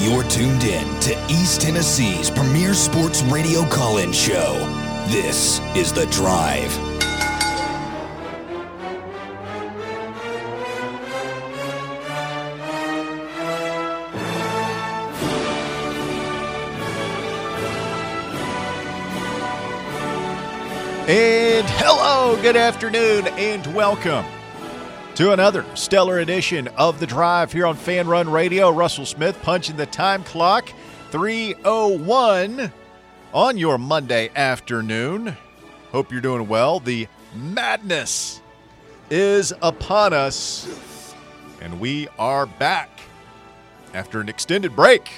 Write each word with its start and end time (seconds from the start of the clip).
You're 0.00 0.22
tuned 0.22 0.62
in 0.62 1.00
to 1.00 1.26
East 1.28 1.60
Tennessee's 1.60 2.30
premier 2.30 2.72
sports 2.72 3.20
radio 3.22 3.64
call 3.64 3.98
in 3.98 4.12
show. 4.12 4.54
This 5.08 5.58
is 5.74 5.92
The 5.92 6.06
Drive. 6.06 6.72
And 21.08 21.66
hello, 21.70 22.40
good 22.40 22.54
afternoon, 22.54 23.26
and 23.36 23.66
welcome 23.74 24.24
to 25.18 25.32
another 25.32 25.66
stellar 25.74 26.20
edition 26.20 26.68
of 26.76 27.00
The 27.00 27.06
Drive 27.08 27.52
here 27.52 27.66
on 27.66 27.74
Fan 27.74 28.06
Run 28.06 28.30
Radio. 28.30 28.70
Russell 28.70 29.04
Smith 29.04 29.36
punching 29.42 29.76
the 29.76 29.84
time 29.84 30.22
clock, 30.22 30.72
301 31.10 32.72
on 33.34 33.58
your 33.58 33.78
Monday 33.78 34.30
afternoon. 34.36 35.36
Hope 35.90 36.12
you're 36.12 36.20
doing 36.20 36.46
well. 36.46 36.78
The 36.78 37.08
madness 37.34 38.40
is 39.10 39.52
upon 39.60 40.12
us, 40.12 41.12
and 41.60 41.80
we 41.80 42.06
are 42.16 42.46
back 42.46 42.88
after 43.94 44.20
an 44.20 44.28
extended 44.28 44.76
break. 44.76 45.10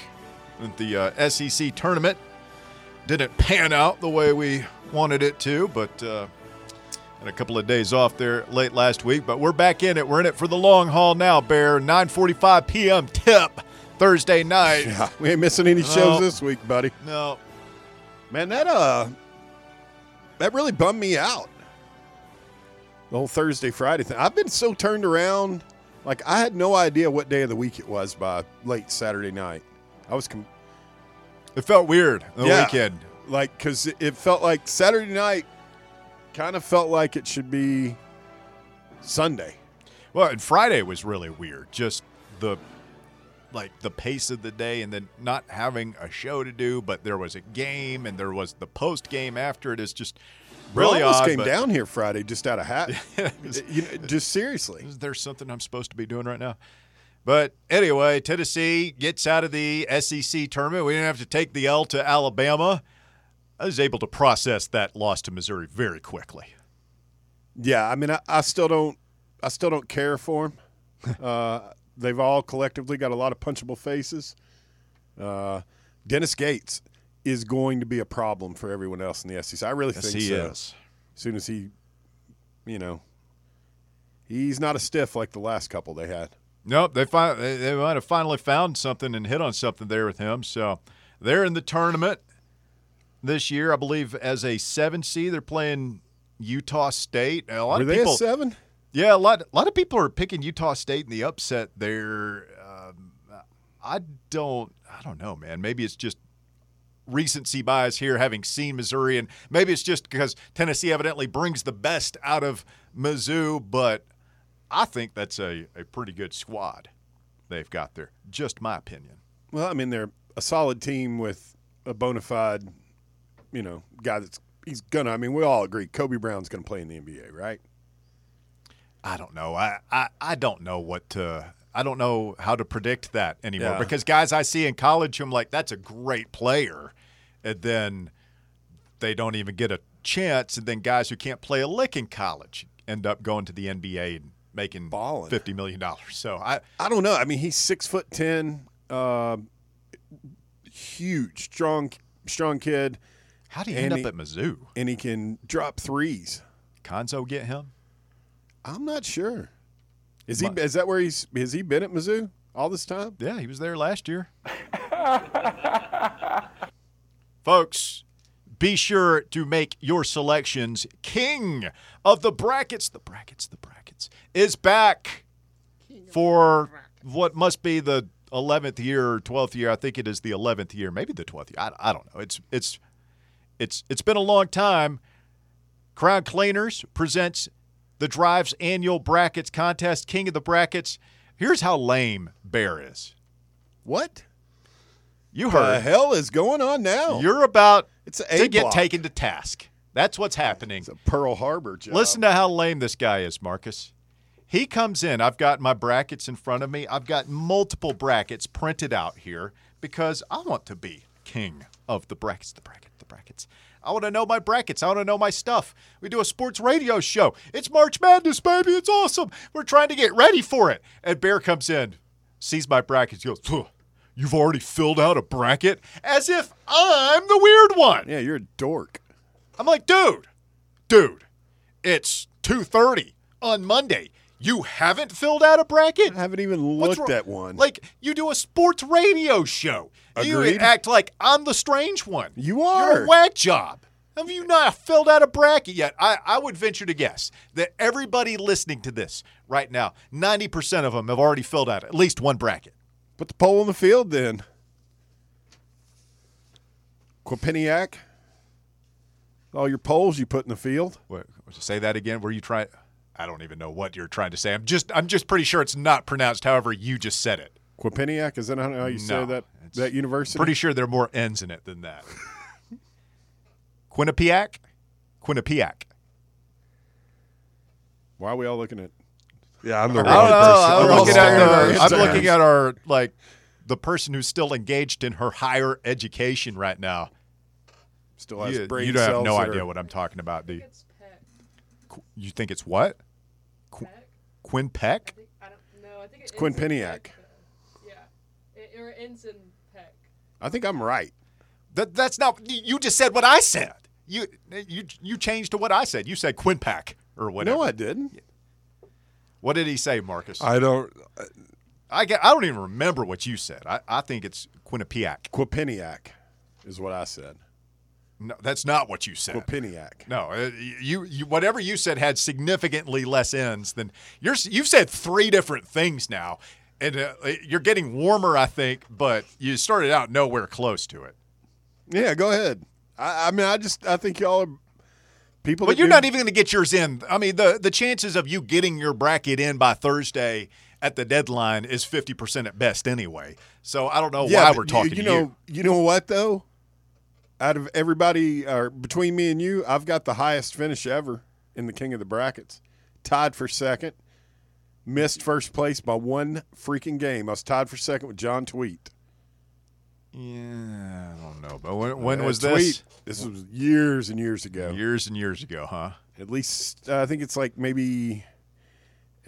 The 0.78 0.96
uh, 0.96 1.28
SEC 1.28 1.74
tournament 1.74 2.16
didn't 3.06 3.36
pan 3.36 3.74
out 3.74 4.00
the 4.00 4.08
way 4.08 4.32
we 4.32 4.64
wanted 4.92 5.22
it 5.22 5.38
to, 5.40 5.68
but 5.68 6.02
uh, 6.02 6.26
and 7.20 7.28
a 7.28 7.32
couple 7.32 7.58
of 7.58 7.66
days 7.66 7.92
off 7.92 8.16
there 8.16 8.44
late 8.50 8.72
last 8.72 9.04
week. 9.04 9.24
But 9.26 9.38
we're 9.40 9.52
back 9.52 9.82
in 9.82 9.96
it. 9.98 10.06
We're 10.08 10.20
in 10.20 10.26
it 10.26 10.34
for 10.36 10.48
the 10.48 10.56
long 10.56 10.88
haul 10.88 11.14
now. 11.14 11.40
Bear 11.40 11.78
9:45 11.80 12.66
p.m. 12.66 13.06
tip 13.08 13.60
Thursday 13.98 14.42
night. 14.42 14.86
Yeah, 14.86 15.08
we 15.20 15.30
ain't 15.30 15.40
missing 15.40 15.66
any 15.66 15.82
shows 15.82 15.96
No. 15.96 16.20
this 16.20 16.40
week, 16.40 16.66
buddy. 16.66 16.90
No, 17.06 17.38
Man, 18.30 18.48
that 18.50 18.66
uh, 18.66 19.08
that 20.38 20.54
really 20.54 20.72
bummed 20.72 20.98
me 21.00 21.18
out. 21.18 21.48
The 23.10 23.16
whole 23.18 23.28
Thursday 23.28 23.70
Friday 23.70 24.04
thing. 24.04 24.16
I've 24.16 24.34
been 24.34 24.48
so 24.48 24.72
turned 24.72 25.04
around. 25.04 25.64
Like 26.04 26.22
I 26.26 26.38
had 26.38 26.54
no 26.54 26.74
idea 26.74 27.10
what 27.10 27.28
day 27.28 27.42
of 27.42 27.48
the 27.50 27.56
week 27.56 27.78
it 27.78 27.88
was 27.88 28.14
by 28.14 28.44
late 28.64 28.90
Saturday 28.90 29.30
night. 29.32 29.62
I 30.08 30.14
was 30.14 30.26
com- 30.28 30.46
it 31.56 31.62
felt 31.62 31.88
weird 31.88 32.24
the 32.36 32.46
Yeah. 32.46 32.64
weekend. 32.64 32.98
like 33.28 33.56
because 33.58 33.86
it, 33.88 33.96
it 34.00 34.16
felt 34.16 34.42
like 34.42 34.66
Saturday 34.66 35.12
night 35.12 35.44
kind 36.34 36.56
of 36.56 36.64
felt 36.64 36.88
like 36.88 37.16
it 37.16 37.26
should 37.26 37.50
be 37.50 37.96
Sunday. 39.00 39.56
Well, 40.12 40.28
and 40.28 40.42
Friday 40.42 40.82
was 40.82 41.04
really 41.04 41.30
weird. 41.30 41.70
Just 41.70 42.02
the 42.40 42.56
like 43.52 43.76
the 43.80 43.90
pace 43.90 44.30
of 44.30 44.42
the 44.42 44.50
day 44.50 44.82
and 44.82 44.92
then 44.92 45.08
not 45.20 45.44
having 45.48 45.96
a 46.00 46.10
show 46.10 46.44
to 46.44 46.52
do, 46.52 46.80
but 46.80 47.02
there 47.02 47.18
was 47.18 47.34
a 47.34 47.40
game 47.40 48.06
and 48.06 48.16
there 48.16 48.32
was 48.32 48.54
the 48.54 48.66
post 48.66 49.08
game 49.10 49.36
after 49.36 49.72
it 49.72 49.80
is 49.80 49.92
just 49.92 50.18
really 50.74 51.00
Bro, 51.00 51.08
I 51.08 51.12
odd. 51.12 51.26
came 51.26 51.38
down 51.38 51.70
here 51.70 51.86
Friday 51.86 52.22
just 52.22 52.46
out 52.46 52.58
of 52.58 52.66
hat. 52.66 52.90
you 53.68 53.82
know, 53.82 53.88
just 54.06 54.28
seriously. 54.28 54.84
Is 54.84 54.98
there 54.98 55.14
something 55.14 55.50
I'm 55.50 55.60
supposed 55.60 55.90
to 55.90 55.96
be 55.96 56.06
doing 56.06 56.26
right 56.26 56.38
now? 56.38 56.56
But 57.24 57.54
anyway, 57.68 58.20
Tennessee 58.20 58.92
gets 58.92 59.26
out 59.26 59.44
of 59.44 59.50
the 59.50 59.86
SEC 60.00 60.48
tournament. 60.48 60.86
We 60.86 60.94
didn't 60.94 61.06
have 61.06 61.18
to 61.18 61.26
take 61.26 61.52
the 61.52 61.66
L 61.66 61.84
to 61.86 62.08
Alabama. 62.08 62.82
I 63.60 63.66
was 63.66 63.78
able 63.78 63.98
to 63.98 64.06
process 64.06 64.66
that 64.68 64.96
loss 64.96 65.20
to 65.22 65.30
Missouri 65.30 65.68
very 65.70 66.00
quickly. 66.00 66.46
Yeah, 67.54 67.86
I 67.86 67.94
mean, 67.94 68.10
I, 68.10 68.18
I 68.26 68.40
still 68.40 68.68
don't, 68.68 68.96
I 69.42 69.48
still 69.48 69.68
don't 69.68 69.86
care 69.88 70.16
for 70.16 70.48
them. 70.48 71.16
uh, 71.22 71.60
they've 71.96 72.18
all 72.18 72.42
collectively 72.42 72.96
got 72.96 73.10
a 73.10 73.14
lot 73.14 73.32
of 73.32 73.40
punchable 73.40 73.76
faces. 73.76 74.34
Uh, 75.20 75.60
Dennis 76.06 76.34
Gates 76.34 76.80
is 77.22 77.44
going 77.44 77.80
to 77.80 77.86
be 77.86 77.98
a 77.98 78.06
problem 78.06 78.54
for 78.54 78.70
everyone 78.70 79.02
else 79.02 79.24
in 79.24 79.34
the 79.34 79.42
SEC. 79.42 79.66
I 79.68 79.72
really 79.72 79.92
Yes, 79.94 80.04
think 80.04 80.22
he 80.22 80.28
so. 80.28 80.46
is. 80.46 80.74
As 81.14 81.22
soon 81.22 81.36
as 81.36 81.46
he, 81.46 81.68
you 82.64 82.78
know, 82.78 83.02
he's 84.26 84.58
not 84.58 84.74
a 84.74 84.78
stiff 84.78 85.14
like 85.14 85.32
the 85.32 85.38
last 85.38 85.68
couple 85.68 85.92
they 85.92 86.06
had. 86.06 86.34
Nope, 86.64 86.94
they 86.94 87.04
they 87.04 87.56
they 87.56 87.74
might 87.74 87.96
have 87.96 88.04
finally 88.04 88.38
found 88.38 88.78
something 88.78 89.14
and 89.14 89.26
hit 89.26 89.42
on 89.42 89.52
something 89.52 89.88
there 89.88 90.06
with 90.06 90.18
him. 90.18 90.42
So 90.42 90.80
they're 91.20 91.44
in 91.44 91.52
the 91.52 91.60
tournament 91.60 92.20
this 93.22 93.50
year, 93.50 93.72
I 93.72 93.76
believe, 93.76 94.14
as 94.14 94.44
a 94.44 94.58
seven 94.58 95.02
seed. 95.02 95.32
They're 95.32 95.40
playing 95.40 96.00
Utah 96.38 96.90
State. 96.90 97.44
A 97.48 97.64
lot 97.64 97.78
Were 97.78 97.82
of 97.82 97.88
they 97.88 97.98
people, 97.98 98.14
a 98.14 98.16
seven? 98.16 98.56
Yeah, 98.92 99.14
a 99.14 99.18
lot. 99.18 99.42
A 99.42 99.46
lot 99.52 99.68
of 99.68 99.74
people 99.74 99.98
are 99.98 100.08
picking 100.08 100.42
Utah 100.42 100.74
State 100.74 101.04
in 101.04 101.10
the 101.10 101.24
upset 101.24 101.70
there. 101.76 102.46
Um, 102.60 103.12
I 103.82 104.00
don't. 104.30 104.74
I 104.90 105.02
don't 105.02 105.20
know, 105.20 105.36
man. 105.36 105.60
Maybe 105.60 105.84
it's 105.84 105.96
just 105.96 106.18
recency 107.06 107.62
bias 107.62 107.98
here, 107.98 108.18
having 108.18 108.44
seen 108.44 108.76
Missouri, 108.76 109.18
and 109.18 109.28
maybe 109.48 109.72
it's 109.72 109.82
just 109.82 110.08
because 110.08 110.36
Tennessee 110.54 110.92
evidently 110.92 111.26
brings 111.26 111.62
the 111.62 111.72
best 111.72 112.16
out 112.22 112.42
of 112.42 112.64
Mizzou. 112.96 113.64
But 113.70 114.06
I 114.70 114.84
think 114.84 115.14
that's 115.14 115.38
a, 115.38 115.66
a 115.76 115.84
pretty 115.84 116.12
good 116.12 116.32
squad 116.32 116.88
they've 117.48 117.70
got 117.70 117.94
there. 117.94 118.10
Just 118.28 118.60
my 118.60 118.76
opinion. 118.76 119.16
Well, 119.52 119.68
I 119.68 119.74
mean, 119.74 119.90
they're 119.90 120.10
a 120.36 120.42
solid 120.42 120.80
team 120.80 121.18
with 121.18 121.56
a 121.84 121.94
bona 121.94 122.20
fide, 122.20 122.68
you 123.52 123.62
know, 123.62 123.82
guy 124.02 124.18
that's 124.20 124.40
he's 124.66 124.80
gonna. 124.80 125.10
I 125.10 125.16
mean, 125.16 125.32
we 125.32 125.42
all 125.42 125.62
agree 125.64 125.86
Kobe 125.86 126.16
Brown's 126.16 126.48
gonna 126.48 126.62
play 126.64 126.80
in 126.80 126.88
the 126.88 127.00
NBA, 127.00 127.32
right? 127.32 127.60
I 129.02 129.16
don't 129.16 129.32
know. 129.34 129.54
I, 129.54 129.78
I, 129.90 130.08
I 130.20 130.34
don't 130.34 130.60
know 130.60 130.78
what 130.78 131.08
to. 131.10 131.54
I 131.74 131.82
don't 131.82 131.98
know 131.98 132.34
how 132.38 132.56
to 132.56 132.64
predict 132.64 133.12
that 133.12 133.38
anymore 133.44 133.70
Yeah. 133.70 133.78
because 133.78 134.02
guys 134.04 134.32
I 134.32 134.42
see 134.42 134.66
in 134.66 134.74
college, 134.74 135.20
I'm 135.20 135.30
like, 135.30 135.50
that's 135.50 135.70
a 135.72 135.76
great 135.76 136.32
player, 136.32 136.92
and 137.44 137.62
then 137.62 138.10
they 138.98 139.14
don't 139.14 139.36
even 139.36 139.54
get 139.54 139.70
a 139.72 139.80
chance, 140.02 140.56
and 140.56 140.66
then 140.66 140.80
guys 140.80 141.08
who 141.08 141.16
can't 141.16 141.40
play 141.40 141.60
a 141.60 141.68
lick 141.68 141.96
in 141.96 142.06
college 142.08 142.66
end 142.88 143.06
up 143.06 143.22
going 143.22 143.44
to 143.46 143.52
the 143.52 143.66
NBA 143.66 144.16
and 144.16 144.30
making 144.52 144.88
Balling. 144.90 145.30
fifty 145.30 145.52
million 145.54 145.78
dollars. 145.80 146.16
So 146.16 146.36
I, 146.36 146.60
I 146.78 146.88
don't 146.88 147.02
know. 147.04 147.14
I 147.14 147.24
mean, 147.24 147.38
he's 147.38 147.56
six 147.56 147.86
foot 147.86 148.10
ten, 148.10 148.66
uh, 148.90 149.36
huge, 150.70 151.44
strong, 151.44 151.92
strong 152.26 152.58
kid, 152.58 152.98
how 153.50 153.64
do 153.64 153.72
you 153.72 153.76
end 153.76 153.94
he- 153.94 154.00
up 154.00 154.06
at 154.06 154.14
Mizzou? 154.14 154.58
and 154.76 154.88
he 154.88 154.96
can 154.96 155.38
drop 155.46 155.80
threes. 155.80 156.42
Cuonzo 156.84 157.26
get 157.26 157.46
him? 157.46 157.72
I'm 158.64 158.84
not 158.84 159.04
sure. 159.04 159.50
Is 160.26 160.40
he? 160.40 160.48
Is 160.56 160.74
that 160.74 160.86
where 160.86 161.00
he's? 161.00 161.26
Has 161.34 161.52
he 161.52 161.62
been 161.62 161.82
at 161.82 161.90
Mizzou 161.90 162.30
all 162.54 162.68
this 162.68 162.86
time? 162.86 163.16
Yeah, 163.18 163.40
he 163.40 163.46
was 163.46 163.58
there 163.58 163.76
last 163.76 164.06
year. 164.06 164.28
Folks, 167.44 168.04
be 168.58 168.76
sure 168.76 169.22
to 169.22 169.44
make 169.44 169.76
your 169.80 170.04
selections. 170.04 170.86
King 171.02 171.68
of 172.04 172.20
the 172.20 172.30
brackets, 172.30 172.88
the 172.88 172.98
brackets, 173.00 173.46
the 173.46 173.56
brackets 173.56 174.08
is 174.34 174.54
back 174.54 175.24
for 176.12 176.70
what 177.02 177.34
must 177.34 177.62
be 177.62 177.80
the 177.80 178.08
11th 178.32 178.78
year 178.78 179.14
or 179.14 179.20
12th 179.20 179.54
year. 179.54 179.70
I 179.70 179.76
think 179.76 179.98
it 179.98 180.06
is 180.06 180.20
the 180.20 180.30
11th 180.30 180.74
year, 180.74 180.90
maybe 180.90 181.12
the 181.12 181.24
12th 181.24 181.50
year. 181.50 181.56
I, 181.58 181.90
I 181.90 181.92
don't 181.92 182.14
know. 182.14 182.20
It's 182.20 182.40
it's 182.52 182.78
it's 183.60 183.84
it's 183.88 184.02
been 184.02 184.16
a 184.16 184.20
long 184.20 184.48
time. 184.48 184.98
Crown 185.94 186.24
Cleaners 186.24 186.84
presents 186.94 187.48
the 187.98 188.08
Drive's 188.08 188.54
annual 188.58 188.98
brackets 188.98 189.50
contest, 189.50 190.06
King 190.06 190.26
of 190.28 190.34
the 190.34 190.40
Brackets. 190.40 190.98
Here's 191.36 191.60
how 191.60 191.76
lame 191.76 192.30
Bear 192.42 192.80
is. 192.80 193.14
What 193.84 194.24
You 195.32 195.50
heard. 195.50 195.60
What 195.60 195.70
the 195.70 195.80
hell 195.80 196.12
is 196.12 196.30
going 196.30 196.60
on 196.60 196.82
now? 196.82 197.20
You're 197.20 197.44
about 197.44 197.88
It's 198.06 198.20
a 198.20 198.38
to 198.38 198.48
get 198.48 198.72
taken 198.72 199.02
to 199.02 199.08
task. 199.08 199.68
That's 199.92 200.18
what's 200.18 200.36
happening. 200.36 200.78
It's 200.78 200.88
a 200.88 200.94
Pearl 201.04 201.34
Harbor 201.34 201.76
job. 201.76 201.94
Listen 201.94 202.22
to 202.22 202.32
how 202.32 202.48
lame 202.48 202.78
this 202.78 202.94
guy 202.94 203.20
is, 203.20 203.42
Marcus. 203.42 203.92
He 204.46 204.66
comes 204.66 205.04
in. 205.04 205.20
I've 205.20 205.36
got 205.36 205.60
my 205.60 205.74
brackets 205.74 206.28
in 206.28 206.36
front 206.36 206.62
of 206.62 206.70
me. 206.70 206.86
I've 206.88 207.06
got 207.06 207.28
multiple 207.28 207.92
brackets 207.92 208.46
printed 208.46 208.92
out 208.92 209.18
here 209.18 209.52
because 209.80 210.22
I 210.30 210.42
want 210.42 210.66
to 210.66 210.76
be 210.76 211.04
king 211.24 211.66
of 211.88 212.08
the 212.08 212.16
brackets, 212.16 212.52
the 212.52 212.60
bracket, 212.60 212.84
the 212.84 212.89
brackets. 213.10 213.46
I 213.82 213.92
want 213.92 214.04
to 214.04 214.10
know 214.10 214.24
my 214.24 214.38
brackets. 214.38 214.82
I 214.82 214.86
want 214.86 215.00
to 215.00 215.04
know 215.04 215.18
my 215.18 215.30
stuff. 215.30 215.74
We 216.00 216.08
do 216.08 216.20
a 216.20 216.24
sports 216.24 216.60
radio 216.60 217.00
show. 217.00 217.34
It's 217.52 217.70
March 217.70 218.00
Madness, 218.00 218.40
baby. 218.40 218.70
It's 218.70 218.88
awesome. 218.88 219.30
We're 219.52 219.64
trying 219.64 219.88
to 219.88 219.94
get 219.94 220.14
ready 220.14 220.40
for 220.40 220.70
it. 220.70 220.82
And 221.02 221.20
Bear 221.20 221.40
comes 221.40 221.68
in, 221.68 221.96
sees 222.38 222.68
my 222.68 222.80
brackets, 222.80 223.24
goes, 223.24 223.40
You've 224.14 224.34
already 224.34 224.58
filled 224.58 225.00
out 225.00 225.16
a 225.16 225.22
bracket? 225.22 225.80
As 226.04 226.28
if 226.28 226.52
I'm 226.68 227.26
the 227.26 227.38
weird 227.40 227.72
one. 227.74 228.04
Yeah, 228.06 228.18
you're 228.18 228.36
a 228.36 228.40
dork. 228.40 229.00
I'm 229.58 229.66
like, 229.66 229.86
dude, 229.86 230.26
dude, 230.88 231.24
it's 231.82 232.26
2.30 232.42 233.12
on 233.40 233.64
Monday. 233.64 234.10
You 234.42 234.62
haven't 234.62 235.12
filled 235.12 235.42
out 235.42 235.60
a 235.60 235.66
bracket? 235.66 236.16
I 236.16 236.20
haven't 236.20 236.40
even 236.40 236.66
looked 236.78 237.10
at 237.10 237.26
one. 237.26 237.56
Like, 237.56 237.84
you 238.00 238.14
do 238.14 238.30
a 238.30 238.34
sports 238.34 238.82
radio 238.82 239.44
show. 239.44 239.90
You 240.22 240.42
act 240.58 240.86
like 240.86 241.12
I'm 241.20 241.44
the 241.44 241.52
strange 241.52 242.06
one. 242.06 242.32
You 242.36 242.62
are. 242.62 242.92
You're 242.92 243.04
a 243.04 243.06
whack 243.06 243.34
job. 243.34 243.84
Have 244.16 244.30
you 244.30 244.46
not 244.46 244.74
filled 244.74 245.08
out 245.08 245.22
a 245.22 245.26
bracket 245.26 245.74
yet? 245.74 245.94
I, 245.98 246.18
I 246.26 246.38
would 246.38 246.56
venture 246.56 246.86
to 246.86 246.94
guess 246.94 247.30
that 247.54 247.74
everybody 247.78 248.36
listening 248.38 248.80
to 248.82 248.90
this 248.90 249.22
right 249.46 249.70
now, 249.70 249.92
90% 250.12 250.84
of 250.84 250.94
them 250.94 251.08
have 251.08 251.18
already 251.18 251.42
filled 251.42 251.68
out 251.68 251.84
at 251.84 251.94
least 251.94 252.20
one 252.20 252.36
bracket. 252.36 252.74
Put 253.18 253.28
the 253.28 253.34
pole 253.34 253.60
in 253.60 253.66
the 253.66 253.74
field 253.74 254.10
then. 254.10 254.42
Quinnipiac. 257.26 257.94
All 259.54 259.68
your 259.68 259.78
poles 259.78 260.18
you 260.18 260.26
put 260.26 260.46
in 260.46 260.48
the 260.48 260.56
field. 260.56 260.98
What, 261.08 261.26
say 261.50 261.78
that 261.78 261.94
again. 261.96 262.20
Were 262.20 262.30
you 262.30 262.40
trying? 262.40 262.68
I 263.20 263.26
don't 263.26 263.42
even 263.42 263.58
know 263.58 263.70
what 263.70 263.96
you're 263.96 264.08
trying 264.08 264.30
to 264.30 264.36
say. 264.38 264.54
I'm 264.54 264.64
just 264.64 264.90
I'm 264.94 265.06
just 265.06 265.26
pretty 265.26 265.44
sure 265.44 265.60
it's 265.60 265.76
not 265.76 266.06
pronounced 266.06 266.44
however 266.44 266.72
you 266.72 266.98
just 266.98 267.20
said 267.20 267.38
it. 267.38 267.58
Quinnipiac 267.78 268.38
is 268.38 268.46
that 268.48 268.58
how 268.58 268.86
you 268.86 268.94
No, 268.94 268.98
say 268.98 269.24
that 269.26 269.44
that 269.74 269.92
university? 269.92 270.36
Pretty 270.38 270.54
sure 270.54 270.72
there 270.72 270.84
are 270.86 270.88
more 270.88 271.10
N's 271.12 271.42
in 271.42 271.50
it 271.50 271.64
than 271.64 271.82
that. 271.82 272.04
Quinnipiac, 273.92 274.56
Quinnipiac. 275.22 275.82
Why 278.18 278.30
are 278.32 278.36
we 278.36 278.46
all 278.46 278.56
looking 278.56 278.78
at? 278.80 278.90
Yeah, 279.62 279.82
I'm 279.82 279.92
the 279.92 280.00
I 280.00 280.02
wrong 280.04 280.28
person. 280.30 280.72
I'm 280.72 280.86
We're 280.86 280.94
looking 280.96 281.16
at 281.16 281.26
at 281.26 281.42
our 281.42 281.54
our, 281.54 281.72
I'm 281.78 282.12
looking 282.12 282.26
at 282.28 282.40
our 282.40 282.74
like 282.86 283.14
the 283.66 283.76
person 283.76 284.14
who's 284.14 284.26
still 284.26 284.52
engaged 284.54 285.04
in 285.04 285.14
her 285.14 285.30
higher 285.30 285.80
education 285.84 286.56
right 286.56 286.78
now. 286.78 287.10
Still 288.16 288.42
has 288.42 288.56
You, 288.58 288.66
brain 288.66 288.86
you 288.86 288.92
don't 288.92 289.02
have 289.10 289.22
no 289.22 289.36
idea 289.36 289.62
are- 289.62 289.66
what 289.66 289.76
I'm 289.78 289.88
talking 289.88 290.18
about, 290.20 290.46
do 290.46 290.54
you? 290.54 290.62
It's 290.64 290.84
Peck. 290.98 291.20
Qu- 291.88 292.02
You 292.14 292.30
think 292.30 292.50
it's 292.50 292.66
what? 292.66 292.96
Peck? 294.52 294.62
I 294.62 294.68
Peck? 294.68 295.14
think 295.14 295.28
I 295.42 295.46
don't 295.48 295.82
know. 295.82 296.00
I 296.02 296.06
think 296.06 296.22
it's 296.22 296.32
Quinnipiac. 296.32 297.06
Yeah, 297.86 297.94
it, 298.56 298.72
or 298.78 298.92
Ensign 298.98 299.34
Peck. 299.74 299.94
I 300.40 300.48
think 300.48 300.64
I'm 300.64 300.82
right. 300.82 301.12
That 301.74 301.94
that's 301.94 302.18
not. 302.18 302.40
You 302.50 302.60
you 302.64 302.78
just 302.78 302.96
said 302.96 303.14
what 303.14 303.24
I 303.24 303.40
said. 303.40 303.72
You 304.06 304.26
you 304.68 304.84
you 305.00 305.16
changed 305.16 305.52
to 305.52 305.58
what 305.58 305.70
I 305.72 305.84
said. 305.84 306.08
You 306.08 306.16
said 306.16 306.36
Quinpack 306.36 306.94
or 307.16 307.30
whatever. 307.30 307.58
No, 307.58 307.62
I 307.62 307.70
didn't. 307.72 308.18
what 309.40 309.54
did 309.54 309.66
he 309.66 309.76
say, 309.76 310.00
Marcus? 310.00 310.42
I 310.42 310.58
don't. 310.58 310.92
Uh, 311.16 311.24
I 311.92 312.04
get, 312.04 312.24
I 312.24 312.32
don't 312.32 312.44
even 312.44 312.60
remember 312.60 313.04
what 313.04 313.26
you 313.26 313.36
said. 313.36 313.62
I, 313.66 313.80
I 313.88 314.00
think 314.00 314.24
it's 314.24 314.46
Quinnipiac. 314.64 315.30
Quinnipiac 315.32 316.12
is 316.64 316.80
what 316.80 316.92
I 316.92 317.02
said. 317.04 317.36
No, 318.20 318.34
that's 318.42 318.66
not 318.66 318.88
what 318.88 319.06
you 319.06 319.14
said. 319.14 319.34
Quinnipiac. 319.46 320.06
No, 320.06 320.30
uh, 320.30 320.50
you, 320.80 321.04
you 321.04 321.24
whatever 321.24 321.58
you 321.58 321.76
said 321.78 321.96
had 321.96 322.18
significantly 322.18 323.04
less 323.06 323.32
ends 323.32 323.72
than 323.72 323.90
you're. 324.20 324.34
You've 324.42 324.68
said 324.68 324.90
three 324.90 325.30
different 325.30 325.66
things 325.66 326.10
now, 326.10 326.38
and 326.80 326.96
uh, 326.96 327.14
you're 327.42 327.60
getting 327.60 327.94
warmer, 327.94 328.36
I 328.36 328.44
think. 328.46 328.84
But 328.90 329.24
you 329.38 329.56
started 329.56 329.90
out 329.90 330.10
nowhere 330.10 330.46
close 330.46 330.86
to 330.88 331.02
it. 331.04 331.16
Yeah, 331.88 332.14
go 332.14 332.30
ahead. 332.30 332.62
I, 332.98 333.28
I 333.28 333.30
mean, 333.30 333.46
I 333.46 333.56
just 333.56 333.86
I 333.86 333.96
think 333.96 334.20
y'all 334.20 334.42
are 334.42 334.48
people. 335.42 335.66
But 335.66 335.78
you're 335.78 335.86
do- 335.86 335.90
not 335.92 336.04
even 336.04 336.18
going 336.18 336.26
to 336.26 336.32
get 336.32 336.52
yours 336.52 336.74
in. 336.74 337.02
I 337.08 337.16
mean, 337.16 337.36
the 337.36 337.58
the 337.60 337.70
chances 337.70 338.16
of 338.16 338.28
you 338.28 338.42
getting 338.42 338.76
your 338.78 338.92
bracket 338.92 339.40
in 339.40 339.56
by 339.56 339.72
Thursday 339.74 340.50
at 340.82 340.96
the 340.96 341.04
deadline 341.04 341.66
is 341.66 341.84
50% 341.84 342.46
at 342.46 342.58
best 342.58 342.88
anyway. 342.88 343.36
So 343.60 343.88
I 343.88 344.00
don't 344.00 344.14
know 344.14 344.26
Yeah, 344.26 344.44
why 344.50 344.56
we're 344.56 344.64
talking 344.64 344.90
You, 344.92 344.96
to 344.96 345.02
know, 345.02 345.18
you. 345.46 345.56
you 345.56 345.62
know 345.62 345.76
what 345.78 346.06
though? 346.06 346.44
Out 347.40 347.56
of 347.56 347.68
everybody, 347.74 348.46
or 348.46 348.68
between 348.68 349.16
me 349.16 349.30
and 349.30 349.40
you, 349.40 349.64
I've 349.66 349.86
got 349.86 350.04
the 350.04 350.14
highest 350.14 350.54
finish 350.54 350.86
ever 350.86 351.22
in 351.56 351.66
the 351.66 351.72
King 351.72 351.94
of 351.94 351.98
the 351.98 352.04
Brackets. 352.04 352.60
Tied 353.02 353.34
for 353.34 353.48
second. 353.48 353.94
Missed 354.84 355.22
first 355.22 355.52
place 355.54 355.80
by 355.80 355.94
one 355.94 356.42
freaking 356.54 356.98
game. 356.98 357.28
I 357.28 357.32
was 357.32 357.42
tied 357.42 357.70
for 357.70 357.76
second 357.78 358.08
with 358.08 358.16
John 358.18 358.44
Tweet. 358.44 358.90
Yeah, 360.12 361.14
I 361.16 361.22
don't 361.22 361.40
know. 361.40 361.58
But 361.62 361.76
when, 361.76 362.02
when 362.02 362.20
Uh, 362.20 362.24
was 362.24 362.40
Tweet, 362.40 362.82
this? 363.06 363.20
This 363.20 363.24
was 363.24 363.44
years 363.44 364.10
and 364.10 364.18
years 364.18 364.44
ago. 364.44 364.70
Years 364.72 365.06
and 365.06 365.16
years 365.16 365.42
ago, 365.42 365.66
huh? 365.68 365.92
At 366.18 366.30
least 366.30 366.88
uh, 366.90 367.00
I 367.00 367.06
think 367.06 367.22
it's 367.22 367.36
like 367.36 367.56
maybe 367.56 368.24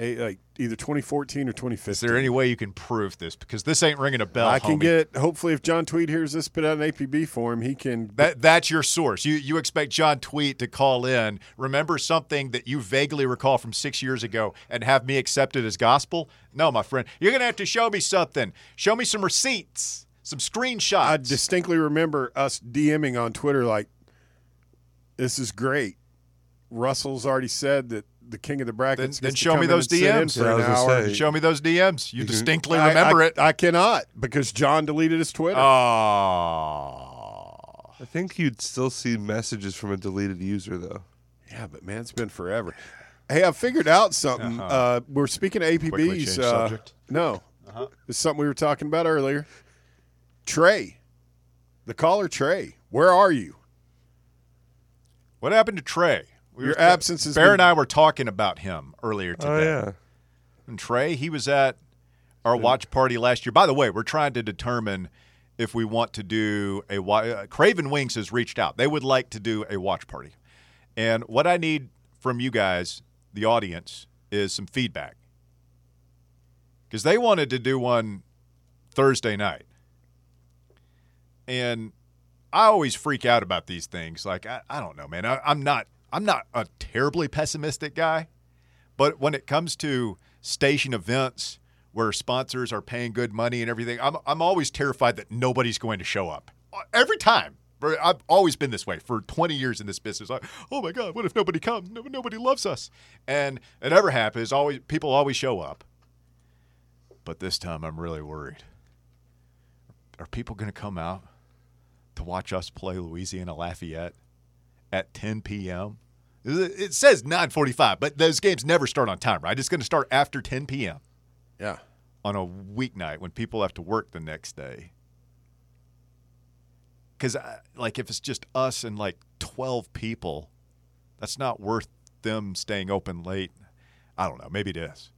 a, 0.02 0.16
like 0.16 0.38
either 0.58 0.75
2014 0.75 1.49
or 1.49 1.52
2015. 1.52 1.93
Is 1.93 2.00
there 2.00 2.19
any 2.19 2.28
way 2.28 2.49
you 2.49 2.56
can 2.56 2.72
prove 2.72 3.19
this? 3.19 3.37
Because 3.37 3.62
this 3.62 3.82
ain't 3.82 3.99
ringing 3.99 4.20
a 4.20 4.26
bell. 4.26 4.49
I 4.49 4.58
can 4.58 4.78
homie. 4.78 4.81
get. 4.81 5.16
Hopefully, 5.16 5.52
if 5.52 5.62
John 5.62 5.87
Tweed 5.87 6.08
hears 6.08 6.32
this, 6.32 6.49
put 6.49 6.64
out 6.64 6.78
an 6.78 6.90
APB 6.90 7.28
for 7.28 7.52
him. 7.52 7.62
He 7.62 7.75
can. 7.75 8.10
That 8.16 8.43
that's 8.43 8.70
your 8.70 8.82
source. 8.82 9.25
You 9.25 9.34
you 9.34 9.56
expect 9.56 9.93
John 9.93 10.19
Tweet 10.19 10.58
to 10.58 10.66
call 10.66 11.06
in, 11.06 11.38
remember 11.56 11.99
something 11.99 12.50
that 12.50 12.66
you 12.66 12.81
vaguely 12.81 13.26
recall 13.26 13.58
from 13.58 13.72
six 13.72 14.02
years 14.02 14.25
ago, 14.25 14.54
and 14.69 14.82
have 14.82 15.06
me 15.06 15.16
accept 15.16 15.56
it 15.56 15.64
as 15.64 15.76
gospel? 15.76 16.28
No, 16.52 16.72
my 16.72 16.82
friend. 16.82 17.06
You're 17.20 17.32
gonna 17.32 17.44
have 17.44 17.56
to 17.56 17.66
show 17.66 17.88
me 17.88 18.00
something. 18.00 18.52
Show 18.75 18.96
me 18.96 19.05
some 19.05 19.22
receipts, 19.22 20.06
some 20.22 20.40
screenshots. 20.40 20.98
I 20.98 21.16
distinctly 21.16 21.78
remember 21.78 22.32
us 22.34 22.58
DMing 22.60 23.20
on 23.20 23.32
Twitter 23.32 23.64
like, 23.64 23.88
"This 25.16 25.38
is 25.38 25.52
great." 25.52 25.96
Russell's 26.70 27.26
already 27.26 27.48
said 27.48 27.90
that 27.90 28.06
the 28.32 28.38
king 28.38 28.61
of 28.61 28.67
the 28.67 28.73
brackets. 28.73 29.20
Then- 29.20 29.29
then 29.31 29.34
show 29.37 29.56
me 29.56 29.67
those 29.67 29.87
and 29.93 30.00
sit 30.00 30.17
in 30.17 30.26
DMs. 30.26 30.38
for 30.38 30.44
Yeah, 30.44 30.55
an 30.56 30.61
hour. 30.62 31.06
say. 31.06 31.14
show 31.14 31.31
me 31.31 31.38
those 31.38 31.61
DMs. 31.61 32.12
You 32.12 32.25
distinctly 32.25 32.79
I- 32.79 32.88
remember 32.88 33.23
I, 33.23 33.26
it. 33.26 33.38
I 33.38 33.52
cannot 33.52 34.05
because 34.19 34.50
John 34.52 34.84
deleted 34.87 35.19
his 35.20 35.32
Twitter. 35.32 35.58
Oh. 35.61 37.94
I 38.00 38.05
think 38.05 38.38
you'd 38.38 38.61
still 38.61 38.90
see 38.90 39.17
messages 39.17 39.76
from 39.76 39.93
a 39.93 39.96
deleted 39.96 40.40
user 40.40 40.76
though. 40.76 41.02
yeah, 41.50 41.67
but 41.69 41.84
man, 41.84 42.00
it's 42.00 42.12
been 42.12 42.29
forever. 42.29 42.75
Hey, 43.29 43.44
I 43.44 43.52
figured 43.52 43.87
out 43.87 44.12
something. 44.14 44.58
uh 44.61 44.64
Uh-huh. 44.64 45.00
we're 45.08 45.26
speaking 45.29 45.62
of 45.62 45.69
Quickly 45.81 46.08
APBs. 46.08 46.25
change 46.26 46.38
Uh, 46.40 46.50
subject. 46.69 46.93
no, 47.08 47.43
it's 48.08 48.19
something 48.19 48.40
we 48.40 48.46
were 48.46 48.55
talking 48.55 48.88
about 48.88 49.06
earlier. 49.06 49.46
Trey, 50.44 50.99
the 51.87 51.94
caller 51.94 52.26
Trey, 52.29 52.76
where 52.90 53.12
are 53.12 53.31
you? 53.31 53.56
What 55.40 55.52
happened 55.52 55.76
to 55.79 55.82
Trey? 55.84 56.25
We 56.54 56.64
Your 56.64 56.75
were- 56.75 56.81
absence 56.81 57.25
has 57.25 57.34
Bear 57.34 57.46
been- 57.46 57.52
and 57.54 57.62
I 57.62 57.72
were 57.72 57.87
talking 57.87 58.28
about 58.28 58.60
him 58.60 58.94
earlier 59.02 59.34
today. 59.34 59.49
Oh 59.49 59.58
yeah. 59.87 59.93
And 60.66 60.78
Trey, 60.78 61.14
he 61.16 61.28
was 61.31 61.49
at 61.49 61.76
our 62.44 62.56
watch 62.56 62.90
party 62.90 63.19
last 63.19 63.44
year. 63.46 63.52
By 63.52 63.66
the 63.66 63.75
way, 63.75 63.90
we're 63.90 64.02
trying 64.02 64.32
to 64.34 64.43
determine 64.43 65.08
if 65.58 65.75
we 65.75 65.84
want 65.84 66.12
to 66.14 66.22
do 66.22 66.82
a 66.90 66.99
wa- 66.99 67.19
uh, 67.20 67.46
Craven 67.46 67.88
Wings 67.90 68.14
has 68.16 68.32
reached 68.32 68.58
out. 68.58 68.76
They 68.76 68.87
would 68.87 69.04
like 69.04 69.31
to 69.31 69.40
do 69.40 69.64
a 69.70 69.78
watch 69.78 70.06
party. 70.06 70.32
And 70.96 71.25
what 71.25 71.46
I 71.46 71.56
need 71.56 71.88
from 72.20 72.40
you 72.40 72.50
guys, 72.50 73.02
the 73.32 73.44
audience, 73.44 74.06
is 74.31 74.52
some 74.52 74.66
feedback. 74.66 75.16
Cuz 76.90 77.02
they 77.02 77.16
wanted 77.19 77.48
to 77.50 77.58
do 77.58 77.78
one 77.78 78.22
Thursday 78.90 79.37
night. 79.37 79.64
And 81.46 81.93
I 82.52 82.66
always 82.66 82.94
freak 82.94 83.25
out 83.25 83.43
about 83.43 83.66
these 83.66 83.87
things. 83.87 84.25
Like 84.26 84.46
I, 84.46 84.60
I 84.69 84.81
don't 84.81 84.96
know, 84.96 85.08
man. 85.08 85.25
I, 85.25 85.40
I'm 85.44 85.62
not 85.62 85.87
I'm 86.12 86.24
not 86.24 86.46
a 86.52 86.66
terribly 86.78 87.26
pessimistic 87.26 87.94
guy. 87.94 88.28
But 88.96 89.18
when 89.18 89.34
it 89.34 89.46
comes 89.46 89.74
to 89.76 90.18
station 90.40 90.92
events 90.92 91.58
where 91.92 92.12
sponsors 92.12 92.72
are 92.72 92.82
paying 92.82 93.12
good 93.12 93.32
money 93.32 93.62
and 93.62 93.70
everything, 93.70 93.98
I'm, 94.00 94.16
I'm 94.26 94.42
always 94.42 94.70
terrified 94.70 95.16
that 95.16 95.30
nobody's 95.30 95.78
going 95.78 95.98
to 95.98 96.04
show 96.04 96.28
up. 96.28 96.50
Every 96.92 97.16
time. 97.16 97.56
I've 98.00 98.22
always 98.28 98.54
been 98.54 98.70
this 98.70 98.86
way 98.86 99.00
for 99.00 99.22
20 99.22 99.56
years 99.56 99.81
in 99.81 99.88
this 99.88 99.98
business. 99.98 100.31
Oh 100.70 100.82
my 100.82 100.92
God, 100.92 101.16
what 101.16 101.24
if 101.24 101.34
nobody 101.34 101.58
comes? 101.58 101.90
No, 101.90 102.02
nobody 102.02 102.36
loves 102.36 102.64
us. 102.64 102.90
And 103.26 103.58
it 103.81 103.90
never 103.90 104.10
happens. 104.10 104.52
Always 104.52 104.78
people 104.86 105.10
always 105.10 105.34
show 105.34 105.58
up. 105.58 105.82
But 107.24 107.40
this 107.40 107.58
time 107.58 107.82
I'm 107.82 107.98
really 107.98 108.22
worried. 108.22 108.62
Are 110.20 110.26
people 110.26 110.54
going 110.54 110.69
to 110.69 110.81
come 110.81 110.96
out 110.96 111.24
to 112.14 112.22
watch 112.22 112.52
us 112.52 112.70
play 112.70 112.98
Louisiana 112.98 113.52
Lafayette 113.52 114.14
at 114.93 115.15
10 115.15 115.43
p.m.? 115.43 115.99
It 116.44 116.93
says 116.93 117.22
9:45, 117.22 118.01
but 118.01 118.19
those 118.19 118.41
games 118.41 118.65
never 118.65 118.87
start 118.87 119.08
on 119.08 119.19
time, 119.19 119.41
right? 119.43 119.58
It's 119.58 119.69
going 119.69 119.81
to 119.81 119.87
start 119.87 120.08
after 120.11 120.43
10 120.43 120.67
p.m. 120.67 120.99
Yeah. 121.61 121.79
on 122.25 122.34
a 122.34 122.44
weeknight 122.44 123.19
when 123.19 123.31
people 123.31 123.63
have 123.63 123.75
to 123.75 123.82
work 123.82 124.11
the 124.11 124.19
next 124.20 124.56
day. 124.56 124.93
Because, 127.17 127.37
like, 127.77 128.01
if 128.01 128.11
it's 128.11 128.19
just 128.19 128.46
us 128.55 128.82
and 128.82 128.99
like 128.99 129.19
12 129.39 129.93
people, 129.93 130.51
that's 131.20 131.39
not 131.39 131.61
worth 131.61 131.87
them 132.22 132.56
staying 132.56 132.91
open 132.91 133.22
late. 133.22 133.53
I 134.19 134.29
don't 134.29 134.43
know. 134.43 134.49
Maybe 134.51 134.70
it 134.70 134.77
is. 134.77 135.13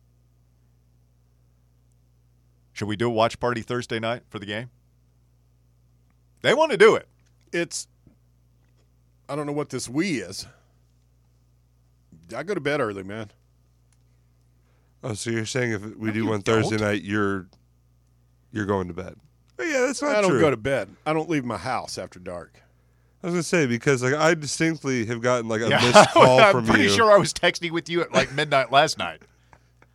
Should 2.74 2.88
we 2.88 2.96
do 2.96 3.06
a 3.06 3.10
watch 3.10 3.40
party 3.40 3.62
Thursday 3.62 3.98
night 3.98 4.24
for 4.28 4.38
the 4.38 4.46
game? 4.46 4.68
They 6.42 6.52
want 6.52 6.72
to 6.72 6.76
do 6.76 6.94
it. 6.96 7.08
it's 7.52 7.86
I 9.28 9.36
don't 9.36 9.46
know 9.46 9.52
what 9.52 9.70
this 9.70 9.88
we 9.88 10.18
is. 10.20 10.46
I 12.34 12.42
go 12.42 12.54
to 12.54 12.60
bed 12.60 12.80
early, 12.80 13.02
man. 13.02 13.30
Oh, 15.02 15.14
so 15.14 15.30
you're 15.30 15.44
saying 15.46 15.72
if 15.72 15.96
we 15.96 16.12
do 16.12 16.26
one 16.26 16.40
Thursday 16.42 16.76
don't. 16.76 16.86
night, 16.88 17.02
you're 17.02 17.46
you're 18.52 18.64
going 18.66 18.88
to 18.88 18.94
bed? 18.94 19.16
Oh, 19.58 19.62
yeah, 19.64 19.80
that's 19.86 20.00
not 20.02 20.16
I 20.16 20.20
don't 20.20 20.30
true. 20.30 20.40
go 20.40 20.50
to 20.50 20.56
bed. 20.56 20.88
I 21.06 21.12
don't 21.12 21.28
leave 21.28 21.44
my 21.44 21.56
house 21.58 21.98
after 21.98 22.18
dark. 22.18 22.60
I 23.22 23.26
was 23.28 23.34
gonna 23.34 23.42
say 23.42 23.66
because 23.66 24.02
like 24.02 24.12
I 24.14 24.34
distinctly 24.34 25.06
have 25.06 25.22
gotten 25.22 25.48
like 25.48 25.62
a 25.62 25.68
Yeah, 25.68 25.80
missed 25.80 26.10
call 26.12 26.40
I'm 26.40 26.52
from 26.52 26.66
pretty 26.66 26.88
sure 26.88 27.10
I 27.10 27.16
was 27.16 27.32
texting 27.32 27.70
with 27.70 27.88
you 27.88 28.02
at 28.02 28.12
like 28.12 28.32
midnight 28.32 28.70
last 28.70 28.98
night. 28.98 29.22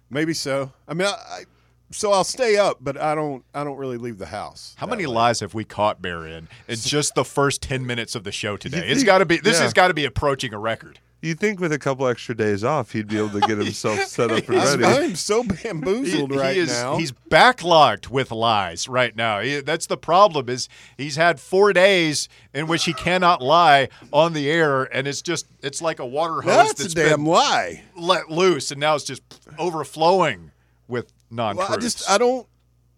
Maybe 0.10 0.34
so. 0.34 0.72
I 0.88 0.96
mean, 0.96 1.08
I, 1.08 1.12
I 1.12 1.44
so 1.92 2.12
I'll 2.12 2.24
stay 2.24 2.58
up, 2.58 2.78
but 2.82 3.00
I 3.00 3.16
don't. 3.16 3.44
I 3.54 3.64
don't 3.64 3.78
really 3.78 3.98
leave 3.98 4.18
the 4.18 4.28
house. 4.28 4.76
How 4.78 4.88
many 4.88 5.06
lies 5.06 5.40
have 5.40 5.54
we 5.54 5.64
caught 5.64 6.02
Bear 6.02 6.26
in 6.26 6.48
in 6.68 6.76
just 6.76 7.16
the 7.16 7.26
first 7.26 7.62
ten 7.62 7.86
minutes 7.86 8.16
of 8.16 8.24
the 8.24 8.32
show 8.32 8.58
today? 8.58 8.88
it's 8.88 9.04
got 9.04 9.20
to 9.20 9.26
be. 9.26 9.38
This 9.38 9.58
yeah. 9.58 9.64
has 9.64 9.74
got 9.74 9.88
to 9.90 9.94
be 9.94 10.06
approaching 10.06 10.54
a 10.54 10.60
record. 10.60 11.00
You 11.22 11.34
think 11.34 11.60
with 11.60 11.74
a 11.74 11.80
couple 11.80 12.08
extra 12.08 12.34
days 12.34 12.64
off, 12.64 12.94
he'd 12.94 13.10
be 13.10 13.18
able 13.18 13.32
to 13.32 13.42
get 13.42 13.58
himself 13.58 14.00
set 14.06 14.32
up 14.32 14.48
and 14.48 14.50
ready? 14.82 14.86
I'm 14.86 15.16
so 15.16 15.44
bamboozled 15.44 16.32
He- 16.32 16.38
right 16.38 16.56
he 16.56 16.62
is, 16.62 16.70
now. 16.70 16.96
He's 16.96 17.12
backlogged 17.12 18.08
with 18.08 18.32
lies 18.32 18.88
right 18.88 19.14
now. 19.14 19.42
He- 19.42 19.60
that's 19.60 19.88
the 19.88 19.98
problem. 19.98 20.48
Is 20.48 20.70
he's 20.98 21.18
had 21.18 21.38
four 21.42 21.74
days 21.74 22.30
in 22.54 22.68
which 22.68 22.86
he 22.86 22.94
cannot 22.94 23.42
lie 23.42 23.90
on 24.14 24.32
the 24.32 24.50
air, 24.50 24.84
and 24.96 25.08
it's 25.10 25.22
just 25.22 25.46
it's 25.62 25.82
like 25.82 26.00
a 26.00 26.06
water 26.06 26.36
hose 26.42 26.46
That's 26.46 26.80
a 26.80 26.84
that's 26.84 26.94
damn 26.94 27.10
been 27.18 27.26
lie. 27.26 27.84
let 27.98 28.30
loose, 28.32 28.72
and 28.72 28.80
now 28.80 28.96
it's 28.96 29.04
just 29.04 29.22
overflowing 29.58 30.52
with 30.88 31.12
non 31.30 31.56
Well, 31.58 31.72
I 31.72 31.78
just 31.78 32.10
I 32.10 32.18
don't 32.18 32.48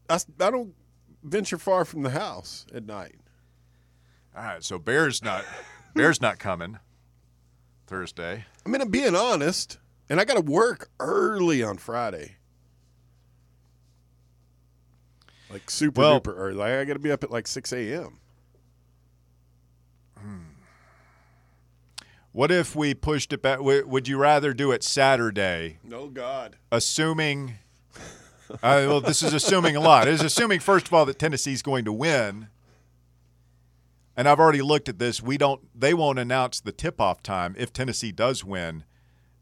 I, 0.09 0.15
I 0.39 0.49
don't 0.51 0.73
venture 1.23 1.57
far 1.57 1.85
from 1.85 2.03
the 2.03 2.09
house 2.11 2.65
at 2.73 2.85
night. 2.85 3.15
All 4.35 4.43
right, 4.43 4.63
so 4.63 4.79
Bear's 4.79 5.23
not 5.23 5.43
Bear's 5.95 6.21
not 6.21 6.39
coming 6.39 6.79
Thursday. 7.87 8.45
I 8.65 8.69
mean, 8.69 8.81
I'm 8.81 8.89
being 8.89 9.15
honest, 9.15 9.77
and 10.09 10.19
I 10.19 10.25
got 10.25 10.35
to 10.35 10.41
work 10.41 10.89
early 10.99 11.61
on 11.63 11.77
Friday. 11.77 12.35
Like 15.49 15.69
super 15.69 15.99
Well- 16.01 16.21
duper 16.21 16.33
early. 16.37 16.53
Like, 16.55 16.71
I 16.71 16.85
got 16.85 16.93
to 16.93 16.99
be 16.99 17.11
up 17.11 17.23
at 17.23 17.31
like 17.31 17.47
6 17.47 17.73
a.m. 17.73 18.19
Hmm. 20.17 20.37
What 22.31 22.51
if 22.51 22.73
we 22.75 22.93
pushed 22.93 23.33
it 23.33 23.41
back? 23.41 23.59
Would 23.59 24.07
you 24.07 24.17
rather 24.17 24.53
do 24.53 24.71
it 24.71 24.83
Saturday, 24.83 25.79
No 25.83 26.07
God. 26.07 26.55
assuming? 26.71 27.55
Uh, 28.63 28.85
well, 28.87 29.01
this 29.01 29.23
is 29.23 29.33
assuming 29.33 29.75
a 29.75 29.79
lot. 29.79 30.07
It 30.07 30.13
is 30.13 30.21
assuming 30.21 30.59
first 30.59 30.87
of 30.87 30.93
all 30.93 31.05
that 31.05 31.17
Tennessee's 31.19 31.61
going 31.61 31.85
to 31.85 31.93
win. 31.93 32.47
And 34.15 34.27
I've 34.27 34.39
already 34.39 34.61
looked 34.61 34.89
at 34.89 34.99
this. 34.99 35.21
We 35.21 35.37
don't. 35.37 35.61
They 35.79 35.93
won't 35.93 36.19
announce 36.19 36.59
the 36.59 36.71
tip-off 36.71 37.23
time 37.23 37.55
if 37.57 37.71
Tennessee 37.71 38.11
does 38.11 38.43
win 38.43 38.83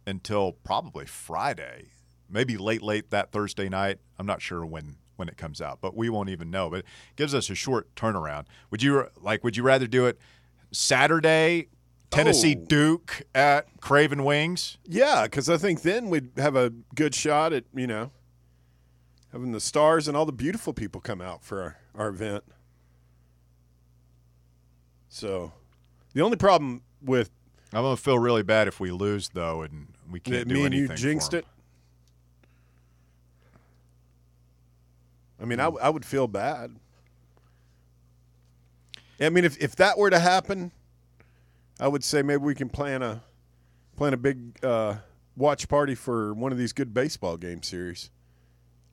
until 0.06 0.54
probably 0.54 1.06
Friday, 1.06 1.88
maybe 2.30 2.56
late, 2.58 2.82
late 2.82 3.10
that 3.10 3.32
Thursday 3.32 3.68
night. 3.68 3.98
I'm 4.20 4.26
not 4.28 4.42
sure 4.42 4.66
when 4.66 4.98
when 5.16 5.28
it 5.28 5.38
comes 5.38 5.60
out, 5.60 5.80
but 5.82 5.96
we 5.98 6.08
won't 6.10 6.30
even 6.30 6.50
know. 6.52 6.70
But 6.70 6.80
it 6.80 6.86
gives 7.16 7.34
us 7.34 7.50
a 7.50 7.56
short 7.56 7.94
turnaround. 7.96 8.46
Would 8.70 8.84
you 8.84 9.08
like? 9.20 9.44
Would 9.44 9.58
you 9.58 9.64
rather 9.64 9.88
do 9.88 10.06
it 10.06 10.20
Saturday, 10.72 11.68
Tennessee 12.12 12.56
Oh. 12.58 12.66
Duke 12.68 13.24
at 13.34 13.66
Craven 13.82 14.24
Wings? 14.24 14.78
Yeah, 14.86 15.24
because 15.24 15.50
I 15.50 15.58
think 15.58 15.82
then 15.82 16.10
we'd 16.10 16.30
have 16.38 16.56
a 16.56 16.70
good 16.96 17.16
shot 17.16 17.54
at 17.54 17.66
you 17.76 17.88
know 17.88 18.12
having 19.32 19.52
the 19.52 19.60
stars 19.60 20.08
and 20.08 20.18
all 20.18 20.26
the 20.26 20.32
beautiful 20.32 20.74
people 20.74 21.02
come 21.02 21.22
out 21.22 21.44
for 21.44 21.62
our, 21.62 21.78
our 21.96 22.10
event. 22.10 22.44
So, 25.08 25.54
the 26.14 26.22
only 26.22 26.38
problem 26.38 26.82
with 27.02 27.30
I'm 27.74 27.84
gonna 27.84 27.98
feel 27.98 28.18
really 28.18 28.44
bad 28.44 28.68
if 28.68 28.80
we 28.80 28.92
lose 28.92 29.30
though, 29.30 29.62
and 29.62 29.88
we 30.10 30.20
can't 30.20 30.48
do 30.48 30.54
me 30.56 30.66
and 30.66 30.74
you 30.74 30.80
anything. 30.82 30.98
jinxed 30.98 31.34
it. 31.34 31.46
I 35.42 35.46
mean, 35.46 35.60
I 35.60 35.68
I 35.68 35.90
would 35.90 36.06
feel 36.06 36.28
bad. 36.28 36.76
I 39.22 39.30
mean, 39.30 39.44
if, 39.44 39.58
if 39.62 39.76
that 39.76 39.98
were 39.98 40.10
to 40.10 40.20
happen, 40.20 40.72
I 41.80 41.88
would 41.88 42.04
say 42.04 42.22
maybe 42.22 42.42
we 42.42 42.56
can 42.56 42.70
plan 42.70 43.04
a 43.04 43.22
plan 43.96 44.14
a 44.14 44.18
big 44.18 44.64
uh, 44.64 44.96
watch 45.36 45.68
party 45.68 45.94
for 45.94 46.34
one 46.34 46.52
of 46.52 46.58
these 46.58 46.74
good 46.74 46.94
baseball 46.94 47.38
game 47.38 47.62
series 47.62 48.10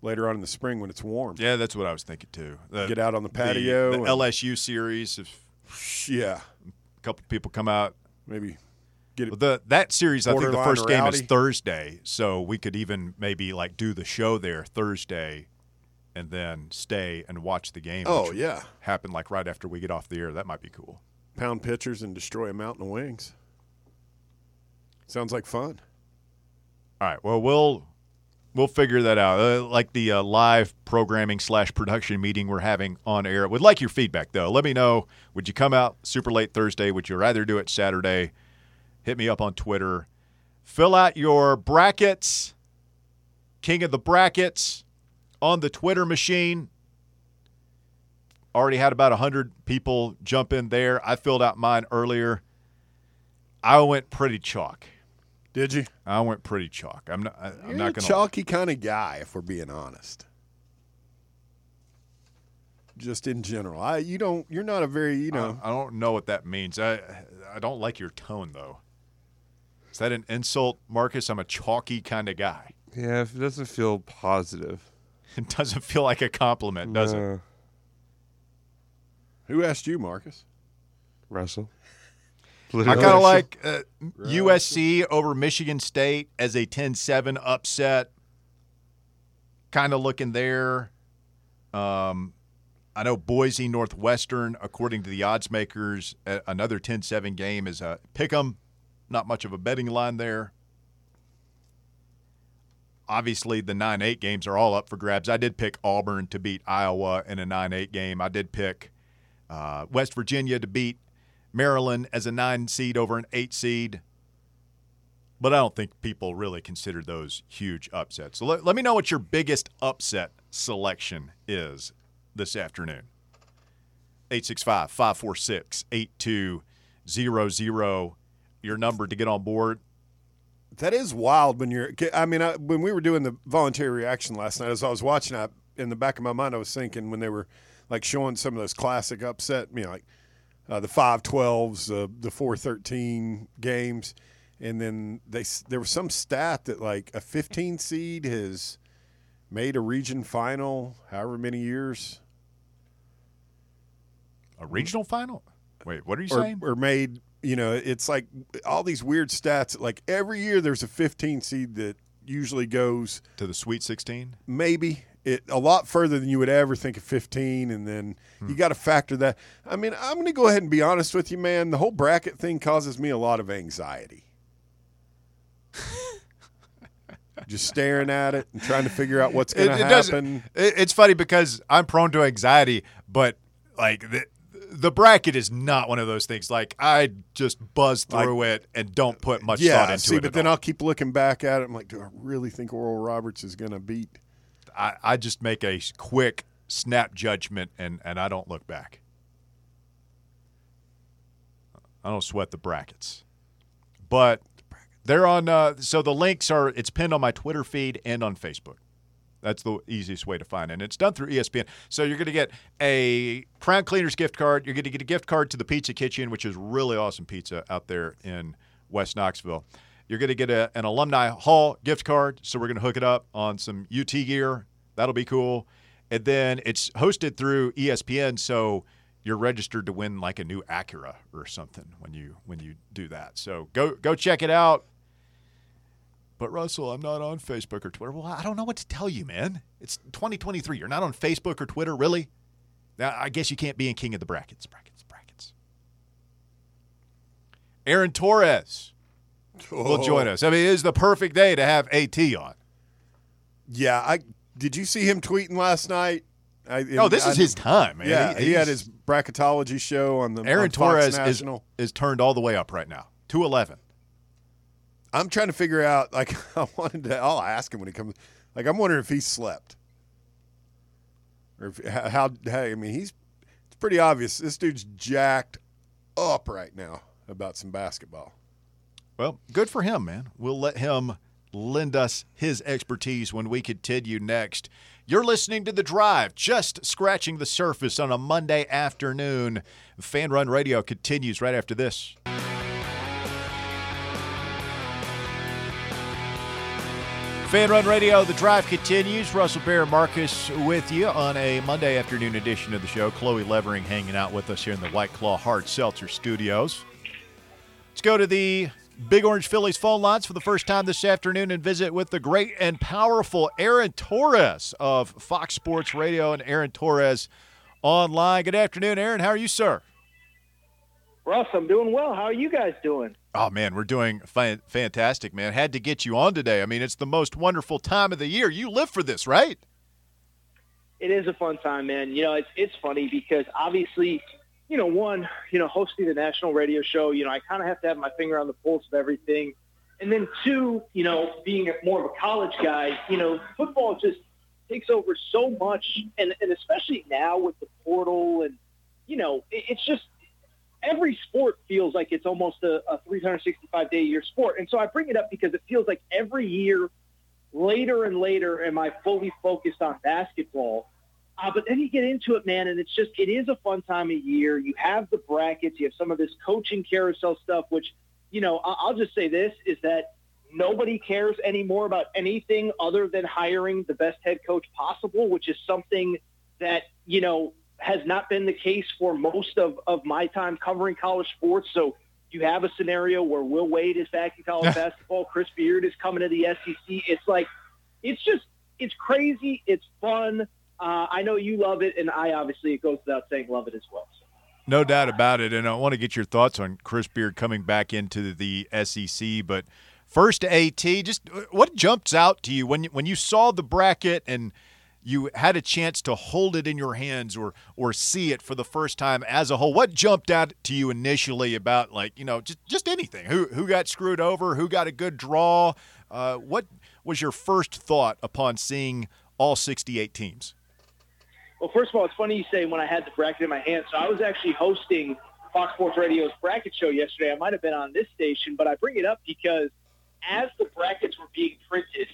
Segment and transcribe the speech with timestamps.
[0.02, 1.36] later on in the spring when it's warm.
[1.38, 2.58] Yeah, that's what I was thinking too.
[2.70, 3.92] The- Get out on the the- patio.
[3.92, 5.18] The, and- LSU series.
[5.18, 5.44] If
[6.08, 7.94] yeah, a couple people come out,
[8.26, 8.56] maybe
[9.16, 9.40] get Well, it.
[9.40, 11.20] the that series, I think the first game is.
[11.22, 15.46] Thursday, so we could even maybe like do the show there Thursday,
[16.14, 18.06] and then stay and watch the game.
[18.08, 20.32] Oh yeah, happen like right after we get off the air.
[20.32, 21.00] That might be cool.
[21.36, 23.32] pound pitchers and destroy a mountain of wings.
[25.06, 25.80] Sounds like fun.
[27.00, 27.22] All right.
[27.22, 27.86] Well, we'll
[28.56, 29.38] we'll figure that out.
[29.38, 33.46] Uh, like the uh, live programming slash production meeting we're having on air.
[33.46, 34.50] Would like your feedback though.
[34.50, 35.06] Let me know.
[35.34, 36.90] Would you come out super late Thursday?
[36.90, 38.32] Would you rather do it Saturday?
[39.02, 40.08] Hit me up on Twitter.
[40.64, 42.54] Fill out your brackets.
[43.62, 44.84] King of the brackets
[45.40, 46.68] on the Twitter machine.
[48.54, 51.06] Already had about 100 people jump in there.
[51.06, 52.42] I filled out mine earlier.
[53.62, 54.86] I went pretty chalk.
[55.56, 55.86] Did you?
[56.04, 57.08] I went pretty chalk.
[57.10, 57.34] I'm not.
[57.40, 58.06] I, I'm You're not a gonna.
[58.06, 60.26] chalky kind of guy, if we're being honest.
[62.98, 64.44] Just in general, I you don't.
[64.50, 65.58] You're not a very you know.
[65.62, 66.78] I, I don't know what that means.
[66.78, 67.00] I
[67.54, 68.80] I don't like your tone though.
[69.90, 71.30] Is that an insult, Marcus?
[71.30, 72.72] I'm a chalky kind of guy.
[72.94, 74.90] Yeah, if it doesn't feel positive.
[75.36, 77.40] It doesn't feel like a compliment, does it?
[79.48, 80.46] Who asked you, Marcus?
[81.28, 81.68] Russell.
[82.88, 83.80] I kind of like uh,
[84.20, 88.10] USC over Michigan State as a 10-7 upset.
[89.70, 90.90] Kind of looking there.
[91.72, 92.32] Um,
[92.94, 97.98] I know Boise Northwestern, according to the odds makers, a- another 10-7 game is a
[98.14, 98.56] pick 'em.
[99.10, 100.52] Not much of a betting line there.
[103.08, 105.28] Obviously, the 9 8 games are all up for grabs.
[105.28, 108.20] I did pick Auburn to beat Iowa in a 9 8 game.
[108.20, 108.90] I did pick
[109.48, 110.98] uh, West Virginia to beat
[111.56, 114.00] Maryland as a nine seed over an eight seed.
[115.40, 118.38] But I don't think people really consider those huge upsets.
[118.38, 121.92] So let, let me know what your biggest upset selection is
[122.34, 123.02] this afternoon.
[124.30, 128.12] 865 546 8200.
[128.62, 129.80] Your number to get on board.
[130.78, 131.92] That is wild when you're.
[132.12, 135.02] I mean, I, when we were doing the voluntary reaction last night, as I was
[135.02, 137.46] watching, I in the back of my mind, I was thinking when they were
[137.88, 140.04] like showing some of those classic upset, you know, like
[140.68, 144.14] uh, the five twelves, uh, the four thirteen games,
[144.60, 148.78] and then they there was some stat that like a fifteen seed has
[149.50, 152.20] made a region final, however many years,
[154.58, 155.42] A regional final?
[155.84, 156.58] Wait, what are you or, saying?
[156.62, 157.20] or made.
[157.42, 158.26] You know, it's like
[158.64, 159.78] all these weird stats.
[159.78, 164.34] Like every year, there's a 15 seed that usually goes To the Sweet 16?
[164.48, 168.46] maybe it a lot further than you would ever think of 15 and then you
[168.48, 168.54] hmm.
[168.54, 171.30] got to factor that i mean i'm going to go ahead and be honest with
[171.30, 174.24] you man the whole bracket thing causes me a lot of anxiety
[177.46, 180.92] just staring at it and trying to figure out what's going to happen it- it's
[180.92, 183.38] funny because I'm prone to anxiety, but
[183.76, 186.50] like the, the bracket is not one of those things.
[186.50, 190.22] Like I just buzz through it and don't put much thought Yeah, into see, it.
[190.22, 190.52] but at then all.
[190.52, 191.64] I'll keep looking back at it.
[191.66, 194.18] I'm like, do I really think Oral Roberts is going to beat?
[194.76, 199.00] I, I just make a quick snap judgment and, and I don't look back.
[202.04, 203.24] I don't sweat the brackets.
[204.08, 204.40] But
[205.04, 208.36] they're on uh, so the links are it's pinned on my Twitter feed and on
[208.36, 208.76] Facebook.
[209.42, 210.74] That's the easiest way to find it.
[210.74, 211.66] And it's done through ESPN.
[211.88, 214.66] So you're going to get a Crown Cleaners gift card.
[214.66, 217.26] You're going to get a gift card to the Pizza Kitchen, which is really awesome
[217.26, 218.56] pizza out there in
[218.90, 219.64] West Knoxville.
[220.08, 222.40] You're going to get a, an Alumni Hall gift card.
[222.42, 224.66] So we're going to hook it up on some UT gear.
[224.94, 225.66] That'll be cool.
[226.10, 228.38] And then it's hosted through ESPN.
[228.38, 228.84] So
[229.24, 233.08] you're registered to win like a new Acura or something when you when you do
[233.08, 233.38] that.
[233.38, 234.84] So go go check it out.
[236.38, 238.12] But Russell, I'm not on Facebook or Twitter.
[238.12, 239.62] Well, I don't know what to tell you, man.
[239.80, 240.78] It's 2023.
[240.78, 242.28] You're not on Facebook or Twitter, really?
[242.98, 244.66] Now, I guess you can't be in King of the Brackets.
[244.66, 245.54] Brackets, brackets.
[247.86, 248.92] Aaron Torres
[249.70, 250.04] will oh.
[250.04, 250.42] join us.
[250.42, 252.54] I mean, it is the perfect day to have AT on.
[253.68, 254.20] Yeah, I
[254.56, 254.76] did.
[254.76, 256.24] You see him tweeting last night?
[256.68, 258.08] I, Oh, this I- is his time, man.
[258.08, 261.64] Yeah, he, had his bracketology show on the Aaron on Torres is, National.
[261.78, 263.08] is turned all the way up right now.
[263.28, 263.78] 211.
[265.12, 266.12] I'm trying to figure out.
[266.12, 267.18] Like, I wanted to.
[267.18, 268.14] I'll ask him when he comes.
[268.54, 269.76] Like, I'm wondering if he slept,
[271.60, 272.30] or if, how, how.
[272.44, 273.12] Hey, I mean, he's.
[273.66, 274.38] It's pretty obvious.
[274.38, 275.58] This dude's jacked
[276.16, 278.32] up right now about some basketball.
[279.18, 280.28] Well, good for him, man.
[280.36, 281.16] We'll let him
[281.52, 284.68] lend us his expertise when we continue next.
[285.06, 289.62] You're listening to The Drive, just scratching the surface on a Monday afternoon.
[289.98, 292.14] Fan Run Radio continues right after this.
[297.46, 299.32] Fan Run Radio, The Drive continues.
[299.32, 303.12] Russell Bear Marcus with you on a Monday afternoon edition of the show.
[303.12, 306.84] Chloe Levering hanging out with us here in the White Claw Hard Seltzer Studios.
[307.92, 308.68] Let's go to the
[309.08, 312.18] Big Orange Phillies phone lines for the first time this afternoon and visit with the
[312.18, 317.28] great and powerful Aaron Torres of Fox Sports Radio and Aaron Torres
[317.82, 318.44] online.
[318.44, 319.20] Good afternoon, Aaron.
[319.20, 319.82] How are you, sir?
[321.26, 322.14] Russ, I'm doing well.
[322.14, 323.16] How are you guys doing?
[323.34, 325.52] Oh man, we're doing fa- fantastic, man.
[325.52, 326.62] Had to get you on today.
[326.62, 328.48] I mean, it's the most wonderful time of the year.
[328.48, 329.58] You live for this, right?
[331.00, 332.12] It is a fun time, man.
[332.12, 334.22] You know, it's it's funny because obviously,
[334.68, 337.68] you know, one, you know, hosting the national radio show, you know, I kind of
[337.68, 339.54] have to have my finger on the pulse of everything.
[340.00, 344.18] And then two, you know, being more of a college guy, you know, football just
[344.68, 348.54] takes over so much, and and especially now with the portal, and
[349.06, 350.02] you know, it, it's just
[350.82, 354.56] every sport feels like it's almost a, a 365 day a year sport.
[354.58, 356.90] And so I bring it up because it feels like every year,
[357.52, 360.88] later and later, am I fully focused on basketball.
[361.38, 363.82] Uh, but then you get into it, man, and it's just it is a fun
[363.82, 364.58] time of year.
[364.58, 367.94] You have the brackets, you have some of this coaching carousel stuff, which
[368.30, 370.14] you know I'll just say this is that
[370.52, 375.56] nobody cares anymore about anything other than hiring the best head coach possible, which is
[375.66, 376.16] something
[376.58, 380.94] that you know has not been the case for most of, of my time covering
[380.94, 381.68] college sports.
[381.74, 381.96] So
[382.30, 385.92] you have a scenario where Will Wade is back in college basketball, Chris Beard is
[386.00, 386.76] coming to the SEC.
[387.06, 387.48] It's like
[388.02, 388.44] it's just
[388.78, 390.46] it's crazy, it's fun.
[390.78, 393.74] Uh, I know you love it, and I obviously it goes without saying love it
[393.74, 394.06] as well.
[394.66, 395.52] No doubt about it.
[395.52, 399.46] And I want to get your thoughts on Chris Beard coming back into the SEC.
[399.46, 399.64] But
[400.06, 404.24] first, AT, just uh, what jumps out to you when when you saw the bracket
[404.26, 404.52] and
[405.04, 408.56] you had a chance to hold it in your hands or or see it for
[408.56, 409.72] the first time as a whole?
[409.72, 413.26] What jumped out to you initially about like you know just just anything?
[413.26, 414.56] Who who got screwed over?
[414.56, 415.74] Who got a good draw?
[416.10, 416.66] Uh, what
[417.04, 419.06] was your first thought upon seeing
[419.38, 420.54] all 68 teams?
[421.60, 423.60] Well, first of all, it's funny you say when I had the bracket in my
[423.60, 423.84] hand.
[423.90, 425.16] So I was actually hosting
[425.52, 427.32] Fox Sports Radio's bracket show yesterday.
[427.32, 429.70] I might have been on this station, but I bring it up because
[430.28, 432.08] as the brackets were being printed,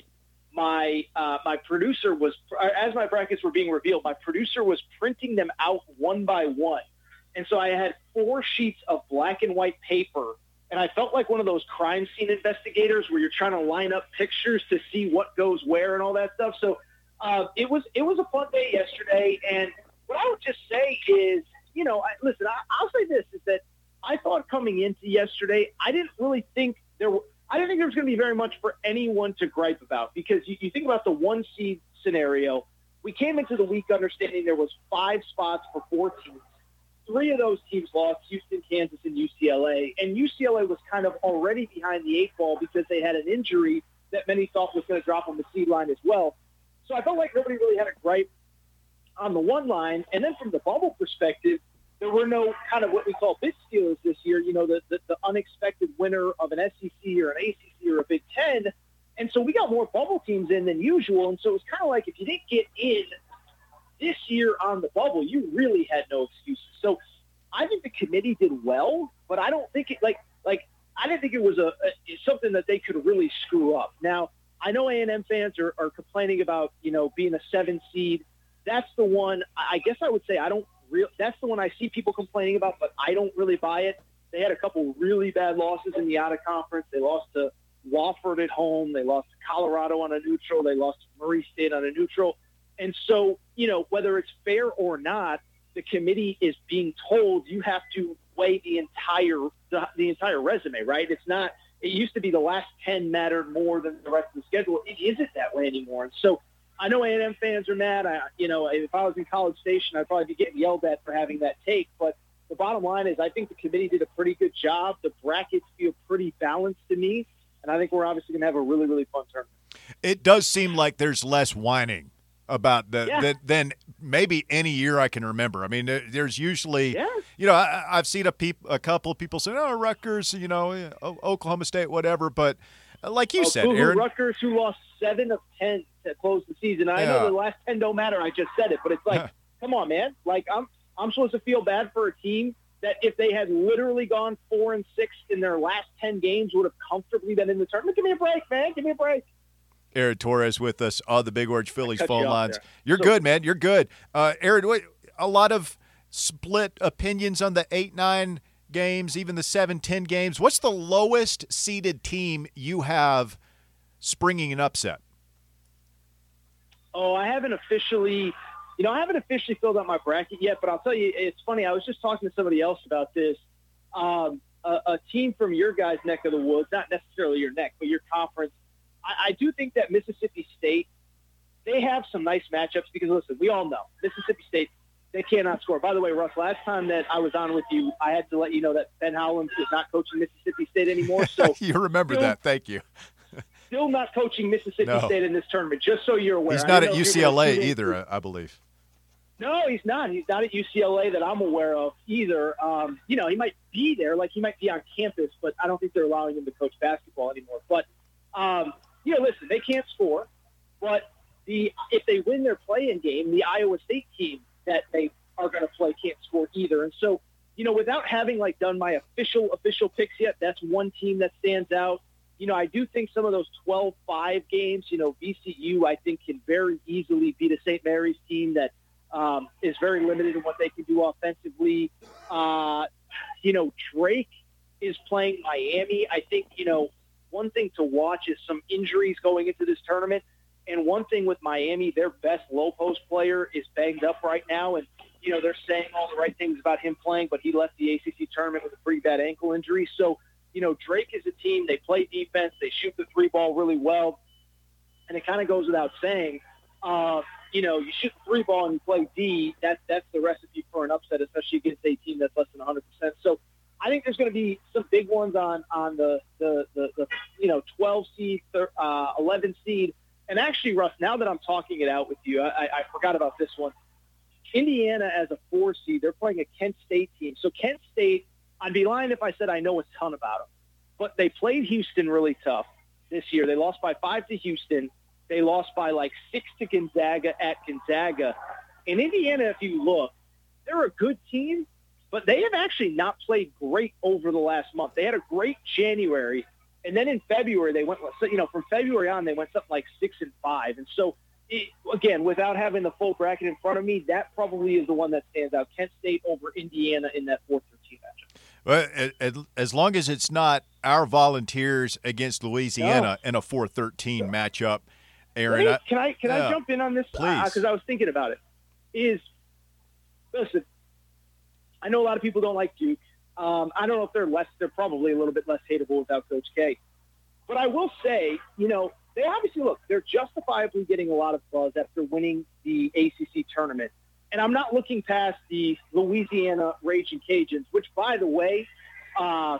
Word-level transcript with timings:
my 0.55 1.07
uh, 1.17 1.39
my 1.45 1.57
producer 1.57 2.15
was 2.15 2.35
as 2.77 2.95
my 2.95 3.07
brackets 3.07 3.43
were 3.43 3.51
being 3.51 3.71
revealed, 3.71 4.05
my 4.05 4.13
producer 4.13 4.63
was 4.63 4.83
printing 4.99 5.35
them 5.35 5.51
out 5.59 5.81
one 5.97 6.25
by 6.25 6.45
one, 6.45 6.83
and 7.35 7.47
so 7.49 7.59
I 7.59 7.71
had 7.71 7.95
four 8.13 8.43
sheets 8.43 8.81
of 8.87 9.03
black 9.09 9.43
and 9.43 9.55
white 9.55 9.81
paper. 9.81 10.35
And 10.71 10.81
I 10.81 10.89
felt 10.89 11.13
like 11.13 11.29
one 11.29 11.39
of 11.39 11.45
those 11.45 11.65
crime 11.69 12.09
scene 12.17 12.31
investigators 12.31 13.11
where 13.11 13.21
you're 13.21 13.31
trying 13.37 13.53
to 13.53 13.61
line 13.61 13.93
up 13.93 14.05
pictures 14.17 14.63
to 14.71 14.79
see 14.91 15.11
what 15.11 15.37
goes 15.37 15.63
where 15.67 15.93
and 15.93 16.03
all 16.03 16.15
that 16.15 16.31
stuff. 16.35 16.55
So 16.63 16.79
uh, 17.23 17.47
it 17.57 17.71
was 17.71 17.85
it 17.95 18.03
was 18.03 18.19
a 18.19 18.25
fun 18.25 18.49
day 18.53 18.71
yesterday, 18.73 19.39
and 19.49 19.71
what 20.07 20.19
I 20.19 20.29
would 20.29 20.41
just 20.45 20.59
say 20.69 20.99
is, 21.07 21.45
you 21.73 21.85
know, 21.85 22.01
I, 22.01 22.11
listen, 22.21 22.47
I, 22.47 22.59
I'll 22.71 22.91
say 22.91 23.05
this 23.07 23.25
is 23.33 23.41
that 23.47 23.61
I 24.03 24.17
thought 24.17 24.49
coming 24.49 24.81
into 24.83 25.09
yesterday, 25.09 25.73
I 25.81 25.93
didn't 25.93 26.11
really 26.19 26.45
think 26.55 26.77
there 26.99 27.11
were. 27.11 27.21
I 27.49 27.57
didn't 27.57 27.69
think 27.69 27.81
there 27.81 27.87
was 27.87 27.95
going 27.95 28.07
to 28.07 28.11
be 28.11 28.17
very 28.17 28.35
much 28.35 28.55
for 28.63 28.77
anyone 28.83 29.35
to 29.35 29.47
gripe 29.47 29.83
about 29.83 30.15
because 30.15 30.41
you, 30.49 30.57
you 30.61 30.71
think 30.71 30.87
about 30.87 31.05
the 31.05 31.11
one 31.11 31.45
seed 31.57 31.81
scenario. 32.03 32.67
We 33.03 33.13
came 33.13 33.39
into 33.39 33.57
the 33.57 33.65
week 33.65 33.85
understanding 33.93 34.45
there 34.45 34.57
was 34.57 34.71
five 34.91 35.21
spots 35.31 35.65
for 35.73 35.83
four 35.91 36.11
teams. 36.25 36.41
Three 37.07 37.31
of 37.31 37.39
those 37.39 37.59
teams 37.71 37.89
lost: 37.95 38.21
Houston, 38.31 38.63
Kansas, 38.69 38.99
and 39.05 39.17
UCLA. 39.17 39.95
And 39.99 40.17
UCLA 40.17 40.67
was 40.67 40.79
kind 40.91 41.07
of 41.07 41.15
already 41.23 41.69
behind 41.73 42.05
the 42.05 42.19
eight 42.19 42.33
ball 42.37 42.59
because 42.59 42.85
they 42.89 43.01
had 43.01 43.15
an 43.15 43.29
injury 43.29 43.85
that 44.11 44.27
many 44.27 44.47
thought 44.53 44.75
was 44.75 44.85
going 44.89 45.01
to 45.01 45.05
drop 45.05 45.29
on 45.29 45.37
the 45.37 45.45
seed 45.55 45.69
line 45.69 45.91
as 45.91 45.99
well. 46.03 46.35
So 46.93 46.99
I 46.99 47.03
felt 47.03 47.17
like 47.17 47.35
nobody 47.35 47.57
really 47.57 47.79
had 47.79 47.87
a 47.87 47.99
gripe 48.03 48.31
on 49.17 49.33
the 49.33 49.41
one 49.41 49.67
line. 49.67 50.05
And 50.13 50.23
then 50.23 50.37
from 50.39 50.51
the 50.51 50.59
bubble 50.59 50.95
perspective, 51.01 51.59
there 52.01 52.11
were 52.11 52.27
no 52.27 52.53
kind 52.71 52.85
of 52.85 52.93
what 52.93 53.07
we 53.07 53.15
call 53.15 53.39
bid 53.41 53.55
stealers 53.67 53.97
this 54.05 54.19
year. 54.25 54.41
You 54.41 54.53
know, 54.53 54.67
the, 54.67 54.83
the 54.91 54.99
the 55.09 55.17
unexpected 55.25 55.89
winner 55.97 56.33
of 56.39 56.53
an 56.53 56.59
SEC 56.59 57.17
or 57.17 57.31
an 57.31 57.37
ACC 57.39 57.91
or 57.91 58.01
a 58.01 58.05
Big 58.05 58.23
Ten, 58.35 58.65
and 59.17 59.31
so 59.33 59.41
we 59.41 59.55
got 59.55 59.71
more 59.71 59.87
bubble 59.87 60.23
teams 60.27 60.51
in 60.51 60.67
than 60.67 60.83
usual. 60.83 61.31
And 61.31 61.39
so 61.41 61.51
it 61.51 61.53
was 61.55 61.63
kind 61.71 61.83
of 61.83 61.89
like 61.89 62.09
if 62.09 62.21
you 62.21 62.27
didn't 62.27 62.49
get 62.51 62.67
in 62.77 63.05
this 63.99 64.17
year 64.29 64.57
on 64.61 64.83
the 64.83 64.89
bubble, 64.89 65.25
you 65.25 65.49
really 65.55 65.89
had 65.91 66.05
no 66.11 66.25
excuses. 66.25 66.65
So 66.83 66.99
I 67.55 67.67
think 67.69 67.85
the 67.85 67.91
committee 67.91 68.37
did 68.39 68.63
well, 68.63 69.15
but 69.29 69.39
I 69.39 69.49
don't 69.49 69.71
think 69.73 69.91
it 69.91 69.99
like 70.03 70.19
like 70.45 70.69
I 71.03 71.07
didn't 71.07 71.23
think 71.23 71.33
it 71.33 71.43
was 71.43 71.57
a, 71.57 71.69
a 71.69 72.19
something 72.27 72.53
that 72.53 72.67
they 72.67 72.81
could 72.81 73.03
really 73.07 73.33
screw 73.47 73.77
up. 73.77 73.95
Now 74.03 74.29
I 74.63 74.73
know 74.73 74.89
A 74.89 75.03
and 75.03 75.11
M 75.11 75.25
fans 75.29 75.59
are, 75.59 75.75
are 75.79 75.91
complaining 75.91 76.41
about 76.41 76.73
you 76.83 76.93
know 76.93 77.13
being 77.17 77.35
a 77.35 77.41
seven 77.51 77.81
seed. 77.93 78.25
That's 78.65 78.89
the 78.97 79.05
one. 79.05 79.43
I 79.57 79.79
guess 79.79 79.97
I 80.03 80.09
would 80.09 80.23
say 80.29 80.39
I 80.39 80.49
don't 80.49 80.67
real. 80.91 81.09
That's 81.19 81.37
the 81.41 81.47
one 81.47 81.59
I 81.59 81.71
see 81.79 81.89
people 81.89 82.13
complaining 82.13 82.57
about, 82.57 82.77
but 82.79 82.93
I 83.05 83.15
don't 83.15 83.33
really 83.37 83.57
buy 83.57 83.83
it. 83.83 84.01
They 84.33 84.41
had 84.41 84.53
a 84.53 84.57
couple 84.57 84.95
really 84.99 85.31
bad 85.31 85.57
losses 85.57 85.95
in 85.97 86.07
the 86.07 86.19
out 86.19 86.33
of 86.33 86.39
conference. 86.47 86.87
They 86.93 87.01
lost 87.01 87.33
to 87.35 87.51
Wofford 87.91 88.43
at 88.43 88.51
home. 88.51 88.93
They 88.93 89.03
lost 89.03 89.29
to 89.31 89.37
Colorado 89.47 90.01
on 90.01 90.13
a 90.13 90.21
neutral. 90.21 90.63
They 90.63 90.75
lost 90.75 90.99
to 91.01 91.07
Murray 91.25 91.47
State 91.53 91.73
on 91.73 91.85
a 91.85 91.91
neutral. 91.91 92.39
And 92.79 92.95
so, 93.07 93.39
you 93.57 93.69
know, 93.69 93.87
whether 93.91 94.19
it's 94.19 94.31
fair 94.45 94.71
or 94.71 94.97
not, 94.97 95.41
the 95.75 95.83
committee 95.83 96.39
is 96.41 96.55
being 96.69 96.95
told 97.09 97.47
you 97.47 97.61
have 97.63 97.83
to 97.95 98.17
weigh 98.37 98.61
the 98.65 98.79
entire 98.79 99.49
the, 99.71 99.89
the 99.97 100.09
entire 100.09 100.41
resume, 100.41 100.83
right? 100.83 101.11
It's 101.11 101.27
not. 101.27 101.53
It 101.83 101.89
used 101.93 102.15
to 102.15 102.21
be 102.21 102.31
the 102.31 102.39
last 102.41 102.69
ten 102.85 103.11
mattered 103.11 103.53
more 103.53 103.81
than 103.81 103.97
the 104.05 104.11
rest 104.11 104.29
of 104.35 104.43
the 104.43 104.47
schedule. 104.47 104.83
It 104.87 105.01
isn't 105.03 105.29
that 105.35 105.55
way 105.55 105.67
anymore. 105.67 106.05
And 106.05 106.13
so, 106.21 106.41
I 106.81 106.89
know 106.89 107.05
A&M 107.05 107.37
fans 107.41 107.69
are 107.69 107.75
mad. 107.75 108.07
I, 108.07 108.21
you 108.39 108.49
know, 108.49 108.69
if 108.69 108.95
I 108.95 109.05
was 109.05 109.15
in 109.17 109.25
College 109.25 109.59
Station, 109.61 109.97
I'd 109.99 110.09
probably 110.09 110.25
be 110.27 110.35
getting 110.35 110.59
yelled 110.59 110.85
at 110.85 111.05
for 111.05 111.13
having 111.13 111.41
that 111.41 111.57
take. 111.67 111.89
But 111.99 112.17
the 112.49 112.57
bottom 112.57 112.83
line 112.83 113.07
is, 113.07 113.19
I 113.21 113.29
think 113.29 113.49
the 113.49 113.55
committee 113.57 113.89
did 113.89 114.03
a 114.03 114.07
pretty 114.17 114.35
good 114.35 114.53
job. 114.55 114.97
The 115.03 115.13
brackets 115.23 115.67
feel 115.79 115.95
pretty 116.09 116.33
balanced 116.41 116.81
to 116.89 116.97
me, 116.97 117.27
and 117.63 117.71
I 117.71 117.79
think 117.79 117.93
we're 117.93 118.07
obviously 118.07 118.33
going 118.33 118.41
to 118.41 118.47
have 118.47 118.57
a 118.57 118.61
really, 118.61 118.87
really 118.87 119.07
fun 119.13 119.25
tournament. 119.33 119.57
It 120.03 120.23
does 120.23 120.47
seem 120.49 120.75
like 120.75 120.97
there's 120.99 121.25
less 121.25 121.55
whining 121.55 122.11
about 122.49 122.91
the, 122.91 123.07
Yeah. 123.09 123.21
the 123.21 123.35
than 123.45 123.73
maybe 124.01 124.45
any 124.51 124.71
year 124.71 124.99
I 124.99 125.09
can 125.09 125.25
remember. 125.25 125.65
I 125.65 125.69
mean, 125.69 125.87
there's 125.87 126.39
usually, 126.39 126.95
Yeah. 126.95 127.07
You 127.43 127.49
know, 127.49 127.55
I, 127.55 127.83
I've 127.91 128.07
seen 128.07 128.29
a 128.29 128.31
peop, 128.31 128.57
a 128.69 128.79
couple 128.79 129.11
of 129.11 129.19
people 129.19 129.41
say, 129.41 129.51
"Oh, 129.53 129.73
Rutgers," 129.77 130.33
you 130.33 130.47
know, 130.47 130.91
Oklahoma 131.03 131.65
State, 131.65 131.91
whatever. 131.91 132.31
But 132.31 132.57
uh, 133.03 133.11
like 133.11 133.35
you 133.35 133.41
Oh, 133.41 133.49
said, 133.49 133.67
Aaron, 133.67 133.99
Rutgers, 133.99 134.37
who 134.41 134.57
lost 134.57 134.79
seven 135.01 135.33
of 135.33 135.41
ten 135.59 135.85
to 136.07 136.15
close 136.15 136.45
the 136.49 136.55
season. 136.61 136.89
I 136.89 137.01
Yeah. 137.01 137.07
know 137.15 137.25
the 137.27 137.33
last 137.33 137.57
ten 137.67 137.81
don't 137.81 137.97
matter. 137.97 138.23
I 138.23 138.31
just 138.31 138.51
said 138.57 138.71
it, 138.71 138.79
but 138.85 138.93
it's 138.93 139.05
like, 139.05 139.29
come 139.61 139.75
on, 139.75 139.89
man. 139.89 140.15
Like 140.25 140.47
I'm, 140.55 140.69
I'm 140.97 141.11
supposed 141.11 141.33
to 141.33 141.41
feel 141.41 141.63
bad 141.63 141.91
for 141.93 142.07
a 142.07 142.13
team 142.21 142.55
that 142.81 142.97
if 143.03 143.17
they 143.17 143.33
had 143.33 143.51
literally 143.51 144.07
gone 144.07 144.39
four 144.49 144.75
and 144.75 144.85
six 144.95 145.13
in 145.29 145.41
their 145.41 145.59
last 145.59 145.89
ten 146.01 146.21
games, 146.21 146.53
would 146.55 146.65
have 146.67 146.75
comfortably 146.93 147.35
been 147.35 147.51
in 147.51 147.59
the 147.59 147.67
tournament. 147.67 147.97
Give 147.97 148.05
me 148.05 148.13
a 148.13 148.17
break, 148.17 148.45
man. 148.53 148.73
Give 148.73 148.85
me 148.85 148.93
a 148.93 148.95
break. 148.95 149.25
Aaron 149.97 150.17
Torres 150.17 150.61
with 150.61 150.81
us 150.81 151.03
on 151.09 151.25
the 151.25 151.33
Big 151.33 151.51
Orange 151.51 151.71
Phillies 151.71 152.01
phone 152.03 152.23
you 152.23 152.29
lines. 152.29 152.53
there. 152.57 152.63
You're 152.85 152.99
So- 152.99 153.05
good, 153.05 153.23
man. 153.25 153.43
You're 153.43 153.57
good. 153.57 153.89
Uh, 154.15 154.35
Aaron, 154.41 154.67
wait, 154.69 154.85
a 155.19 155.27
lot 155.27 155.51
of 155.51 155.77
split 156.13 156.79
opinions 156.81 157.43
on 157.43 157.55
the 157.55 157.67
eight 157.73 157.97
nine 157.97 158.41
games, 158.71 159.17
even 159.17 159.35
the 159.35 159.43
seven 159.43 159.81
ten 159.81 160.05
games. 160.05 160.39
What's 160.39 160.61
the 160.61 160.71
lowest 160.71 161.51
seeded 161.51 162.05
team 162.05 162.47
you 162.55 162.83
have 162.83 163.37
springing 163.99 164.53
an 164.53 164.61
upset? 164.61 165.01
Oh, 166.95 167.15
I 167.15 167.27
haven't 167.27 167.55
officially, 167.55 168.33
you 168.79 168.85
know, 168.85 168.93
I 168.93 169.01
haven't 169.01 169.17
officially 169.17 169.57
filled 169.61 169.79
out 169.79 169.87
my 169.87 169.99
bracket 170.05 170.39
yet, 170.43 170.59
but 170.61 170.69
I'll 170.69 170.81
tell 170.81 170.95
you, 170.95 171.11
it's 171.17 171.41
funny. 171.47 171.65
I 171.65 171.73
was 171.73 171.85
just 171.87 172.03
talking 172.03 172.29
to 172.29 172.35
somebody 172.35 172.61
else 172.61 172.81
about 172.85 173.15
this. 173.15 173.39
Um, 173.95 174.43
a, 174.65 174.79
a 174.87 174.99
team 175.11 175.35
from 175.37 175.55
your 175.55 175.73
guys' 175.73 175.99
neck 176.05 176.25
of 176.27 176.33
the 176.33 176.39
woods, 176.39 176.69
not 176.71 176.91
necessarily 176.91 177.39
your 177.39 177.53
neck, 177.53 177.75
but 177.79 177.89
your 177.89 178.01
conference. 178.13 178.53
I, 179.03 179.29
I 179.29 179.33
do 179.33 179.51
think 179.53 179.75
that 179.75 179.91
Mississippi 179.91 180.47
State, 180.59 180.89
they 181.65 181.81
have 181.81 182.05
some 182.13 182.23
nice 182.23 182.45
matchups 182.53 182.93
because 182.93 183.09
listen, 183.09 183.39
we 183.41 183.49
all 183.49 183.69
know 183.69 183.87
Mississippi 184.03 184.45
State, 184.47 184.69
they 185.13 185.23
cannot 185.23 185.61
score. 185.63 185.79
By 185.79 185.95
the 185.95 186.01
way, 186.01 186.11
Russ, 186.11 186.33
last 186.37 186.59
time 186.65 186.89
that 186.89 187.05
I 187.11 187.19
was 187.19 187.35
on 187.35 187.55
with 187.55 187.65
you, 187.71 187.93
I 188.01 188.13
had 188.13 188.29
to 188.31 188.39
let 188.39 188.53
you 188.53 188.61
know 188.61 188.73
that 188.75 188.91
Ben 189.01 189.15
Howland 189.15 189.51
is 189.59 189.67
not 189.71 189.91
coaching 189.93 190.21
Mississippi 190.21 190.67
State 190.71 190.89
anymore. 190.89 191.27
So 191.27 191.55
you 191.61 191.75
remember 191.75 192.15
Still- 192.15 192.23
that? 192.23 192.41
Thank 192.41 192.69
you. 192.69 192.81
still 193.67 193.89
not 193.89 194.15
coaching 194.15 194.51
Mississippi 194.51 194.85
No. 194.85 195.01
State 195.01 195.23
in 195.23 195.33
this 195.33 195.45
tournament, 195.51 195.83
just 195.83 196.05
so 196.07 196.17
you're 196.17 196.39
aware. 196.39 196.57
He's 196.57 196.65
not 196.65 196.83
at 196.83 196.93
didn't 196.93 196.97
know 196.97 197.01
if 197.03 197.17
you 197.17 197.23
were 197.23 197.29
UCLA 197.33 197.63
either, 197.63 198.07
I 198.11 198.19
believe. 198.19 198.59
No, 199.39 199.67
he's 199.69 199.81
not. 199.85 200.11
He's 200.11 200.25
not 200.29 200.45
at 200.45 200.53
UCLA 200.53 201.13
that 201.13 201.23
I'm 201.23 201.41
aware 201.41 201.75
of 201.75 201.95
either. 202.07 202.55
Um, 202.63 203.01
you 203.09 203.17
know, 203.17 203.27
he 203.29 203.35
might 203.35 203.55
be 203.73 203.97
there, 203.97 204.15
like 204.15 204.31
he 204.33 204.41
might 204.41 204.59
be 204.61 204.71
on 204.71 204.83
campus, 204.97 205.31
but 205.41 205.55
I 205.63 205.67
don't 205.67 205.79
think 205.81 205.95
they're 205.95 206.05
allowing 206.05 206.37
him 206.37 206.45
to 206.45 206.53
coach 206.53 206.75
basketball 206.81 207.33
anymore. 207.33 207.61
But 207.69 207.87
um, 208.35 208.73
you 209.05 209.15
know, 209.17 209.21
listen, 209.23 209.49
they 209.49 209.59
can't 209.59 209.85
score, 209.95 210.29
but 210.81 211.11
the 211.47 211.73
if 211.91 212.07
they 212.07 212.21
win 212.21 212.45
their 212.45 212.55
play-in 212.55 213.01
game, 213.01 213.33
the 213.33 213.43
Iowa 213.45 213.79
State 213.85 214.07
team 214.17 214.41
that 214.67 214.85
they 214.93 215.11
are 215.39 215.49
going 215.49 215.63
to 215.63 215.73
play 215.77 215.95
can't 216.03 216.17
score 216.27 216.49
either. 216.55 216.85
And 216.85 216.93
so, 216.99 217.21
you 217.57 217.65
know, 217.65 217.73
without 217.73 218.07
having 218.07 218.39
like 218.39 218.59
done 218.59 218.79
my 218.79 218.93
official 218.93 219.53
official 219.53 219.89
picks 219.89 220.15
yet, 220.19 220.37
that's 220.41 220.61
one 220.63 220.93
team 221.01 221.19
that 221.19 221.33
stands 221.39 221.73
out. 221.73 222.03
You 222.39 222.47
know, 222.47 222.55
I 222.55 222.67
do 222.67 222.87
think 222.87 223.11
some 223.15 223.25
of 223.25 223.33
those 223.33 223.49
12-5 223.67 224.43
games, 224.51 224.87
you 224.89 224.99
know, 224.99 225.15
VCU, 225.23 225.87
I 225.87 225.97
think 225.97 226.21
can 226.27 226.41
very 226.47 226.81
easily 226.87 227.37
beat 227.39 227.53
a 227.53 227.59
St. 227.65 227.85
Mary's 227.85 228.17
team 228.29 228.55
that 228.55 228.73
um, 229.13 229.49
is 229.61 229.77
very 229.81 230.05
limited 230.05 230.35
in 230.37 230.43
what 230.43 230.57
they 230.59 230.69
can 230.69 230.85
do 230.85 231.05
offensively. 231.05 231.91
Uh, 232.31 232.87
you 233.43 233.53
know, 233.53 233.73
Drake 233.95 234.31
is 234.81 234.97
playing 235.09 235.43
Miami. 235.43 236.09
I 236.11 236.25
think, 236.29 236.47
you 236.57 236.65
know, 236.65 236.89
one 237.31 237.51
thing 237.51 237.71
to 237.77 237.83
watch 237.83 238.29
is 238.29 238.39
some 238.47 238.63
injuries 238.69 239.19
going 239.23 239.47
into 239.47 239.65
this 239.65 239.79
tournament. 239.87 240.25
And 240.69 240.87
one 240.87 241.05
thing 241.07 241.27
with 241.27 241.39
Miami, 241.43 241.91
their 241.91 242.11
best 242.11 242.45
low 242.51 242.73
post 242.73 243.01
player 243.09 243.49
is 243.53 243.65
banged 243.75 244.05
up 244.05 244.23
right 244.23 244.45
now. 244.49 244.77
And, 244.77 244.87
you 245.21 245.33
know, 245.33 245.41
they're 245.41 245.57
saying 245.67 245.87
all 245.95 246.09
the 246.09 246.17
right 246.17 246.37
things 246.37 246.59
about 246.61 246.81
him 246.81 246.97
playing, 247.03 247.29
but 247.31 247.41
he 247.41 247.53
left 247.53 247.77
the 247.79 247.95
ACC 247.95 248.29
tournament 248.33 248.65
with 248.65 248.73
a 248.73 248.77
pretty 248.85 249.01
bad 249.01 249.21
ankle 249.21 249.53
injury. 249.53 249.89
So, 249.97 250.19
you 250.53 250.61
know, 250.61 250.77
Drake 250.87 251.11
is 251.13 251.27
a 251.27 251.33
team. 251.43 251.67
They 251.67 251.79
play 251.79 252.09
defense. 252.11 252.55
They 252.61 252.71
shoot 252.71 252.95
the 252.97 253.07
three 253.13 253.29
ball 253.29 253.55
really 253.55 253.77
well. 253.77 254.21
And 255.09 255.19
it 255.19 255.27
kind 255.27 255.41
of 255.41 255.49
goes 255.49 255.67
without 255.67 255.91
saying, 256.01 256.41
uh, 256.83 257.23
you 257.53 257.63
know, 257.63 257.79
you 257.79 257.93
shoot 258.01 258.13
the 258.19 258.31
three 258.31 258.43
ball 258.43 258.67
and 258.67 258.75
you 258.75 258.81
play 258.81 259.09
D. 259.15 259.55
That's 259.61 259.81
that's 259.89 260.07
the 260.13 260.21
recipe 260.21 260.65
for 260.73 260.85
an 260.85 260.91
upset, 260.91 261.21
especially 261.21 261.59
against 261.59 261.85
a 261.85 261.97
team 261.97 262.19
that's 262.19 262.37
less 262.37 262.47
than 262.53 262.61
100 262.61 262.83
percent. 262.89 263.15
So, 263.23 263.39
I 263.83 263.89
think 263.89 264.05
there's 264.05 264.17
going 264.17 264.31
to 264.31 264.35
be 264.35 264.61
some 264.73 264.85
big 264.91 265.09
ones 265.09 265.35
on 265.35 265.65
on 265.71 265.97
the 265.97 266.21
the 266.39 266.67
the, 266.75 266.91
the 266.97 267.07
you 267.39 267.49
know 267.49 267.63
12 267.77 268.07
seed, 268.17 268.43
uh, 268.55 269.13
11 269.19 269.55
seed, 269.65 269.95
and 270.33 270.39
actually, 270.39 270.75
Russ. 270.75 270.93
Now 270.99 271.19
that 271.19 271.29
I'm 271.29 271.41
talking 271.41 271.83
it 271.83 271.91
out 271.91 272.09
with 272.09 272.17
you, 272.25 272.41
I, 272.41 272.63
I 272.63 272.83
forgot 272.91 273.17
about 273.17 273.37
this 273.37 273.51
one. 273.59 273.73
Indiana 274.55 275.11
as 275.15 275.31
a 275.31 275.37
four 275.51 275.75
seed, 275.85 276.01
they're 276.01 276.15
playing 276.15 276.41
a 276.41 276.47
Kent 276.59 276.75
State 276.87 277.11
team. 277.21 277.35
So 277.39 277.51
Kent 277.51 277.81
State, 277.93 278.27
I'd 278.59 278.73
be 278.73 278.87
lying 278.87 279.11
if 279.11 279.23
I 279.23 279.33
said 279.33 279.51
I 279.51 279.61
know 279.61 279.79
a 279.81 279.85
ton 279.99 280.15
about 280.15 280.39
them, 280.39 280.49
but 280.99 281.19
they 281.19 281.29
played 281.29 281.65
Houston 281.65 282.09
really 282.09 282.35
tough 282.43 282.65
this 283.11 283.25
year. 283.31 283.47
They 283.47 283.57
lost 283.57 283.83
by 283.83 283.93
five 283.93 284.27
to 284.29 284.37
Houston. 284.39 284.89
They 285.29 285.43
lost 285.43 285.69
by 285.77 285.91
like 285.91 286.13
six 286.31 286.47
to 286.61 286.65
Gonzaga 286.65 287.35
at 287.39 287.59
Gonzaga. 287.67 288.35
In 288.87 289.01
Indiana, 289.01 289.45
if 289.45 289.57
you 289.61 289.85
look, 289.85 290.13
they're 290.65 290.85
a 290.87 290.91
good 290.93 291.19
team, 291.31 291.67
but 292.11 292.25
they 292.25 292.41
have 292.41 292.55
actually 292.55 292.93
not 292.93 293.17
played 293.27 293.53
great 293.61 293.93
over 294.03 294.33
the 294.33 294.39
last 294.39 294.75
month. 294.75 294.95
They 294.95 295.05
had 295.05 295.15
a 295.15 295.23
great 295.29 295.59
January, 295.77 296.47
and 296.85 296.97
then 296.97 297.09
in 297.09 297.21
February 297.29 297.73
they 297.73 297.85
went. 297.85 298.01
You 298.23 298.37
know, 298.37 298.47
from 298.47 298.65
February 298.71 299.09
on 299.09 299.25
they 299.25 299.35
went 299.35 299.51
something 299.53 299.71
like 299.71 299.85
six 300.01 300.17
and 300.21 300.33
five, 300.43 300.79
and 300.79 300.87
so. 300.97 301.17
It, 301.55 301.69
again, 301.93 302.25
without 302.25 302.57
having 302.57 302.83
the 302.83 302.93
full 302.93 303.13
bracket 303.13 303.47
in 303.47 303.57
front 303.61 303.77
of 303.77 303.85
me, 303.85 304.07
that 304.09 304.35
probably 304.35 304.77
is 304.77 304.87
the 304.87 304.95
one 304.95 305.11
that 305.11 305.25
stands 305.33 305.53
out. 305.53 305.69
Kent 305.77 305.91
State 305.99 306.23
over 306.25 306.47
Indiana 306.57 307.09
in 307.15 307.27
that 307.27 307.41
4-13 307.51 307.61
matchup. 308.01 308.33
Well, 308.65 309.43
as 309.55 309.75
long 309.75 309.95
as 309.95 310.09
it's 310.09 310.31
not 310.31 310.65
our 310.83 311.05
volunteers 311.05 311.99
against 312.05 312.43
Louisiana 312.43 313.19
in 313.23 313.35
a 313.35 313.43
4-13 313.43 314.31
matchup, 314.31 314.81
Aaron. 315.37 315.67
Wait, 315.67 315.73
I- 315.73 315.79
can 315.89 315.99
I 315.99 316.13
can 316.15 316.31
yeah. 316.31 316.49
I 316.49 316.51
jump 316.51 316.71
in 316.71 316.81
on 316.81 316.95
this? 316.95 317.07
Please. 317.13 317.25
Uh, 317.27 317.45
because 317.45 317.65
I 317.65 317.73
was 317.73 317.81
thinking 317.87 318.09
about 318.09 318.31
it. 318.31 318.39
Is 318.95 319.21
listen, 320.33 320.65
I 321.83 321.89
know 321.89 322.03
a 322.03 322.05
lot 322.05 322.17
of 322.17 322.23
people 322.23 322.41
don't 322.41 322.55
like 322.55 322.77
Duke. 322.77 322.99
Um, 323.37 323.73
I 323.75 323.87
don't 323.87 323.97
know 323.99 324.05
if 324.05 324.13
they're 324.13 324.27
less. 324.27 324.47
They're 324.59 324.69
probably 324.69 325.13
a 325.13 325.19
little 325.19 325.33
bit 325.33 325.49
less 325.49 325.61
hateable 325.71 326.01
without 326.01 326.29
Coach 326.29 326.47
K. 326.55 326.79
But 327.49 327.57
I 327.57 327.67
will 327.67 327.91
say, 328.03 328.39
you 328.57 328.69
know, 328.69 328.93
they 329.15 329.25
obviously 329.25 329.63
look. 329.63 329.81
They're 329.89 330.01
justifiably 330.03 330.85
getting 330.85 331.11
a 331.11 331.15
lot 331.15 331.35
of 331.35 331.41
buzz 331.51 331.73
after 331.77 332.03
winning 332.03 332.45
the 332.65 332.91
ACC 332.95 333.47
tournament. 333.55 333.91
And 334.31 334.41
I'm 334.41 334.53
not 334.53 334.73
looking 334.73 335.03
past 335.03 335.39
the 335.51 335.77
Louisiana 335.93 336.75
Raging 336.83 337.21
Cajuns, 337.29 337.67
which, 337.71 337.87
by 337.95 338.17
the 338.17 338.27
way, 338.27 338.67
uh, 339.19 339.59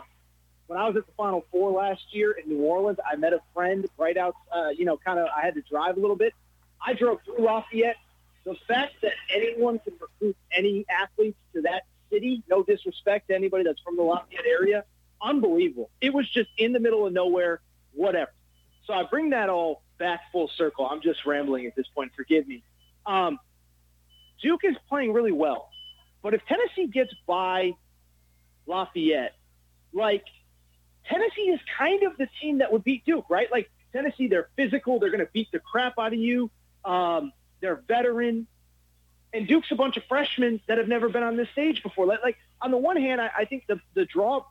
when 0.67 0.79
I 0.79 0.87
was 0.87 0.97
at 0.97 1.05
the 1.05 1.11
Final 1.13 1.45
Four 1.51 1.71
last 1.71 2.01
year 2.11 2.31
in 2.31 2.49
New 2.49 2.63
Orleans, 2.63 2.97
I 3.05 3.15
met 3.15 3.33
a 3.33 3.41
friend 3.53 3.85
right 3.97 4.17
out, 4.17 4.35
uh, 4.51 4.69
you 4.69 4.85
know, 4.85 4.97
kind 4.97 5.19
of, 5.19 5.27
I 5.35 5.45
had 5.45 5.53
to 5.55 5.61
drive 5.61 5.97
a 5.97 5.99
little 5.99 6.15
bit. 6.15 6.33
I 6.83 6.93
drove 6.93 7.19
through 7.23 7.45
Lafayette. 7.45 7.97
The 8.45 8.55
fact 8.67 8.95
that 9.03 9.13
anyone 9.33 9.79
can 9.79 9.93
recruit 10.01 10.35
any 10.51 10.85
athletes 10.89 11.37
to 11.53 11.61
that 11.61 11.83
city. 12.13 12.43
No 12.49 12.63
disrespect 12.63 13.29
to 13.29 13.35
anybody 13.35 13.63
that's 13.63 13.81
from 13.81 13.95
the 13.95 14.03
Lafayette 14.03 14.45
area. 14.45 14.83
Unbelievable. 15.21 15.89
It 16.01 16.13
was 16.13 16.29
just 16.29 16.49
in 16.57 16.73
the 16.73 16.79
middle 16.79 17.07
of 17.07 17.13
nowhere, 17.13 17.61
whatever. 17.93 18.31
So 18.85 18.93
I 18.93 19.03
bring 19.03 19.29
that 19.31 19.49
all 19.49 19.83
back 19.97 20.21
full 20.31 20.49
circle. 20.57 20.85
I'm 20.85 21.01
just 21.01 21.25
rambling 21.25 21.65
at 21.65 21.75
this 21.75 21.87
point. 21.95 22.11
Forgive 22.15 22.47
me. 22.47 22.63
Um, 23.05 23.39
Duke 24.41 24.61
is 24.63 24.75
playing 24.89 25.13
really 25.13 25.31
well. 25.31 25.69
But 26.21 26.33
if 26.33 26.41
Tennessee 26.45 26.87
gets 26.87 27.13
by 27.25 27.73
Lafayette, 28.65 29.35
like 29.93 30.23
Tennessee 31.05 31.49
is 31.49 31.59
kind 31.77 32.03
of 32.03 32.17
the 32.17 32.27
team 32.41 32.59
that 32.59 32.71
would 32.71 32.83
beat 32.83 33.05
Duke, 33.05 33.25
right? 33.29 33.49
Like 33.51 33.69
Tennessee, 33.93 34.27
they're 34.27 34.49
physical. 34.55 34.99
They're 34.99 35.11
going 35.11 35.25
to 35.25 35.31
beat 35.33 35.49
the 35.51 35.59
crap 35.59 35.99
out 35.99 36.13
of 36.13 36.19
you. 36.19 36.49
Um, 36.83 37.31
they're 37.61 37.81
veteran. 37.87 38.47
And 39.33 39.47
Duke's 39.47 39.71
a 39.71 39.75
bunch 39.75 39.97
of 39.97 40.03
freshmen 40.05 40.61
that 40.67 40.77
have 40.77 40.87
never 40.87 41.09
been 41.09 41.23
on 41.23 41.35
this 41.35 41.49
stage 41.49 41.81
before. 41.81 42.05
Like, 42.05 42.21
like 42.23 42.37
on 42.61 42.71
the 42.71 42.77
one 42.77 42.97
hand, 42.97 43.19
I, 43.19 43.31
I 43.39 43.45
think 43.45 43.65
the, 43.67 43.79
the 43.95 44.05
draw 44.05 44.45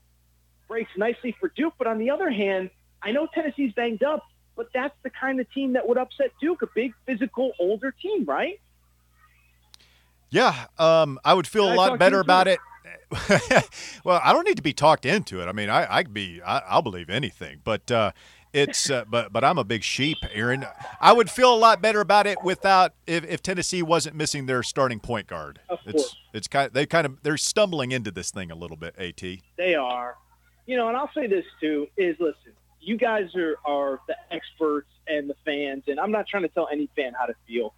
breaks 0.69 0.91
nicely 0.97 1.37
for 1.39 1.49
Duke. 1.49 1.75
But 1.79 1.87
on 1.87 1.99
the 1.99 2.11
other 2.11 2.31
hand, 2.31 2.71
I 3.01 3.13
know 3.13 3.29
Tennessee's 3.33 3.73
banged 3.73 4.03
up, 4.03 4.27
but 4.57 4.69
that's 4.75 4.95
the 5.03 5.11
kind 5.11 5.41
of 5.41 5.51
team 5.53 5.75
that 5.75 5.87
would 5.87 5.99
upset 5.99 6.33
Duke, 6.41 6.63
a 6.63 6.69
big 6.75 6.95
physical 7.07 7.53
older 7.59 7.93
team, 7.93 8.25
right? 8.25 8.61
Yeah, 10.31 10.67
um, 10.79 11.21
I 11.25 11.35
would 11.35 11.47
feel 11.47 11.67
Can 11.67 11.75
a 11.75 11.77
lot 11.77 11.99
better 11.99 12.21
about 12.21 12.49
into 12.49 12.59
it. 13.11 13.69
well, 14.05 14.21
I 14.25 14.33
don't 14.33 14.47
need 14.47 14.57
to 14.57 14.63
be 14.63 14.73
talked 14.73 15.05
into 15.05 15.43
it. 15.43 15.47
I 15.47 15.53
mean, 15.53 15.69
I, 15.69 15.99
I 15.99 16.03
could 16.03 16.15
be, 16.15 16.41
I, 16.43 16.59
I'll 16.61 16.83
believe 16.83 17.11
anything, 17.11 17.61
but 17.65 17.91
uh, 17.91 18.13
it's, 18.53 18.91
uh, 18.91 19.05
but 19.09 19.33
but 19.33 19.45
I'm 19.45 19.59
a 19.59 19.65
big 19.65 19.83
sheep, 19.83 20.19
Aaron. 20.33 20.67
I 21.01 21.13
would 21.13 21.31
feel 21.31 21.55
a 21.55 21.57
lot 21.57 21.81
better 21.81 22.01
about 22.01 22.27
it 22.27 22.43
without 22.43 22.93
if, 23.07 23.25
if 23.25 23.43
Tennessee 23.43 23.83
wasn't 23.83 24.17
missing 24.17 24.47
their 24.47 24.63
starting 24.63 25.01
point 25.01 25.27
guard. 25.27 25.61
Of 25.69 25.79
it's 25.87 26.03
course. 26.03 26.17
it's 26.35 26.49
kind 26.49 26.67
of, 26.67 26.73
they 26.73 26.87
kind 26.87 27.07
of 27.07 27.23
they're 27.23 27.37
stumbling 27.37 27.93
into 27.93 28.11
this 28.11 28.31
thing 28.31 28.51
a 28.51 28.55
little 28.55 28.77
bit. 28.77 28.95
At 28.99 29.23
They 29.57 29.75
are. 29.75 30.17
You 30.67 30.77
know, 30.77 30.89
and 30.89 30.97
I'll 30.97 31.11
say 31.15 31.27
this 31.27 31.45
too 31.61 31.89
is 31.97 32.17
listen, 32.21 32.53
you 32.81 32.97
guys 32.97 33.35
are, 33.37 33.57
are 33.65 34.01
the 34.07 34.17
experts 34.31 34.91
and 35.07 35.29
the 35.29 35.35
fans, 35.45 35.85
and 35.87 35.99
I'm 35.99 36.11
not 36.11 36.27
trying 36.27 36.43
to 36.43 36.49
tell 36.49 36.69
any 36.71 36.89
fan 36.95 37.13
how 37.19 37.27
to 37.27 37.35
feel. 37.47 37.75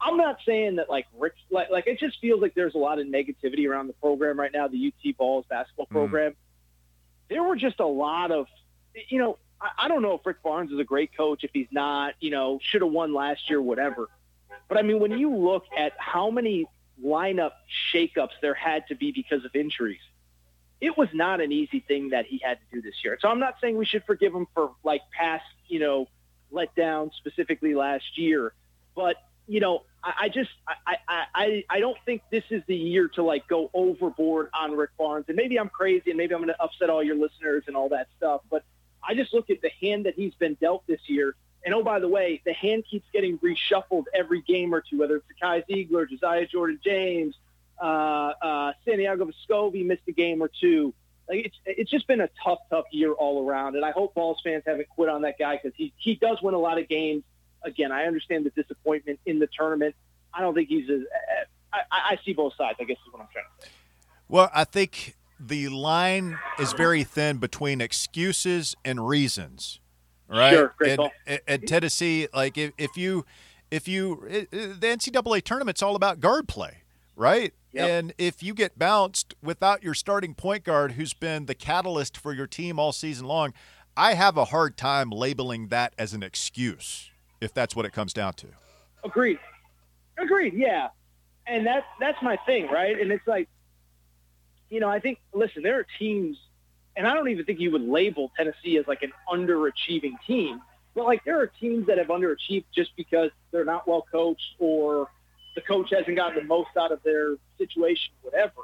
I'm 0.00 0.16
not 0.16 0.38
saying 0.44 0.76
that 0.76 0.90
like 0.90 1.06
Rick, 1.16 1.34
like, 1.50 1.70
like 1.70 1.86
it 1.86 1.98
just 1.98 2.18
feels 2.20 2.42
like 2.42 2.54
there's 2.54 2.74
a 2.74 2.78
lot 2.78 2.98
of 2.98 3.06
negativity 3.06 3.68
around 3.68 3.86
the 3.86 3.92
program 3.94 4.38
right 4.38 4.50
now, 4.52 4.66
the 4.66 4.92
UT 4.92 5.16
Vols 5.16 5.44
basketball 5.48 5.86
program. 5.86 6.34
There 7.28 7.42
were 7.42 7.56
just 7.56 7.78
a 7.78 7.86
lot 7.86 8.32
of, 8.32 8.46
you 9.08 9.18
know, 9.18 9.38
I, 9.78 9.88
don't 9.88 10.02
know 10.02 10.14
if 10.14 10.26
Rick 10.26 10.42
Barnes 10.42 10.72
is 10.72 10.78
a 10.78 10.84
great 10.84 11.16
coach, 11.16 11.44
if 11.44 11.50
he's 11.52 11.68
not, 11.70 12.14
you 12.20 12.30
know, 12.30 12.58
should 12.62 12.82
have 12.82 12.90
won 12.90 13.14
last 13.14 13.48
year, 13.48 13.60
whatever. 13.60 14.08
But 14.68 14.78
I 14.78 14.82
mean, 14.82 15.00
when 15.00 15.12
you 15.12 15.34
look 15.34 15.64
at 15.76 15.92
how 15.98 16.30
many 16.30 16.66
lineup 17.04 17.52
shakeups 17.92 18.32
there 18.40 18.54
had 18.54 18.86
to 18.88 18.94
be 18.94 19.12
because 19.12 19.44
of 19.44 19.54
injuries, 19.54 20.00
it 20.80 20.96
was 20.96 21.08
not 21.12 21.40
an 21.40 21.52
easy 21.52 21.80
thing 21.80 22.10
that 22.10 22.26
he 22.26 22.40
had 22.42 22.58
to 22.58 22.76
do 22.76 22.82
this 22.82 22.96
year. 23.04 23.18
So 23.20 23.28
I'm 23.28 23.38
not 23.38 23.54
saying 23.60 23.76
we 23.76 23.86
should 23.86 24.04
forgive 24.04 24.34
him 24.34 24.46
for 24.54 24.72
like 24.82 25.02
past, 25.16 25.44
you 25.68 25.78
know, 25.78 26.08
letdown 26.52 27.12
specifically 27.14 27.74
last 27.74 28.18
year, 28.18 28.52
but 28.94 29.16
you 29.46 29.60
know, 29.60 29.82
I, 30.02 30.12
I 30.20 30.28
just 30.28 30.50
I, 30.66 30.96
I 31.08 31.24
I 31.34 31.64
I 31.70 31.80
don't 31.80 31.96
think 32.04 32.22
this 32.30 32.44
is 32.50 32.62
the 32.66 32.76
year 32.76 33.08
to 33.14 33.22
like 33.22 33.46
go 33.48 33.70
overboard 33.74 34.48
on 34.58 34.72
Rick 34.72 34.90
Barnes. 34.98 35.26
And 35.28 35.36
maybe 35.36 35.58
I'm 35.58 35.68
crazy, 35.68 36.10
and 36.10 36.16
maybe 36.16 36.34
I'm 36.34 36.40
going 36.40 36.54
to 36.54 36.62
upset 36.62 36.90
all 36.90 37.02
your 37.02 37.16
listeners 37.16 37.64
and 37.66 37.76
all 37.76 37.88
that 37.90 38.08
stuff. 38.16 38.42
But 38.50 38.64
I 39.04 39.14
just 39.14 39.32
look 39.34 39.50
at 39.50 39.60
the 39.60 39.70
hand 39.80 40.06
that 40.06 40.14
he's 40.14 40.34
been 40.34 40.54
dealt 40.54 40.86
this 40.86 41.00
year. 41.06 41.34
And 41.64 41.74
oh, 41.74 41.82
by 41.82 42.00
the 42.00 42.08
way, 42.08 42.42
the 42.44 42.52
hand 42.52 42.84
keeps 42.90 43.06
getting 43.12 43.38
reshuffled 43.38 44.04
every 44.14 44.42
game 44.42 44.74
or 44.74 44.80
two, 44.80 44.98
whether 44.98 45.16
it's 45.16 45.26
Kai 45.40 45.62
Zeigler, 45.62 46.08
Josiah 46.08 46.46
Jordan 46.46 46.80
James, 46.84 47.36
uh, 47.80 48.32
uh, 48.42 48.72
Santiago 48.84 49.26
Vescovi 49.26 49.84
missed 49.84 50.02
a 50.08 50.12
game 50.12 50.42
or 50.42 50.50
two. 50.60 50.92
Like 51.28 51.46
it's 51.46 51.56
it's 51.64 51.90
just 51.90 52.08
been 52.08 52.20
a 52.20 52.28
tough, 52.42 52.58
tough 52.68 52.86
year 52.90 53.12
all 53.12 53.48
around. 53.48 53.76
And 53.76 53.84
I 53.84 53.92
hope 53.92 54.14
Vols 54.14 54.40
fans 54.42 54.64
haven't 54.66 54.88
quit 54.88 55.08
on 55.08 55.22
that 55.22 55.38
guy 55.38 55.56
because 55.56 55.72
he 55.76 55.92
he 55.96 56.16
does 56.16 56.42
win 56.42 56.54
a 56.54 56.58
lot 56.58 56.78
of 56.78 56.88
games. 56.88 57.22
Again, 57.62 57.92
I 57.92 58.06
understand 58.06 58.44
the 58.44 58.50
disappointment 58.50 59.20
in 59.24 59.38
the 59.38 59.48
tournament. 59.56 59.94
I 60.34 60.40
don't 60.40 60.54
think 60.54 60.68
he's 60.68 60.90
as 60.90 61.02
I, 61.72 61.82
I 61.90 62.18
see 62.24 62.32
both 62.32 62.54
sides. 62.56 62.78
I 62.80 62.84
guess 62.84 62.96
is 63.06 63.12
what 63.12 63.22
I'm 63.22 63.28
trying 63.32 63.44
to 63.60 63.66
say. 63.66 63.72
Well, 64.28 64.50
I 64.52 64.64
think 64.64 65.16
the 65.38 65.68
line 65.68 66.38
is 66.58 66.68
uh-huh. 66.68 66.76
very 66.76 67.04
thin 67.04 67.38
between 67.38 67.80
excuses 67.80 68.76
and 68.84 69.06
reasons, 69.06 69.80
right? 70.28 70.52
Sure, 70.52 70.74
great 70.76 70.98
and, 71.46 71.66
Tennessee, 71.66 72.28
like 72.34 72.56
if, 72.58 72.72
if 72.78 72.96
you 72.96 73.24
if 73.70 73.88
you 73.88 74.24
it, 74.28 74.48
it- 74.52 74.80
the 74.80 74.86
NCAA 74.86 75.42
tournament's 75.42 75.82
all 75.82 75.96
about 75.96 76.20
guard 76.20 76.48
play, 76.48 76.78
right? 77.16 77.52
Yep. 77.72 77.88
And 77.88 78.12
if 78.18 78.42
you 78.42 78.52
get 78.52 78.78
bounced 78.78 79.34
without 79.42 79.82
your 79.82 79.94
starting 79.94 80.34
point 80.34 80.62
guard, 80.64 80.92
who's 80.92 81.14
been 81.14 81.46
the 81.46 81.54
catalyst 81.54 82.18
for 82.18 82.34
your 82.34 82.46
team 82.46 82.78
all 82.78 82.92
season 82.92 83.26
long, 83.26 83.54
I 83.96 84.14
have 84.14 84.36
a 84.36 84.46
hard 84.46 84.76
time 84.76 85.10
labeling 85.10 85.68
that 85.68 85.94
as 85.98 86.12
an 86.12 86.22
excuse, 86.22 87.10
if 87.40 87.54
that's 87.54 87.74
what 87.74 87.86
it 87.86 87.92
comes 87.92 88.12
down 88.12 88.34
to. 88.34 88.48
Agreed. 89.04 89.38
Agreed. 90.18 90.52
Yeah, 90.54 90.88
and 91.46 91.66
that's 91.66 91.86
that's 91.98 92.22
my 92.22 92.36
thing, 92.46 92.68
right? 92.68 92.98
And 92.98 93.10
it's 93.10 93.26
like, 93.26 93.48
you 94.72 94.80
know, 94.80 94.88
I 94.88 95.00
think 95.00 95.20
listen, 95.34 95.62
there 95.62 95.78
are 95.78 95.86
teams, 95.98 96.38
and 96.96 97.06
I 97.06 97.12
don't 97.12 97.28
even 97.28 97.44
think 97.44 97.60
you 97.60 97.70
would 97.72 97.82
label 97.82 98.32
Tennessee 98.36 98.78
as 98.78 98.86
like 98.88 99.02
an 99.02 99.12
underachieving 99.30 100.14
team, 100.26 100.62
but 100.94 101.04
like 101.04 101.22
there 101.24 101.38
are 101.40 101.46
teams 101.46 101.86
that 101.88 101.98
have 101.98 102.06
underachieved 102.06 102.64
just 102.74 102.90
because 102.96 103.30
they're 103.50 103.66
not 103.66 103.86
well 103.86 104.06
coached 104.10 104.56
or 104.58 105.08
the 105.54 105.60
coach 105.60 105.90
hasn't 105.90 106.16
gotten 106.16 106.36
the 106.36 106.44
most 106.44 106.70
out 106.80 106.90
of 106.90 107.02
their 107.02 107.34
situation, 107.58 108.14
whatever. 108.22 108.62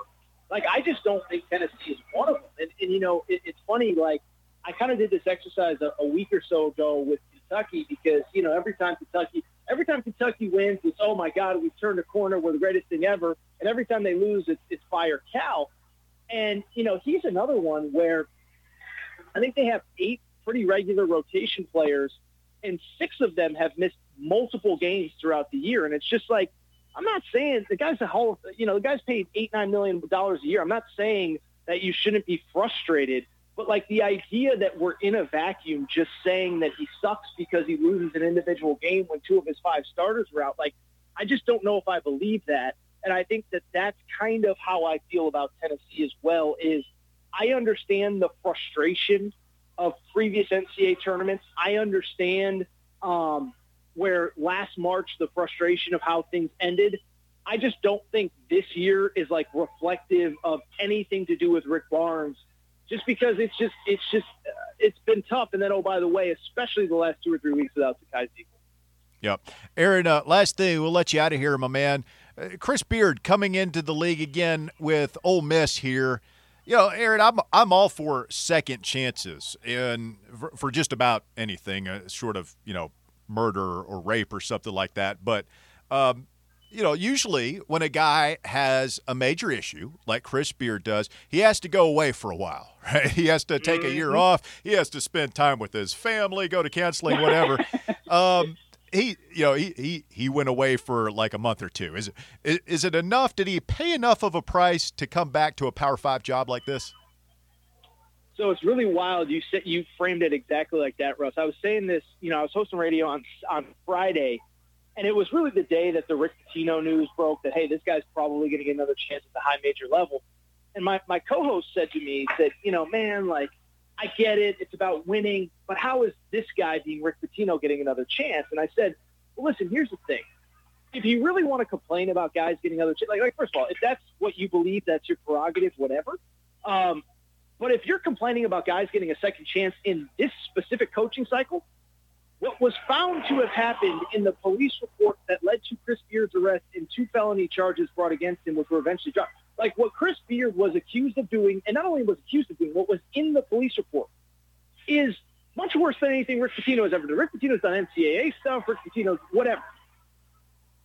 Like 0.50 0.64
I 0.66 0.80
just 0.80 1.04
don't 1.04 1.22
think 1.28 1.46
Tennessee 1.50 1.90
is 1.90 1.98
one 2.14 2.30
of 2.30 2.36
them. 2.36 2.44
And, 2.58 2.70
and 2.80 2.90
you 2.90 3.00
know, 3.00 3.24
it, 3.28 3.42
it's 3.44 3.58
funny. 3.66 3.94
Like 3.94 4.22
I 4.64 4.72
kind 4.72 4.90
of 4.90 4.96
did 4.96 5.10
this 5.10 5.26
exercise 5.26 5.76
a, 5.82 5.92
a 6.02 6.06
week 6.06 6.28
or 6.32 6.42
so 6.48 6.68
ago 6.68 7.00
with 7.00 7.20
Kentucky 7.32 7.84
because 7.86 8.22
you 8.32 8.42
know 8.42 8.56
every 8.56 8.72
time 8.74 8.96
Kentucky 8.96 9.44
every 9.70 9.84
time 9.84 10.02
Kentucky 10.02 10.48
wins, 10.48 10.78
it's 10.84 10.98
oh 11.00 11.14
my 11.14 11.28
God, 11.28 11.62
we've 11.62 11.78
turned 11.78 11.98
a 11.98 12.02
corner, 12.02 12.38
we're 12.38 12.52
the 12.52 12.58
greatest 12.58 12.86
thing 12.88 13.04
ever. 13.04 13.36
And 13.60 13.68
every 13.68 13.84
time 13.84 14.02
they 14.02 14.14
lose, 14.14 14.44
it's 14.46 14.60
it's 14.70 14.82
fire 14.90 15.22
Cal. 15.32 15.70
And 16.30 16.62
you 16.74 16.84
know 16.84 17.00
he's 17.02 17.24
another 17.24 17.56
one 17.56 17.92
where 17.92 18.26
I 19.34 19.40
think 19.40 19.54
they 19.54 19.66
have 19.66 19.82
eight 19.98 20.20
pretty 20.44 20.64
regular 20.64 21.06
rotation 21.06 21.66
players, 21.70 22.12
and 22.62 22.80
six 22.98 23.20
of 23.20 23.34
them 23.34 23.54
have 23.54 23.72
missed 23.76 23.96
multiple 24.18 24.76
games 24.76 25.12
throughout 25.20 25.50
the 25.50 25.58
year. 25.58 25.84
And 25.84 25.94
it's 25.94 26.08
just 26.08 26.28
like 26.28 26.50
I'm 26.96 27.04
not 27.04 27.22
saying 27.32 27.66
the 27.70 27.76
guy's 27.76 28.00
a 28.00 28.06
whole, 28.06 28.38
you 28.56 28.66
know, 28.66 28.74
the 28.74 28.80
guy's 28.80 29.00
paid 29.02 29.28
eight 29.34 29.50
nine 29.52 29.70
million 29.70 30.02
dollars 30.08 30.40
a 30.42 30.46
year. 30.46 30.60
I'm 30.60 30.68
not 30.68 30.84
saying 30.96 31.38
that 31.66 31.82
you 31.82 31.92
shouldn't 31.92 32.26
be 32.26 32.42
frustrated. 32.52 33.26
But 33.56 33.68
like 33.68 33.88
the 33.88 34.02
idea 34.02 34.56
that 34.56 34.78
we're 34.78 34.94
in 35.00 35.14
a 35.14 35.24
vacuum, 35.24 35.88
just 35.90 36.10
saying 36.24 36.60
that 36.60 36.70
he 36.78 36.88
sucks 37.00 37.28
because 37.36 37.66
he 37.66 37.76
loses 37.76 38.14
an 38.14 38.22
individual 38.22 38.76
game 38.80 39.04
when 39.08 39.20
two 39.26 39.38
of 39.38 39.46
his 39.46 39.58
five 39.62 39.84
starters 39.92 40.28
were 40.32 40.42
out, 40.42 40.56
like 40.58 40.74
I 41.16 41.24
just 41.24 41.44
don't 41.46 41.64
know 41.64 41.76
if 41.76 41.88
I 41.88 42.00
believe 42.00 42.42
that. 42.46 42.76
And 43.08 43.16
I 43.16 43.24
think 43.24 43.46
that 43.52 43.62
that's 43.72 43.96
kind 44.20 44.44
of 44.44 44.58
how 44.58 44.84
I 44.84 44.98
feel 45.10 45.28
about 45.28 45.52
Tennessee 45.62 46.04
as 46.04 46.10
well. 46.20 46.56
Is 46.60 46.84
I 47.32 47.54
understand 47.54 48.20
the 48.20 48.28
frustration 48.42 49.32
of 49.78 49.94
previous 50.12 50.46
NCAA 50.50 51.02
tournaments. 51.02 51.42
I 51.56 51.76
understand 51.76 52.66
um, 53.00 53.54
where 53.94 54.32
last 54.36 54.76
March 54.76 55.08
the 55.18 55.28
frustration 55.34 55.94
of 55.94 56.02
how 56.02 56.26
things 56.30 56.50
ended. 56.60 56.98
I 57.46 57.56
just 57.56 57.80
don't 57.80 58.02
think 58.12 58.30
this 58.50 58.76
year 58.76 59.10
is 59.16 59.30
like 59.30 59.46
reflective 59.54 60.34
of 60.44 60.60
anything 60.78 61.24
to 61.26 61.36
do 61.36 61.50
with 61.50 61.64
Rick 61.64 61.84
Barnes 61.90 62.36
just 62.90 63.06
because 63.06 63.36
it's 63.38 63.56
just 63.56 63.74
it's 63.86 64.02
just 64.10 64.26
uh, 64.46 64.50
it's 64.78 64.98
been 65.06 65.22
tough. 65.22 65.54
And 65.54 65.62
then 65.62 65.72
oh 65.72 65.80
by 65.80 65.98
the 65.98 66.08
way, 66.08 66.30
especially 66.32 66.86
the 66.88 66.94
last 66.94 67.20
two 67.24 67.32
or 67.32 67.38
three 67.38 67.54
weeks 67.54 67.74
without 67.74 67.96
Zakai 68.12 68.24
Zeigler. 68.24 68.58
Yep. 69.22 69.40
Aaron, 69.76 70.06
uh, 70.06 70.22
last 70.26 70.56
thing, 70.56 70.80
we'll 70.80 70.92
let 70.92 71.12
you 71.12 71.20
out 71.20 71.32
of 71.32 71.40
here, 71.40 71.56
my 71.58 71.68
man. 71.68 72.04
Uh, 72.38 72.56
Chris 72.58 72.82
Beard 72.82 73.22
coming 73.22 73.54
into 73.54 73.82
the 73.82 73.94
league 73.94 74.20
again 74.20 74.70
with 74.78 75.16
Ole 75.24 75.42
Miss 75.42 75.78
here. 75.78 76.20
You 76.64 76.76
know, 76.76 76.88
Aaron, 76.88 77.20
I'm 77.20 77.38
I'm 77.52 77.72
all 77.72 77.88
for 77.88 78.26
second 78.30 78.82
chances 78.82 79.56
and 79.64 80.16
for, 80.38 80.52
for 80.54 80.70
just 80.70 80.92
about 80.92 81.24
anything, 81.36 81.88
uh, 81.88 82.08
short 82.08 82.36
of 82.36 82.54
you 82.64 82.74
know 82.74 82.92
murder 83.26 83.82
or 83.82 84.00
rape 84.00 84.32
or 84.32 84.40
something 84.40 84.72
like 84.72 84.94
that. 84.94 85.24
But 85.24 85.46
um, 85.90 86.26
you 86.70 86.82
know, 86.82 86.92
usually 86.92 87.56
when 87.66 87.82
a 87.82 87.88
guy 87.88 88.38
has 88.44 89.00
a 89.08 89.14
major 89.14 89.50
issue 89.50 89.92
like 90.06 90.22
Chris 90.22 90.52
Beard 90.52 90.84
does, 90.84 91.08
he 91.28 91.38
has 91.38 91.58
to 91.60 91.68
go 91.68 91.86
away 91.86 92.12
for 92.12 92.30
a 92.30 92.36
while, 92.36 92.74
right? 92.92 93.10
He 93.10 93.26
has 93.26 93.44
to 93.44 93.58
take 93.58 93.82
a 93.82 93.90
year 93.90 94.14
off. 94.14 94.42
He 94.62 94.72
has 94.72 94.90
to 94.90 95.00
spend 95.00 95.34
time 95.34 95.58
with 95.58 95.72
his 95.72 95.94
family, 95.94 96.48
go 96.48 96.62
to 96.62 96.70
counseling, 96.70 97.20
whatever. 97.20 97.58
um, 98.08 98.56
he, 98.92 99.16
you 99.32 99.42
know, 99.44 99.54
he, 99.54 99.72
he 99.76 100.04
he 100.08 100.28
went 100.28 100.48
away 100.48 100.76
for 100.76 101.10
like 101.10 101.34
a 101.34 101.38
month 101.38 101.62
or 101.62 101.68
two. 101.68 101.96
Is 101.96 102.10
it 102.44 102.62
is, 102.66 102.84
it 102.84 102.94
enough? 102.94 103.34
Did 103.36 103.46
he 103.46 103.60
pay 103.60 103.92
enough 103.92 104.22
of 104.22 104.34
a 104.34 104.42
price 104.42 104.90
to 104.92 105.06
come 105.06 105.30
back 105.30 105.56
to 105.56 105.66
a 105.66 105.72
Power 105.72 105.96
Five 105.96 106.22
job 106.22 106.48
like 106.48 106.64
this? 106.64 106.94
So 108.36 108.50
it's 108.50 108.62
really 108.62 108.86
wild. 108.86 109.28
You 109.28 109.42
said 109.50 109.62
you 109.64 109.84
framed 109.96 110.22
it 110.22 110.32
exactly 110.32 110.78
like 110.78 110.96
that, 110.98 111.18
Russ. 111.18 111.34
I 111.36 111.44
was 111.44 111.54
saying 111.60 111.86
this. 111.86 112.04
You 112.20 112.30
know, 112.30 112.38
I 112.38 112.42
was 112.42 112.52
hosting 112.54 112.78
radio 112.78 113.06
on 113.08 113.24
on 113.50 113.66
Friday, 113.84 114.38
and 114.96 115.06
it 115.06 115.14
was 115.14 115.32
really 115.32 115.50
the 115.50 115.64
day 115.64 115.90
that 115.92 116.08
the 116.08 116.16
Rick 116.16 116.32
Pitino 116.54 116.82
news 116.82 117.08
broke 117.16 117.42
that 117.42 117.52
hey, 117.52 117.66
this 117.66 117.80
guy's 117.84 118.02
probably 118.14 118.48
going 118.48 118.58
to 118.58 118.64
get 118.64 118.74
another 118.74 118.94
chance 119.08 119.24
at 119.26 119.32
the 119.32 119.40
high 119.40 119.58
major 119.62 119.86
level. 119.90 120.22
and 120.74 120.84
my, 120.84 121.00
my 121.08 121.18
co-host 121.18 121.66
said 121.74 121.90
to 121.90 121.98
me, 121.98 122.26
said, 122.36 122.52
you 122.62 122.70
know, 122.70 122.86
man, 122.86 123.26
like, 123.26 123.50
I 123.98 124.12
get 124.16 124.38
it. 124.38 124.56
It's 124.60 124.74
about 124.74 125.06
winning, 125.06 125.50
but 125.66 125.76
how 125.76 126.04
is 126.04 126.12
this 126.30 126.46
guy 126.56 126.78
being 126.78 127.02
Rick 127.02 127.16
Pitino 127.22 127.60
getting 127.60 127.80
another 127.80 128.04
chance? 128.04 128.46
And 128.50 128.60
I 128.60 128.68
said, 128.76 128.94
well, 129.34 129.50
listen, 129.50 129.68
here's 129.68 129.90
the 129.90 129.98
thing. 130.06 130.22
If 130.94 131.04
you 131.04 131.24
really 131.24 131.44
want 131.44 131.60
to 131.60 131.66
complain 131.66 132.08
about 132.08 132.32
guys 132.32 132.56
getting 132.62 132.80
other 132.80 132.94
like, 133.08 133.20
like 133.20 133.36
first 133.36 133.54
of 133.54 133.60
all, 133.60 133.66
if 133.68 133.76
that's 133.82 134.02
what 134.18 134.38
you 134.38 134.48
believe, 134.48 134.84
that's 134.86 135.08
your 135.08 135.18
prerogative, 135.26 135.72
whatever. 135.76 136.18
Um, 136.64 137.02
but 137.58 137.72
if 137.72 137.86
you're 137.86 137.98
complaining 137.98 138.44
about 138.44 138.64
guys 138.64 138.88
getting 138.92 139.10
a 139.10 139.16
second 139.18 139.46
chance 139.46 139.74
in 139.84 140.08
this 140.18 140.30
specific 140.48 140.94
coaching 140.94 141.26
cycle, 141.26 141.64
what 142.38 142.60
was 142.60 142.74
found 142.86 143.24
to 143.28 143.40
have 143.40 143.48
happened 143.48 144.00
in 144.14 144.22
the 144.22 144.32
police 144.32 144.72
report 144.80 145.18
that 145.28 145.42
led 145.42 145.60
to 145.64 145.76
Chris 145.84 145.98
Beard's 146.08 146.34
arrest 146.36 146.64
and 146.74 146.86
two 146.94 147.06
felony 147.12 147.48
charges 147.48 147.88
brought 147.96 148.12
against 148.12 148.46
him, 148.46 148.54
which 148.54 148.70
were 148.70 148.78
eventually 148.78 149.12
dropped. 149.12 149.32
Like 149.58 149.76
what 149.76 149.92
Chris 149.92 150.16
Beard 150.28 150.56
was 150.56 150.74
accused 150.76 151.18
of 151.18 151.28
doing, 151.28 151.62
and 151.66 151.74
not 151.74 151.84
only 151.84 152.02
was 152.04 152.18
accused 152.18 152.50
of 152.50 152.58
doing, 152.58 152.72
what 152.72 152.88
was 152.88 153.00
in 153.12 153.32
the 153.32 153.42
police 153.42 153.76
report 153.76 154.08
is 154.86 155.14
much 155.56 155.74
worse 155.74 155.96
than 156.00 156.10
anything 156.10 156.40
Rick 156.40 156.52
Pitino 156.52 156.84
has 156.84 156.92
ever 156.92 157.06
done. 157.06 157.16
Rick 157.16 157.30
Pitino's 157.32 157.60
done 157.60 157.86
NCAA 157.86 158.32
stuff, 158.40 158.64
Rick 158.68 158.78
Pitino's 158.88 159.18
whatever. 159.32 159.62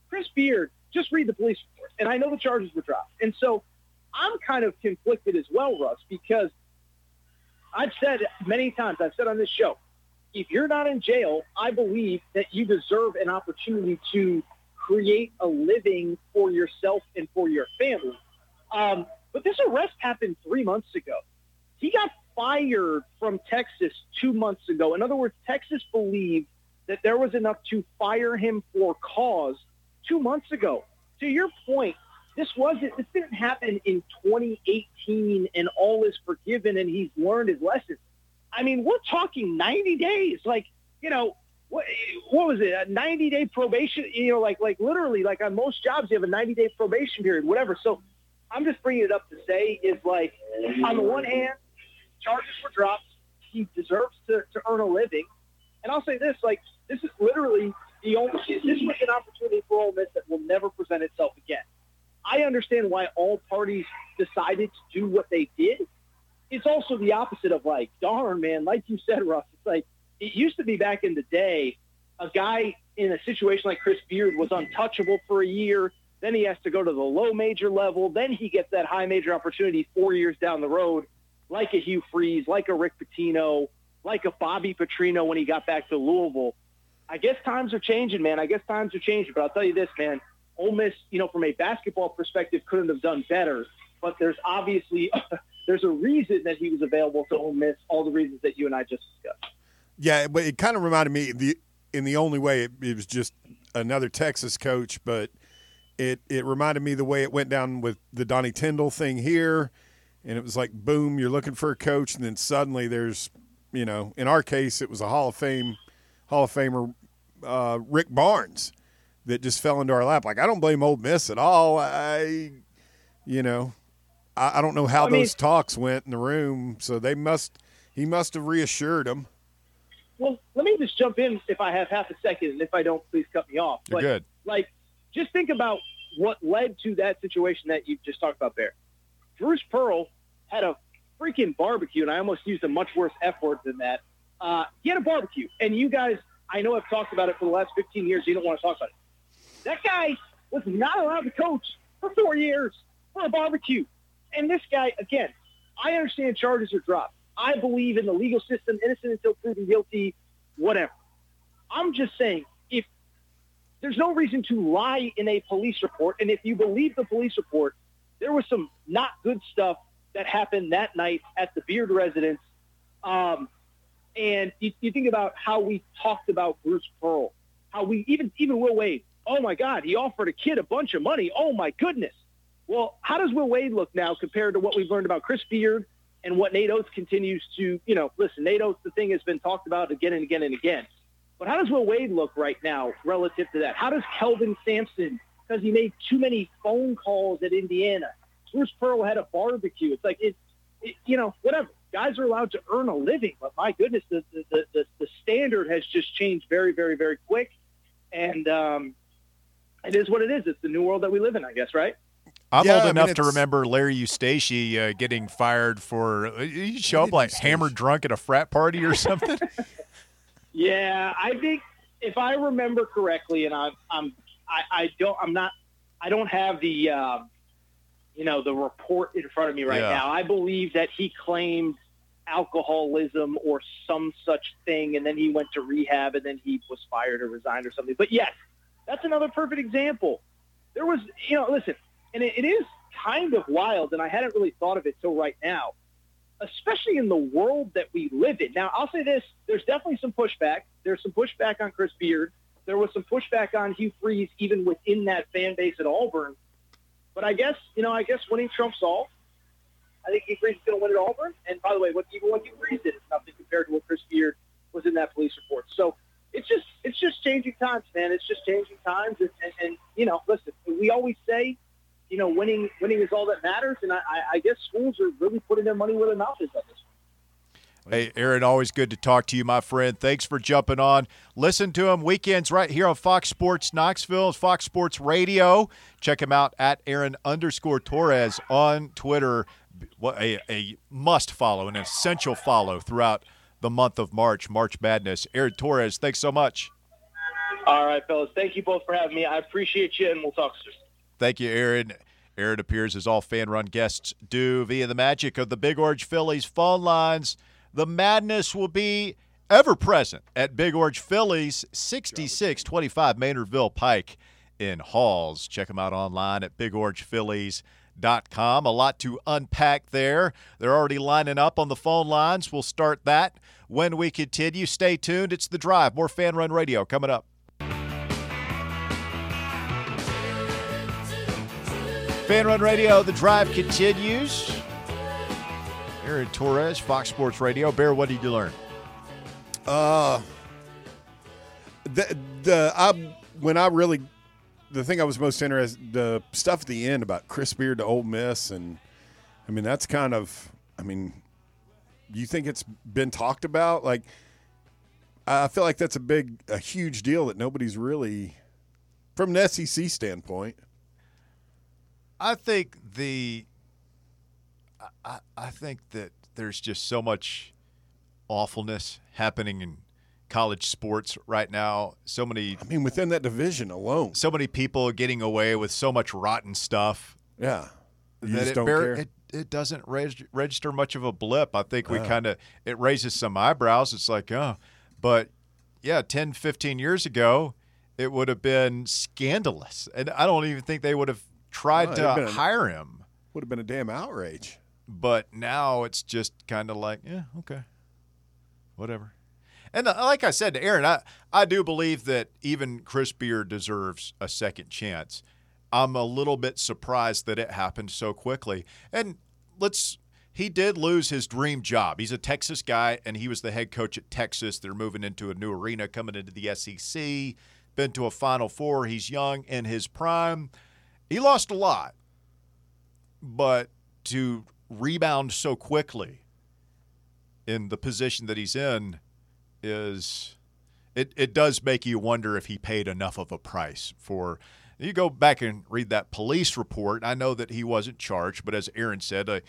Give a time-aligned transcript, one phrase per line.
[0.10, 3.12] Chris Beard, just read the police report, and I know the charges were dropped.
[3.22, 3.64] And so
[4.14, 6.50] I'm kind of conflicted as well, Russ, because
[7.74, 9.78] I've said many times, I've said on this show,
[10.34, 14.44] if you're not in jail, I believe that you deserve an opportunity to
[14.76, 18.18] create a living for yourself and for your family.
[18.74, 21.20] Um, but this arrest happened three months ago.
[21.78, 24.96] He got fired from Texas two months ago.
[24.96, 26.48] In other words, Texas believed
[26.88, 29.56] that there was enough to fire him for cause
[30.08, 30.84] two months ago.
[31.20, 31.96] To your point,
[32.36, 37.62] this wasn't this didn't happen in 2018 and all is forgiven and he's learned his
[37.62, 37.98] lesson.
[38.52, 40.40] I mean, we're talking 90 days.
[40.46, 40.66] Like,
[41.02, 41.38] you know,
[41.70, 41.86] what,
[42.30, 42.88] what was it?
[42.88, 46.24] A 90 day probation, you know, like like literally like on most jobs you have
[46.24, 47.78] a 90 day probation period, whatever.
[47.82, 48.02] So
[48.54, 50.34] I'm just bringing it up to say is like
[50.86, 51.54] on the one hand,
[52.22, 53.04] charges were dropped.
[53.40, 55.26] He deserves to, to earn a living.
[55.84, 59.80] And I'll say this, like this is literally the only this was an opportunity for
[59.80, 61.64] Ole Miss that will never present itself again.
[62.26, 63.86] I understand why all parties
[64.18, 65.88] decided to do what they did.
[66.50, 69.46] It's also the opposite of like, darn man, like you said, Russ.
[69.54, 69.86] It's like
[70.20, 71.78] it used to be back in the day,
[72.20, 75.92] a guy in a situation like Chris Beard was untouchable for a year.
[76.24, 78.08] Then he has to go to the low major level.
[78.08, 81.06] Then he gets that high major opportunity four years down the road,
[81.50, 83.68] like a Hugh Freeze, like a Rick Pitino,
[84.06, 86.56] like a Bobby Petrino when he got back to Louisville.
[87.10, 88.40] I guess times are changing, man.
[88.40, 89.34] I guess times are changing.
[89.36, 90.22] But I'll tell you this, man.
[90.56, 93.66] Ole Miss, you know, from a basketball perspective, couldn't have done better.
[94.02, 95.12] But there's obviously
[95.68, 97.76] there's a reason that he was available to Ole Miss.
[97.90, 99.54] All the reasons that you and I just discussed.
[100.00, 101.58] Yeah, but it kind of reminded me the
[101.92, 103.34] in the only way it, it was just
[103.76, 105.30] another Texas coach, but
[105.98, 109.72] it it reminded me the way it went down with the Donnie Tyndall thing here,
[110.24, 113.30] and it was like boom, you're looking for a coach, and then suddenly there's,
[113.72, 115.78] you know, in our case it was a Hall of Fame,
[116.28, 116.94] Hall of Famer,
[117.44, 118.72] uh, Rick Barnes,
[119.26, 120.26] that just fell into our lap.
[120.26, 121.80] Like I don't blame Ole Miss at all.
[121.80, 122.52] I,
[123.26, 123.74] you know,
[124.36, 127.16] I, I don't know how I mean- those talks went in the room, so they
[127.16, 127.60] must
[127.92, 129.28] he must have reassured them.
[130.18, 132.84] Well, let me just jump in if I have half a second, and if I
[132.84, 133.82] don't, please cut me off.
[133.90, 134.26] You're but, good.
[134.46, 134.68] Like,
[135.14, 135.80] just think about
[136.18, 138.74] what led to that situation that you just talked about there.
[139.40, 140.08] Bruce Pearl
[140.48, 140.78] had a
[141.20, 144.02] freaking barbecue, and I almost used a much worse F word than that.
[144.40, 146.18] Uh, he had a barbecue, and you guys,
[146.50, 148.24] I know I've talked about it for the last 15 years.
[148.28, 148.96] You don't want to talk about it.
[149.64, 150.18] That guy
[150.52, 151.66] was not allowed to coach
[152.00, 152.74] for four years
[153.14, 153.86] for a barbecue.
[154.34, 155.30] And this guy, again,
[155.82, 157.14] I understand charges are dropped.
[157.38, 160.14] I believe in the legal system, innocent until proven guilty,
[160.58, 160.92] whatever.
[161.72, 162.46] I'm just saying,
[163.84, 167.34] there's no reason to lie in a police report, and if you believe the police
[167.36, 167.76] report,
[168.20, 169.76] there was some not good stuff
[170.14, 172.40] that happened that night at the Beard residence.
[173.04, 173.50] Um,
[174.16, 177.34] and you, you think about how we talked about Bruce Pearl,
[177.72, 179.04] how we even even Will Wade.
[179.28, 181.30] Oh my God, he offered a kid a bunch of money.
[181.36, 182.14] Oh my goodness.
[182.68, 185.86] Well, how does Will Wade look now compared to what we've learned about Chris Beard
[186.24, 189.40] and what Nate Oats continues to, you know, listen, Nate Oats, the thing has been
[189.40, 190.88] talked about again and again and again.
[191.44, 193.76] But how does Will Wade look right now relative to that?
[193.76, 198.12] How does Kelvin Sampson, because he made too many phone calls at Indiana?
[198.54, 199.92] Bruce Pearl had a barbecue.
[199.92, 200.38] It's like, it,
[200.82, 201.68] it you know, whatever.
[201.92, 205.08] Guys are allowed to earn a living, but my goodness, the, the, the, the, the
[205.22, 207.52] standard has just changed very, very, very quick.
[208.14, 208.96] And um,
[209.84, 210.44] it is what it is.
[210.48, 211.98] It's the new world that we live in, I guess, right?
[212.54, 216.42] I'm Yeah, old I mean, enough to remember Larry Eustachy uh, getting fired for uh,
[216.44, 219.38] you show up like Eustachy- hammered drunk at a frat party or something.
[220.54, 221.62] Yeah, I think
[222.00, 224.14] if I remember correctly, and I'm, I'm,
[224.48, 225.52] I, I don't, I'm not,
[226.00, 227.30] I don't have the, um,
[228.16, 229.90] you know, the report in front of me right Yeah.
[229.90, 230.12] now.
[230.12, 231.76] I believe that he claimed
[232.28, 236.80] alcoholism or some such thing, and then he went to rehab, and then he was
[236.90, 237.96] fired or resigned or something.
[237.98, 238.32] But yes,
[238.88, 240.22] that's another perfect example.
[240.76, 241.76] There was, you know, listen,
[242.14, 242.64] and it, it is
[243.04, 245.74] kind of wild, and I hadn't really thought of it till right now
[246.42, 248.54] especially in the world that we live in.
[248.54, 250.62] Now, I'll say this: there's definitely some pushback.
[250.84, 252.32] There's some pushback on Chris Beard.
[252.66, 256.36] There was some pushback on Hugh Freeze, even within that fan base at Auburn.
[257.14, 259.10] But I guess you know, I guess winning trumps all.
[260.06, 261.34] I think Hugh Freeze is going to win at Auburn.
[261.48, 263.88] And by the way, what even what Hugh Freeze did is nothing compared to what
[263.88, 264.36] Chris Beard
[264.74, 265.66] was in that police report.
[265.76, 265.96] So
[266.34, 268.12] it's just it's just changing times, man.
[268.12, 271.58] It's just changing times, and, and, and you know, listen, we always say,
[272.14, 273.98] you know, winning winning is all that matters, and I,
[274.34, 276.78] I guess schools are really putting their money where their mouth is on this.
[277.90, 280.00] Hey, Aaron, always good to talk to you, my friend.
[280.00, 281.08] Thanks for jumping on.
[281.36, 285.70] Listen to him weekends right here on Fox Sports Knoxville, Fox Sports Radio.
[286.02, 289.48] Check him out at Aaron underscore Torres on Twitter.
[289.98, 293.26] What a, a must follow, an essential follow throughout
[293.62, 295.26] the month of March, March Madness.
[295.34, 296.70] Aaron Torres, thanks so much.
[297.66, 298.30] All right, fellas.
[298.36, 299.26] Thank you both for having me.
[299.26, 300.74] I appreciate you, and we'll talk soon.
[301.24, 301.94] Thank you, Aaron.
[302.38, 306.04] Aaron appears as all fan run guests do via the magic of the Big Orange
[306.04, 307.38] Phillies phone lines.
[307.74, 309.16] The madness will be
[309.50, 314.18] ever present at Big Orange Phillies, 6625 Maynardville Pike
[314.60, 315.48] in Halls.
[315.48, 318.66] Check them out online at bigorangephillies.com.
[318.66, 320.34] A lot to unpack there.
[320.60, 322.52] They're already lining up on the phone lines.
[322.52, 324.66] We'll start that when we continue.
[324.66, 325.32] Stay tuned.
[325.32, 325.96] It's The Drive.
[325.96, 327.28] More Fan Run Radio coming up.
[332.24, 334.56] Fan Run Radio, The Drive continues.
[336.06, 337.70] Aaron Torres, Fox Sports Radio.
[337.72, 338.52] Bear, what did you learn?
[339.66, 340.22] Uh,
[341.84, 344.02] the the I when I really
[344.72, 347.86] the thing I was most interested the stuff at the end about Chris Beard to
[347.86, 348.78] Ole Miss and
[349.48, 351.14] I mean that's kind of I mean
[352.14, 354.04] you think it's been talked about like
[355.28, 358.38] I feel like that's a big a huge deal that nobody's really
[359.16, 360.56] from an SEC standpoint.
[362.26, 363.46] I think the
[365.06, 367.54] I, I think that there's just so much
[368.28, 369.78] awfulness happening in
[370.30, 371.94] college sports right now.
[372.06, 374.16] So many I mean within that division alone.
[374.16, 377.68] so many people getting away with so much rotten stuff Yeah.
[378.22, 378.94] That it, care.
[378.94, 381.56] it it doesn't reg- register much of a blip.
[381.56, 382.08] I think we Yeah.
[382.08, 383.94] kind of it raises some eyebrows.
[383.94, 384.56] It's like, oh,
[385.02, 385.30] but
[385.82, 387.54] yeah, 10, 15 years ago,
[387.98, 391.22] it would have been scandalous, and I don't even think they would have
[391.54, 393.04] tried it'd to an- hire him.
[393.34, 394.60] Would have been a damn outrage.
[394.88, 397.62] But now it's just kind of like, yeah, okay,
[398.76, 399.14] whatever.
[399.74, 401.02] And uh, like I said to Aaron, I,
[401.32, 405.24] I do believe that even Chris Beard deserves a second chance.
[405.72, 408.66] I'm a little bit surprised that it happened so quickly.
[408.92, 409.18] And
[409.58, 409.98] let's
[410.32, 412.00] he did lose his dream job.
[412.00, 414.60] He's a Texas guy and he was the head coach at Texas.
[414.60, 417.36] They're moving into a new arena coming into the SEC.
[417.76, 418.86] Been to a final four.
[418.86, 420.50] He's young in his prime.
[421.10, 421.96] He lost a lot.
[423.22, 423.70] But
[424.06, 426.22] to rebound so quickly
[427.46, 429.00] in the position that he's in
[429.62, 430.36] is
[430.96, 434.40] it, it does make you wonder if he paid enough of a price for
[434.80, 438.56] you go back and read that police report i know that he wasn't charged but
[438.56, 439.40] as aaron said uh,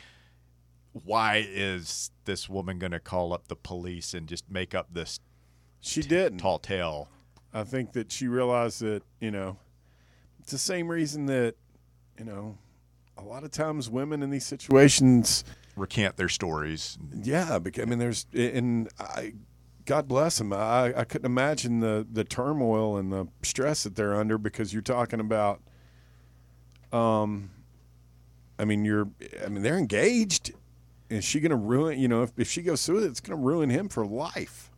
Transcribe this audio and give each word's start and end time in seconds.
why 0.93 1.45
is 1.49 2.11
this 2.25 2.49
woman 2.49 2.79
going 2.79 2.93
to 2.93 3.01
call 3.01 3.33
up 3.33 3.49
the 3.49 3.57
police 3.57 4.13
and 4.13 4.29
just 4.29 4.51
make 4.51 4.75
up 4.75 4.89
this 4.93 5.21
She 5.81 6.03
didn't. 6.03 6.39
tall 6.39 6.59
tale 6.59 7.09
I 7.53 7.63
think 7.63 7.93
that 7.93 8.11
she 8.11 8.27
realized 8.27 8.81
that, 8.83 9.05
you 9.21 9.31
know, 9.31 9.57
it's 10.45 10.53
the 10.53 10.59
same 10.59 10.89
reason 10.89 11.25
that, 11.25 11.55
you 12.19 12.25
know, 12.27 12.59
a 13.17 13.23
lot 13.23 13.45
of 13.45 13.51
times 13.51 13.89
women 13.89 14.23
in 14.23 14.29
these 14.29 14.45
situations, 14.45 15.43
recant 15.75 16.19
their 16.19 16.29
stories 16.29 16.99
yeah, 17.23 17.59
because, 17.59 17.83
I 17.83 17.87
mean, 17.87 17.99
there's, 17.99 18.27
and 18.35 18.91
I, 19.01 19.33
God 19.87 20.07
bless 20.07 20.37
them. 20.37 20.53
I, 20.53 20.93
I 20.95 21.05
couldn't 21.05 21.25
imagine 21.25 21.81
the, 21.81 22.07
the 22.13 22.25
turmoil 22.25 22.99
and 22.99 23.11
the 23.11 23.27
stress 23.43 23.85
that 23.85 23.97
they're 23.97 24.15
under 24.15 24.37
because 24.37 24.75
you're 24.75 24.83
talking 24.83 25.19
about, 25.19 25.63
um, 26.93 27.51
I 28.59 28.67
mean, 28.67 28.85
you're, 28.85 29.09
I 29.43 29.49
mean, 29.49 29.63
they're 29.63 29.79
engaged. 29.79 30.53
Is 31.09 31.25
she 31.25 31.41
going 31.41 31.53
to 31.53 31.57
ruin, 31.57 31.99
you 31.99 32.09
know, 32.09 32.23
if, 32.23 32.33
if 32.37 32.51
she 32.51 32.61
goes 32.61 32.85
through 32.85 33.05
it, 33.05 33.07
it's 33.07 33.21
going 33.21 33.39
to 33.39 33.43
ruin 33.43 33.71
him 33.71 33.89
for 33.89 34.05
life. 34.05 34.71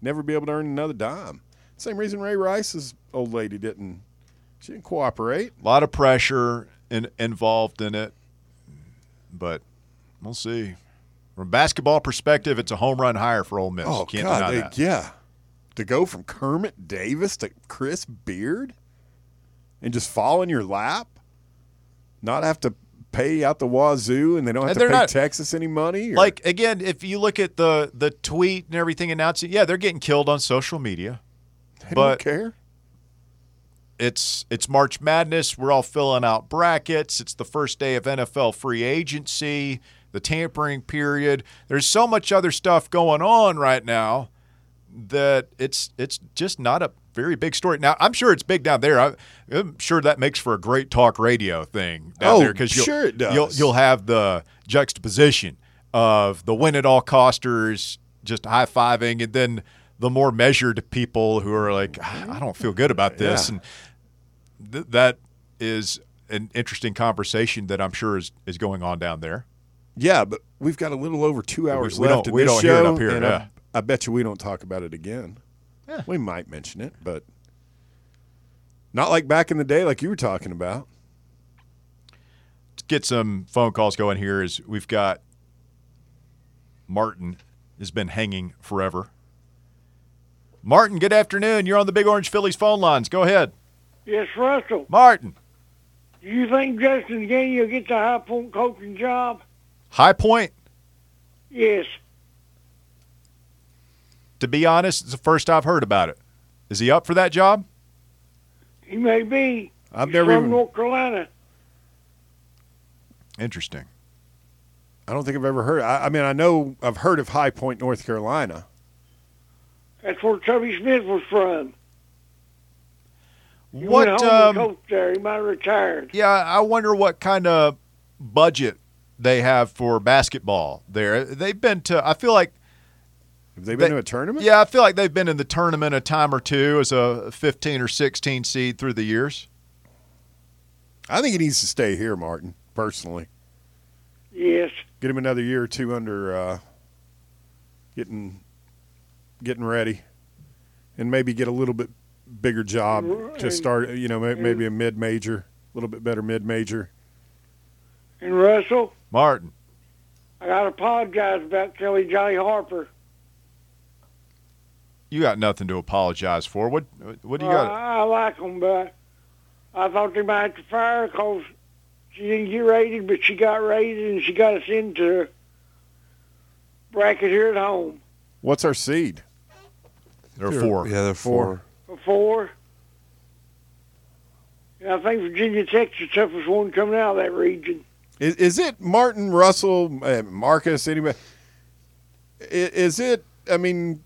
Never 0.00 0.22
be 0.22 0.32
able 0.32 0.46
to 0.46 0.52
earn 0.52 0.66
another 0.66 0.94
dime. 0.94 1.42
Same 1.76 1.98
reason 1.98 2.20
Ray 2.20 2.36
Rice's 2.36 2.94
old 3.12 3.34
lady 3.34 3.58
didn't, 3.58 4.02
she 4.60 4.72
didn't 4.72 4.84
cooperate. 4.84 5.52
a 5.60 5.64
lot 5.64 5.82
of 5.82 5.90
pressure 5.90 6.68
in, 6.90 7.08
involved 7.18 7.80
in 7.80 7.94
it 7.94 8.12
but 9.32 9.62
we'll 10.22 10.34
see 10.34 10.74
from 11.34 11.42
a 11.48 11.50
basketball 11.50 12.00
perspective 12.00 12.58
it's 12.58 12.70
a 12.72 12.76
home 12.76 13.00
run 13.00 13.14
hire 13.16 13.44
for 13.44 13.58
Ole 13.58 13.70
Miss 13.70 13.86
Oh, 13.88 14.04
can't 14.06 14.24
God. 14.24 14.52
they- 14.52 14.60
that. 14.60 14.78
yeah. 14.78 15.10
To 15.76 15.84
go 15.84 16.04
from 16.04 16.24
Kermit 16.24 16.88
Davis 16.88 17.36
to 17.38 17.50
Chris 17.68 18.04
Beard 18.04 18.74
and 19.80 19.94
just 19.94 20.10
fall 20.10 20.42
in 20.42 20.48
your 20.50 20.64
lap, 20.64 21.06
not 22.20 22.42
have 22.42 22.60
to 22.60 22.74
pay 23.12 23.42
out 23.44 23.60
the 23.60 23.66
wazoo 23.68 24.36
and 24.36 24.46
they 24.46 24.52
don't 24.52 24.66
have 24.68 24.76
And 24.76 24.80
to 24.80 24.86
pay 24.86 24.92
not- 24.92 25.08
Texas 25.08 25.54
any 25.54 25.68
money? 25.68 26.10
or- 26.12 26.16
Like 26.16 26.44
again, 26.44 26.80
if 26.80 27.02
you 27.04 27.18
look 27.20 27.38
at 27.38 27.56
the 27.56 27.90
the 27.94 28.10
tweet 28.10 28.66
and 28.66 28.74
everything 28.74 29.10
announcing, 29.10 29.50
yeah, 29.52 29.64
they're 29.64 29.76
getting 29.78 30.00
killed 30.00 30.28
on 30.28 30.40
social 30.40 30.78
media. 30.80 31.20
they 31.88 31.94
but- 31.94 32.08
don't 32.08 32.18
care. 32.18 32.54
It's 34.00 34.46
it's 34.50 34.68
March 34.68 35.00
Madness. 35.00 35.58
We're 35.58 35.70
all 35.70 35.82
filling 35.82 36.24
out 36.24 36.48
brackets. 36.48 37.20
It's 37.20 37.34
the 37.34 37.44
first 37.44 37.78
day 37.78 37.96
of 37.96 38.04
NFL 38.04 38.54
free 38.54 38.82
agency, 38.82 39.80
the 40.12 40.20
tampering 40.20 40.80
period. 40.82 41.44
There's 41.68 41.86
so 41.86 42.06
much 42.06 42.32
other 42.32 42.50
stuff 42.50 42.88
going 42.88 43.20
on 43.22 43.58
right 43.58 43.84
now 43.84 44.30
that 44.92 45.48
it's 45.58 45.90
it's 45.98 46.18
just 46.34 46.58
not 46.58 46.82
a 46.82 46.92
very 47.14 47.34
big 47.36 47.54
story. 47.54 47.78
Now, 47.78 47.96
I'm 48.00 48.12
sure 48.12 48.32
it's 48.32 48.42
big 48.42 48.62
down 48.62 48.80
there. 48.80 48.98
I, 48.98 49.14
I'm 49.52 49.78
sure 49.78 50.00
that 50.00 50.18
makes 50.18 50.38
for 50.38 50.54
a 50.54 50.60
great 50.60 50.90
talk 50.90 51.18
radio 51.18 51.64
thing 51.64 52.14
down 52.18 52.36
Oh, 52.36 52.38
there 52.38 52.52
because 52.52 52.74
you'll, 52.74 52.84
sure 52.86 53.04
it 53.06 53.18
does. 53.18 53.34
You'll, 53.34 53.50
you'll 53.52 53.72
have 53.74 54.06
the 54.06 54.44
juxtaposition 54.66 55.56
of 55.92 56.44
the 56.46 56.54
win 56.54 56.74
at 56.76 56.86
all 56.86 57.00
costers 57.02 57.98
just 58.24 58.46
high 58.46 58.64
fiving, 58.66 59.22
and 59.22 59.32
then 59.32 59.62
the 59.98 60.08
more 60.10 60.30
measured 60.32 60.88
people 60.90 61.40
who 61.40 61.52
are 61.52 61.72
like, 61.72 61.98
"Ah, 62.02 62.36
I 62.36 62.40
don't 62.40 62.56
feel 62.56 62.72
good 62.72 62.90
about 62.90 63.18
this, 63.18 63.48
Yeah. 63.48 63.56
and 63.56 63.64
th- 64.72 64.86
that 64.88 65.18
is 65.58 66.00
an 66.28 66.50
interesting 66.54 66.94
conversation 66.94 67.66
that 67.68 67.80
I'm 67.80 67.92
sure 67.92 68.16
is, 68.16 68.32
is 68.46 68.58
going 68.58 68.82
on 68.82 68.98
down 68.98 69.20
there. 69.20 69.46
Yeah, 69.96 70.24
but 70.24 70.40
we've 70.58 70.76
got 70.76 70.92
a 70.92 70.96
little 70.96 71.24
over 71.24 71.42
two 71.42 71.70
hours 71.70 71.98
we 71.98 72.06
left 72.08 72.24
don't- 72.26 72.34
we 72.34 72.42
this 72.42 72.50
don't 72.52 72.62
show. 72.62 72.68
hear 72.74 72.80
it 72.84 72.86
up 72.86 72.98
here, 72.98 73.10
and 73.10 73.24
yeah. 73.24 73.46
I, 73.74 73.78
I 73.78 73.80
bet 73.80 74.06
you 74.06 74.12
we 74.12 74.22
don't 74.22 74.38
talk 74.38 74.62
about 74.62 74.82
it 74.82 74.94
again. 74.94 75.38
Yeah. 75.88 76.02
We 76.06 76.18
might 76.18 76.48
mention 76.48 76.80
it, 76.80 76.94
but 77.02 77.24
not 78.92 79.10
like 79.10 79.26
back 79.28 79.50
in 79.50 79.58
the 79.58 79.64
day, 79.64 79.84
like 79.84 80.02
you 80.02 80.08
were 80.08 80.16
talking 80.16 80.52
about. 80.52 80.86
Let's 82.72 82.82
get 82.86 83.04
some 83.04 83.46
phone 83.48 83.72
calls 83.72 83.96
going 83.96 84.16
here. 84.18 84.42
Is 84.42 84.60
we've 84.66 84.86
got 84.88 85.20
Martin 86.86 87.36
has 87.78 87.90
been 87.90 88.08
hanging 88.08 88.54
forever. 88.60 89.10
Martin, 90.62 90.98
good 90.98 91.12
afternoon. 91.12 91.66
You're 91.66 91.78
on 91.78 91.86
the 91.86 91.92
Big 91.92 92.06
Orange 92.06 92.28
Phillies 92.30 92.56
phone 92.56 92.80
lines. 92.80 93.08
Go 93.08 93.22
ahead, 93.22 93.52
Yes, 94.06 94.28
Russell. 94.36 94.86
Martin. 94.88 95.34
Do 96.22 96.28
you 96.28 96.48
think 96.48 96.80
Justin 96.80 97.28
Gainey 97.28 97.60
will 97.60 97.66
get 97.68 97.88
the 97.88 97.94
high 97.94 98.18
point 98.18 98.52
coaching 98.52 98.96
job? 98.96 99.42
High 99.90 100.12
Point. 100.12 100.52
Yes. 101.50 101.86
To 104.38 104.48
be 104.48 104.64
honest, 104.64 105.02
it's 105.02 105.12
the 105.12 105.18
first 105.18 105.50
I've 105.50 105.64
heard 105.64 105.82
about 105.82 106.08
it. 106.08 106.18
Is 106.68 106.78
he 106.78 106.90
up 106.90 107.06
for 107.06 107.14
that 107.14 107.32
job? 107.32 107.64
He 108.82 108.96
may 108.96 109.22
be. 109.22 109.72
I've 109.92 110.08
He's 110.08 110.14
never 110.14 110.32
from 110.32 110.38
even. 110.44 110.50
North 110.50 110.72
Carolina. 110.74 111.28
Interesting. 113.38 113.84
I 115.08 115.12
don't 115.12 115.24
think 115.24 115.36
I've 115.36 115.44
ever 115.44 115.62
heard. 115.64 115.82
I, 115.82 116.06
I 116.06 116.08
mean, 116.08 116.22
I 116.22 116.32
know 116.32 116.76
I've 116.82 116.98
heard 116.98 117.18
of 117.18 117.30
High 117.30 117.50
Point, 117.50 117.80
North 117.80 118.06
Carolina. 118.06 118.66
That's 120.02 120.22
where 120.22 120.36
Tubby 120.38 120.78
Smith 120.78 121.04
was 121.04 121.22
from. 121.28 121.74
He 123.72 123.86
What? 123.86 124.08
went 124.08 124.20
home 124.20 124.30
Um, 124.30 124.48
and 124.48 124.56
coached 124.56 124.88
there. 124.90 125.12
He 125.12 125.18
might 125.18 125.34
have 125.34 125.44
retired. 125.44 126.10
yeah, 126.12 126.28
I 126.28 126.60
wonder 126.60 126.94
what 126.94 127.20
kind 127.20 127.46
of 127.46 127.76
budget 128.18 128.78
they 129.18 129.42
have 129.42 129.70
for 129.70 130.00
basketball 130.00 130.82
there. 130.88 131.24
They've 131.24 131.58
been 131.60 131.80
to. 131.82 132.06
I 132.06 132.14
feel 132.14 132.32
like 132.32 132.52
Have 133.56 133.66
they 133.66 133.74
been 133.74 133.90
They- 133.90 133.96
to 133.96 133.98
a 133.98 134.02
tournament? 134.02 134.44
Yeah, 134.46 134.60
I 134.60 134.64
feel 134.64 134.80
like 134.80 134.96
they've 134.96 135.12
been 135.12 135.28
in 135.28 135.36
the 135.36 135.44
tournament 135.44 135.94
a 135.94 136.00
time 136.00 136.34
or 136.34 136.40
two 136.40 136.78
as 136.80 136.92
a 136.92 137.30
15 137.30 137.82
or 137.82 137.88
16 137.88 138.42
seed 138.44 138.78
through 138.78 138.94
the 138.94 139.02
years. 139.02 139.48
I 141.10 141.20
think 141.20 141.32
he 141.32 141.38
needs 141.38 141.60
to 141.60 141.66
stay 141.66 141.94
here, 141.96 142.16
Martin. 142.16 142.54
Personally, 142.74 143.26
Yes. 144.32 144.70
get 145.00 145.10
him 145.10 145.18
another 145.18 145.42
year 145.42 145.62
or 145.62 145.66
two 145.66 145.94
under 145.94 146.34
uh, 146.34 146.58
getting 147.96 148.40
getting 149.42 149.64
ready, 149.64 150.02
and 150.96 151.10
maybe 151.10 151.34
get 151.34 151.48
a 151.48 151.52
little 151.52 151.74
bit 151.74 151.90
bigger 152.40 152.62
job 152.64 153.38
to 153.38 153.50
start. 153.50 153.90
You 153.90 154.08
know, 154.08 154.20
may- 154.20 154.34
maybe 154.34 154.66
a 154.66 154.70
mid 154.70 154.96
major, 154.98 155.46
a 155.74 155.76
little 155.76 155.88
bit 155.88 156.02
better 156.04 156.22
mid 156.22 156.44
major. 156.44 156.90
And 158.20 158.38
Russell, 158.38 158.92
Martin, 159.10 159.52
I 160.40 160.46
got 160.46 160.62
to 160.62 160.68
apologize 160.68 161.42
about 161.42 161.76
Kelly 161.76 162.04
Johnny 162.10 162.36
Harper. 162.36 162.88
you 165.10 165.20
got 165.20 165.38
nothing 165.38 165.66
to 165.68 165.76
apologize 165.76 166.46
for. 166.46 166.68
What 166.68 166.84
what 167.22 167.40
do 167.40 167.46
you 167.46 167.52
Uh, 167.52 167.64
got? 167.64 167.70
I 167.72 168.02
like 168.02 168.36
them, 168.36 168.60
but 168.60 168.94
I 169.74 169.88
thought 169.88 170.14
they 170.14 170.22
might 170.22 170.42
have 170.42 170.54
to 170.56 170.62
fire 170.64 171.08
because 171.08 171.42
she 172.12 172.22
didn't 172.22 172.50
get 172.50 172.58
rated, 172.60 173.06
but 173.06 173.22
she 173.24 173.34
got 173.34 173.56
rated 173.62 174.12
and 174.12 174.22
she 174.22 174.32
got 174.32 174.54
us 174.54 174.68
into 174.68 175.26
bracket 176.92 177.30
here 177.30 177.48
at 177.48 177.56
home. 177.56 178.00
What's 178.40 178.64
our 178.64 178.74
seed? 178.74 179.22
There 180.36 180.48
are 180.48 180.52
four. 180.60 180.86
Yeah, 180.86 181.02
they're 181.02 181.14
Four. 181.14 181.44
four. 181.44 181.62
Before, 181.90 182.50
and 184.80 184.92
I 184.92 184.98
think 185.00 185.20
Virginia 185.22 185.66
Tech's 185.66 185.98
the 185.98 186.06
toughest 186.06 186.48
one 186.48 186.70
coming 186.70 186.94
out 186.98 187.12
of 187.12 187.16
that 187.16 187.32
region. 187.32 187.84
Is, 188.20 188.36
is 188.36 188.58
it 188.58 188.80
Martin 188.80 189.30
Russell, 189.30 189.98
uh, 190.02 190.22
Marcus, 190.22 190.86
anybody? 190.86 191.18
i- 192.40 192.44
Is 192.50 193.00
it? 193.00 193.24
I 193.50 193.56
mean, 193.56 194.02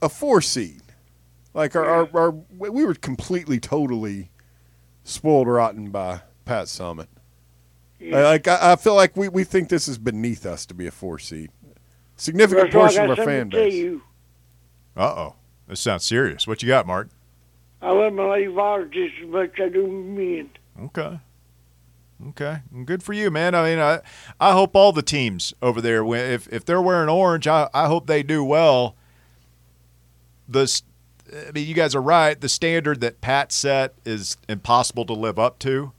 a 0.00 0.08
four 0.08 0.40
seed. 0.40 0.82
Like 1.52 1.74
our, 1.76 1.84
our, 1.84 2.08
our 2.14 2.30
we 2.56 2.84
were 2.84 2.94
completely, 2.94 3.58
totally 3.60 4.30
spoiled 5.04 5.48
rotten 5.48 5.90
by 5.90 6.20
Pat 6.44 6.66
Summitt. 6.66 7.08
Yeah. 7.98 8.20
Like 8.20 8.48
I, 8.48 8.72
I 8.72 8.76
feel 8.76 8.94
like 8.94 9.16
we, 9.16 9.28
we 9.28 9.44
think 9.44 9.68
this 9.68 9.86
is 9.88 9.98
beneath 9.98 10.46
us 10.46 10.64
to 10.66 10.74
be 10.74 10.86
a 10.86 10.90
four 10.90 11.18
seed. 11.18 11.50
Significant 12.16 12.72
Russell, 12.72 12.80
portion 12.80 13.10
of 13.10 13.18
our 13.18 13.24
fan 13.24 13.48
base. 13.48 14.00
Uh 14.96 15.02
oh. 15.02 15.34
This 15.70 15.78
sounds 15.78 16.04
serious. 16.04 16.48
What 16.48 16.64
you 16.64 16.68
got, 16.68 16.84
Mark? 16.84 17.08
I 17.80 17.92
love 17.92 18.12
my 18.12 18.28
lady 18.28 18.52
fathers 18.52 18.90
just 18.92 19.14
as 19.22 19.28
much 19.28 19.52
as 19.60 19.66
I 19.66 19.68
do 19.68 19.86
men. 19.86 20.50
Okay. 20.82 21.20
Okay. 22.28 22.58
Good 22.84 23.04
for 23.04 23.12
you, 23.12 23.30
man. 23.30 23.54
I 23.54 23.70
mean, 23.70 23.78
I 23.78 24.00
I 24.40 24.52
hope 24.52 24.74
all 24.74 24.92
the 24.92 25.00
teams 25.00 25.54
over 25.62 25.80
there, 25.80 26.04
if 26.14 26.48
if 26.52 26.64
they're 26.64 26.82
wearing 26.82 27.08
orange, 27.08 27.46
I 27.46 27.70
I 27.72 27.86
hope 27.86 28.08
they 28.08 28.24
do 28.24 28.42
well. 28.44 28.96
The 30.48 30.82
I 31.48 31.52
mean, 31.52 31.68
you 31.68 31.74
guys 31.74 31.94
are 31.94 32.02
right. 32.02 32.38
The 32.38 32.48
standard 32.48 33.00
that 33.02 33.20
Pat 33.20 33.52
set 33.52 33.94
is 34.04 34.36
impossible 34.48 35.06
to 35.06 35.12
live 35.12 35.38
up 35.38 35.60
to. 35.60 35.92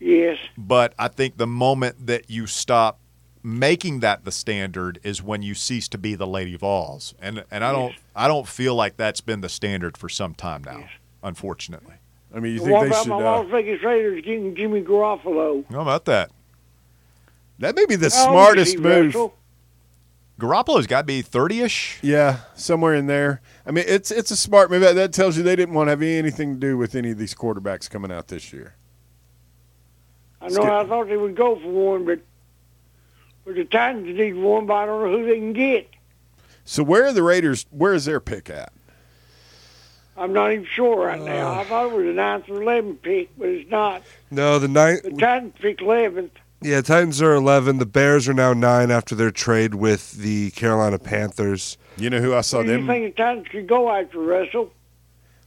Yes. 0.00 0.36
But 0.58 0.94
I 0.98 1.06
think 1.06 1.36
the 1.36 1.46
moment 1.46 2.08
that 2.08 2.28
you 2.28 2.48
stop 2.48 2.98
making 3.42 4.00
that 4.00 4.24
the 4.24 4.30
standard 4.32 5.00
is 5.02 5.22
when 5.22 5.42
you 5.42 5.54
cease 5.54 5.88
to 5.88 5.98
be 5.98 6.14
the 6.14 6.26
Lady 6.26 6.56
Vols. 6.56 7.14
And 7.20 7.44
and 7.50 7.64
I 7.64 7.72
don't 7.72 7.90
Yes. 7.90 7.98
I 8.14 8.28
don't 8.28 8.46
feel 8.48 8.74
like 8.74 8.96
that's 8.96 9.20
been 9.20 9.40
the 9.40 9.48
standard 9.48 9.96
for 9.96 10.08
some 10.08 10.34
time 10.34 10.62
now, 10.64 10.84
unfortunately. 11.22 11.94
I 12.34 12.40
mean, 12.40 12.52
you 12.54 12.58
And 12.58 12.66
think 12.66 12.72
what 12.74 12.80
they 12.82 12.86
about 12.88 13.02
should? 13.04 13.10
my 13.10 13.16
Uh, 13.16 13.42
Las 13.42 13.46
Vegas 13.50 13.82
Raiders 13.82 14.24
getting 14.24 14.54
Jimmy 14.54 14.82
Garoppolo? 14.82 15.64
How 15.70 15.80
about 15.82 16.04
that? 16.06 16.30
that 17.58 17.74
may 17.76 17.84
be 17.86 17.96
the 17.96 18.10
How 18.10 18.30
smartest 18.30 18.78
move. 18.78 19.06
Russell? 19.06 19.34
Garoppolo's 20.40 20.86
got 20.88 21.02
to 21.02 21.06
be 21.06 21.22
30ish. 21.22 21.98
Yeah, 22.02 22.38
somewhere 22.54 22.94
in 22.94 23.06
there. 23.06 23.40
I 23.66 23.70
mean, 23.70 23.84
it's 23.86 24.10
it's 24.10 24.30
a 24.30 24.36
smart 24.36 24.70
move. 24.70 24.80
That- 24.80 24.94
That 24.94 25.12
tells 25.12 25.36
you 25.36 25.42
they 25.42 25.54
didn't 25.56 25.74
want 25.74 25.88
to 25.88 25.90
have 25.90 26.02
anything 26.02 26.54
to 26.54 26.58
do 26.60 26.76
with 26.78 26.94
any 26.94 27.10
of 27.10 27.18
these 27.18 27.34
quarterbacks 27.34 27.88
coming 27.90 28.10
out 28.10 28.28
this 28.28 28.52
year. 28.52 28.74
I 30.40 30.48
know 30.48 30.62
I 30.62 30.84
thought 30.86 31.06
they 31.08 31.16
would 31.16 31.36
go 31.36 31.54
for 31.56 31.68
one, 31.70 32.04
but 32.04 32.20
but 33.44 33.54
the 33.54 33.64
Titans 33.64 34.16
need 34.16 34.34
one, 34.34 34.66
but 34.66 34.74
I 34.74 34.86
don't 34.86 35.02
know 35.04 35.18
who 35.18 35.26
they 35.26 35.38
can 35.38 35.52
get. 35.52 35.88
So 36.64 36.82
where 36.82 37.06
are 37.06 37.12
the 37.12 37.22
Raiders? 37.22 37.66
Where 37.70 37.92
is 37.94 38.04
their 38.04 38.20
pick 38.20 38.48
at? 38.50 38.72
I'm 40.16 40.32
not 40.32 40.52
even 40.52 40.66
sure 40.66 41.06
right 41.06 41.20
now. 41.20 41.58
I 41.58 41.64
thought 41.64 41.86
it 41.90 41.96
was 41.96 42.06
a 42.06 42.12
ninth 42.12 42.48
or 42.48 42.62
eleventh 42.62 43.02
pick, 43.02 43.30
but 43.38 43.48
it's 43.48 43.70
not. 43.70 44.02
No, 44.30 44.58
the 44.58 44.68
ninth. 44.68 45.02
The 45.02 45.10
Titans 45.12 45.54
picked 45.58 45.80
eleventh. 45.80 46.32
Yeah, 46.64 46.80
Titans 46.80 47.20
are 47.20 47.34
11. 47.34 47.78
The 47.78 47.86
Bears 47.86 48.28
are 48.28 48.34
now 48.34 48.52
nine 48.52 48.92
after 48.92 49.16
their 49.16 49.32
trade 49.32 49.74
with 49.74 50.12
the 50.12 50.52
Carolina 50.52 50.96
Panthers. 50.96 51.76
You 51.96 52.08
know 52.08 52.20
who 52.20 52.34
I 52.34 52.42
saw 52.42 52.58
Who 52.58 52.66
do 52.66 52.70
you 52.70 52.76
them. 52.78 52.86
think 52.86 53.16
the 53.16 53.20
Titans 53.22 53.48
could 53.48 53.66
go 53.66 53.90
after, 53.90 54.20
Russell? 54.20 54.72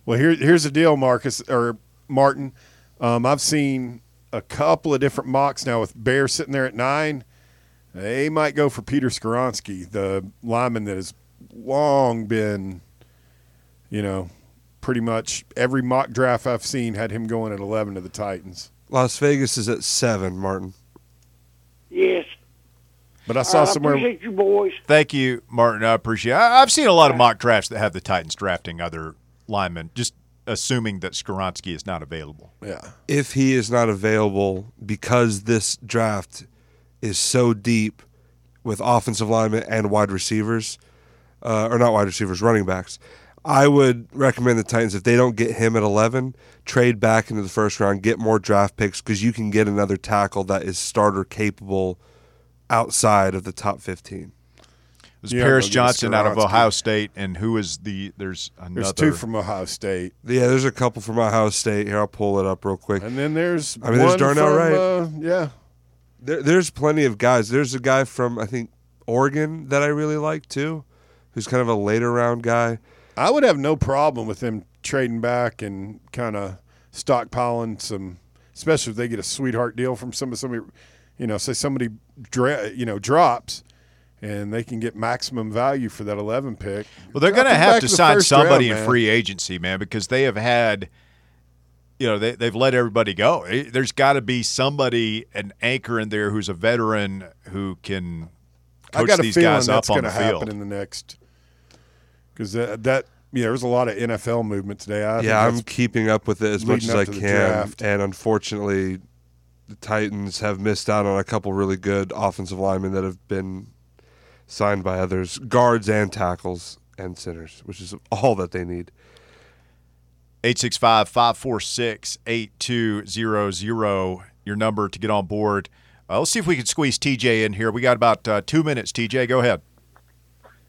Well, 0.05 0.19
here, 0.19 0.35
here's 0.35 0.63
the 0.63 0.71
deal, 0.71 0.97
Marcus 0.97 1.41
or 1.47 1.77
Martin. 2.09 2.51
Um, 2.99 3.25
I've 3.25 3.39
seen 3.39 4.01
a 4.33 4.41
couple 4.41 4.93
of 4.93 4.99
different 4.99 5.29
mocks 5.29 5.65
now 5.65 5.79
with 5.79 5.93
Bears 5.95 6.33
sitting 6.33 6.51
there 6.51 6.65
at 6.65 6.75
nine. 6.75 7.23
They 7.95 8.29
might 8.29 8.55
go 8.55 8.69
for 8.69 8.81
Peter 8.81 9.07
Skoronski, 9.07 9.89
the 9.89 10.25
lineman 10.43 10.83
that 10.83 10.97
has 10.97 11.13
long 11.53 12.25
been, 12.25 12.81
you 13.89 14.01
know, 14.01 14.29
pretty 14.81 14.99
much 14.99 15.45
every 15.55 15.81
mock 15.81 16.11
draft 16.11 16.45
I've 16.45 16.65
seen 16.65 16.95
had 16.95 17.09
him 17.11 17.25
going 17.25 17.53
at 17.53 17.59
11 17.61 17.95
to 17.95 18.01
the 18.01 18.09
Titans. 18.09 18.69
Las 18.89 19.17
Vegas 19.17 19.57
is 19.57 19.69
at 19.69 19.81
seven, 19.81 20.37
Martin. 20.37 20.73
Yes. 21.89 22.25
But 23.27 23.37
I 23.37 23.43
saw 23.43 23.59
right, 23.59 23.69
I 23.69 23.71
somewhere. 23.71 23.93
appreciate 23.93 24.21
you, 24.23 24.31
boys. 24.31 24.73
Thank 24.85 25.13
you, 25.13 25.41
Martin. 25.49 25.85
I 25.85 25.93
appreciate. 25.93 26.33
I, 26.33 26.61
I've 26.61 26.73
seen 26.73 26.87
a 26.87 26.93
lot 26.93 27.11
of 27.11 27.17
mock 27.17 27.39
drafts 27.39 27.69
that 27.69 27.79
have 27.79 27.93
the 27.93 28.01
Titans 28.01 28.35
drafting 28.35 28.81
other 28.81 29.15
linemen, 29.47 29.89
just 29.95 30.13
assuming 30.45 30.99
that 30.99 31.13
Skoronsky 31.13 31.73
is 31.73 31.85
not 31.85 32.03
available. 32.03 32.51
Yeah. 32.61 32.81
If 33.07 33.33
he 33.33 33.53
is 33.53 33.71
not 33.71 33.87
available 33.87 34.73
because 34.85 35.43
this 35.43 35.77
draft 35.77 36.45
is 37.05 37.17
so 37.17 37.53
deep 37.53 38.01
with 38.63 38.81
offensive 38.83 39.29
linemen 39.29 39.63
and 39.69 39.91
wide 39.91 40.11
receivers, 40.11 40.77
uh, 41.43 41.67
or 41.69 41.77
not 41.77 41.93
wide 41.93 42.07
receivers, 42.07 42.41
running 42.41 42.65
backs, 42.65 42.97
I 43.45 43.67
would 43.67 44.07
recommend 44.11 44.57
the 44.57 44.63
Titans 44.63 44.95
if 44.95 45.03
they 45.03 45.15
don't 45.15 45.35
get 45.35 45.51
him 45.51 45.75
at 45.75 45.83
11, 45.83 46.35
trade 46.65 46.99
back 46.99 47.29
into 47.29 47.43
the 47.43 47.49
first 47.49 47.79
round, 47.79 48.01
get 48.01 48.17
more 48.17 48.39
draft 48.39 48.75
picks 48.75 49.01
because 49.01 49.21
you 49.23 49.31
can 49.31 49.51
get 49.51 49.67
another 49.67 49.97
tackle 49.97 50.43
that 50.45 50.63
is 50.63 50.79
starter 50.79 51.23
capable 51.23 51.99
outside 52.71 53.35
of 53.35 53.43
the 53.43 53.51
top 53.51 53.81
15. 53.81 54.31
It 54.57 54.67
was 55.21 55.31
Yeah, 55.31 55.43
Paris 55.43 55.69
Johnson 55.69 56.15
out 56.15 56.25
of 56.25 56.33
Skoronski. 56.37 56.45
Ohio 56.45 56.69
State, 56.71 57.11
and 57.15 57.37
who 57.37 57.57
is 57.57 57.77
the? 57.77 58.11
There's 58.17 58.49
another. 58.57 58.73
There's 58.81 58.93
two 58.93 59.11
from 59.11 59.35
Ohio 59.35 59.65
State. 59.65 60.13
Yeah, 60.25 60.47
there's 60.47 60.65
a 60.65 60.71
couple 60.71 61.03
from 61.03 61.19
Ohio 61.19 61.49
State. 61.51 61.87
Here, 61.87 61.99
I'll 61.99 62.07
pull 62.07 62.39
it 62.39 62.47
up 62.47 62.65
real 62.65 62.77
quick. 62.77 63.03
And 63.03 63.15
then 63.15 63.35
there's 63.35 63.77
I 63.83 63.91
mean, 63.91 63.99
there's 63.99 64.15
Darnell 64.15 64.47
from, 64.47 64.55
Wright. 64.55 64.73
uh, 64.73 65.07
yeah. 65.19 65.49
There, 66.25 66.41
there's 66.41 66.69
plenty 66.69 67.05
of 67.05 67.17
guys. 67.17 67.49
There's 67.49 67.73
a 67.75 67.79
guy 67.79 68.03
from 68.03 68.39
I 68.39 68.45
think 68.45 68.71
Oregon 69.07 69.69
that 69.69 69.83
I 69.83 69.87
really 69.87 70.17
like 70.17 70.47
too, 70.47 70.83
who's 71.31 71.47
kind 71.47 71.61
of 71.61 71.67
a 71.67 71.75
later 71.75 72.11
round 72.11 72.43
guy. 72.43 72.79
I 73.15 73.29
would 73.29 73.43
have 73.43 73.57
no 73.57 73.75
problem 73.75 74.27
with 74.27 74.39
them 74.39 74.65
trading 74.83 75.21
back 75.21 75.61
and 75.61 75.99
kind 76.11 76.35
of 76.35 76.57
stockpiling 76.91 77.79
some, 77.81 78.19
especially 78.53 78.91
if 78.91 78.97
they 78.97 79.07
get 79.07 79.19
a 79.19 79.23
sweetheart 79.23 79.75
deal 79.75 79.95
from 79.95 80.11
somebody. 80.11 80.37
Somebody, 80.37 80.63
you 81.17 81.27
know, 81.27 81.37
say 81.37 81.53
somebody, 81.53 81.89
dra- 82.31 82.71
you 82.71 82.85
know, 82.85 82.99
drops, 82.99 83.63
and 84.21 84.51
they 84.51 84.63
can 84.63 84.79
get 84.79 84.95
maximum 84.95 85.51
value 85.51 85.89
for 85.89 86.03
that 86.03 86.17
eleven 86.17 86.55
pick. 86.55 86.87
Well, 87.13 87.21
they're 87.21 87.31
going 87.31 87.45
to 87.45 87.55
have 87.55 87.79
to 87.81 87.87
sign 87.87 88.19
somebody 88.21 88.69
round, 88.69 88.81
in 88.81 88.85
free 88.85 89.07
agency, 89.07 89.59
man, 89.59 89.79
because 89.79 90.07
they 90.07 90.23
have 90.23 90.35
had 90.35 90.89
you 91.99 92.07
know, 92.07 92.17
they, 92.19 92.31
they've 92.31 92.55
let 92.55 92.73
everybody 92.73 93.13
go. 93.13 93.43
Eh, 93.43 93.65
There's 93.71 93.91
got 93.91 94.13
to 94.13 94.21
be 94.21 94.43
somebody, 94.43 95.25
an 95.33 95.53
anchor 95.61 95.99
in 95.99 96.09
there 96.09 96.29
who's 96.31 96.49
a 96.49 96.53
veteran 96.53 97.25
who 97.49 97.77
can 97.83 98.29
I 98.93 98.99
coach 98.99 99.07
got 99.07 99.19
a 99.19 99.21
these 99.21 99.35
feeling 99.35 99.49
guys 99.51 99.65
that's 99.67 99.89
up 99.89 99.95
on 99.95 100.01
going 100.01 100.13
the 100.13 100.17
to 100.19 100.25
field. 100.25 100.41
happen 100.43 100.49
in 100.61 100.69
the 100.69 100.75
next 100.75 101.17
because 102.33 102.53
that, 102.53 102.83
that 102.83 103.05
yeah, 103.31 103.43
there's 103.43 103.63
a 103.63 103.67
lot 103.67 103.87
of 103.87 103.95
NFL 103.97 104.45
movement 104.45 104.79
today. 104.79 105.03
I 105.03 105.21
yeah, 105.21 105.45
I'm 105.45 105.61
keeping 105.61 106.09
up 106.09 106.27
with 106.27 106.41
it 106.41 106.53
as 106.53 106.65
much 106.65 106.83
as 106.83 106.95
I 106.95 107.05
can, 107.05 107.19
draft. 107.19 107.81
and 107.81 108.01
unfortunately, 108.01 108.99
the 109.67 109.75
Titans 109.81 110.39
have 110.39 110.59
missed 110.59 110.89
out 110.89 111.05
on 111.05 111.19
a 111.19 111.23
couple 111.23 111.51
really 111.53 111.75
good 111.77 112.13
offensive 112.15 112.59
linemen 112.59 112.93
that 112.93 113.03
have 113.03 113.25
been 113.27 113.67
signed 114.47 114.83
by 114.83 114.99
others, 114.99 115.37
guards 115.39 115.89
and 115.89 116.13
tackles 116.13 116.77
and 116.97 117.17
centers, 117.17 117.61
which 117.65 117.81
is 117.81 117.93
all 118.11 118.35
that 118.35 118.51
they 118.51 118.63
need. 118.63 118.91
865 120.45 121.09
546 121.09 122.19
8200, 122.27 124.31
your 124.45 124.55
number 124.55 124.87
to 124.87 124.99
get 124.99 125.09
on 125.09 125.25
board. 125.25 125.69
Uh, 126.07 126.19
let's 126.19 126.29
see 126.29 126.37
if 126.37 126.45
we 126.45 126.55
can 126.55 126.67
squeeze 126.67 126.99
TJ 126.99 127.43
in 127.43 127.53
here. 127.53 127.71
We 127.71 127.81
got 127.81 127.95
about 127.95 128.27
uh, 128.27 128.43
two 128.45 128.61
minutes. 128.61 128.91
TJ, 128.91 129.27
go 129.27 129.39
ahead. 129.39 129.63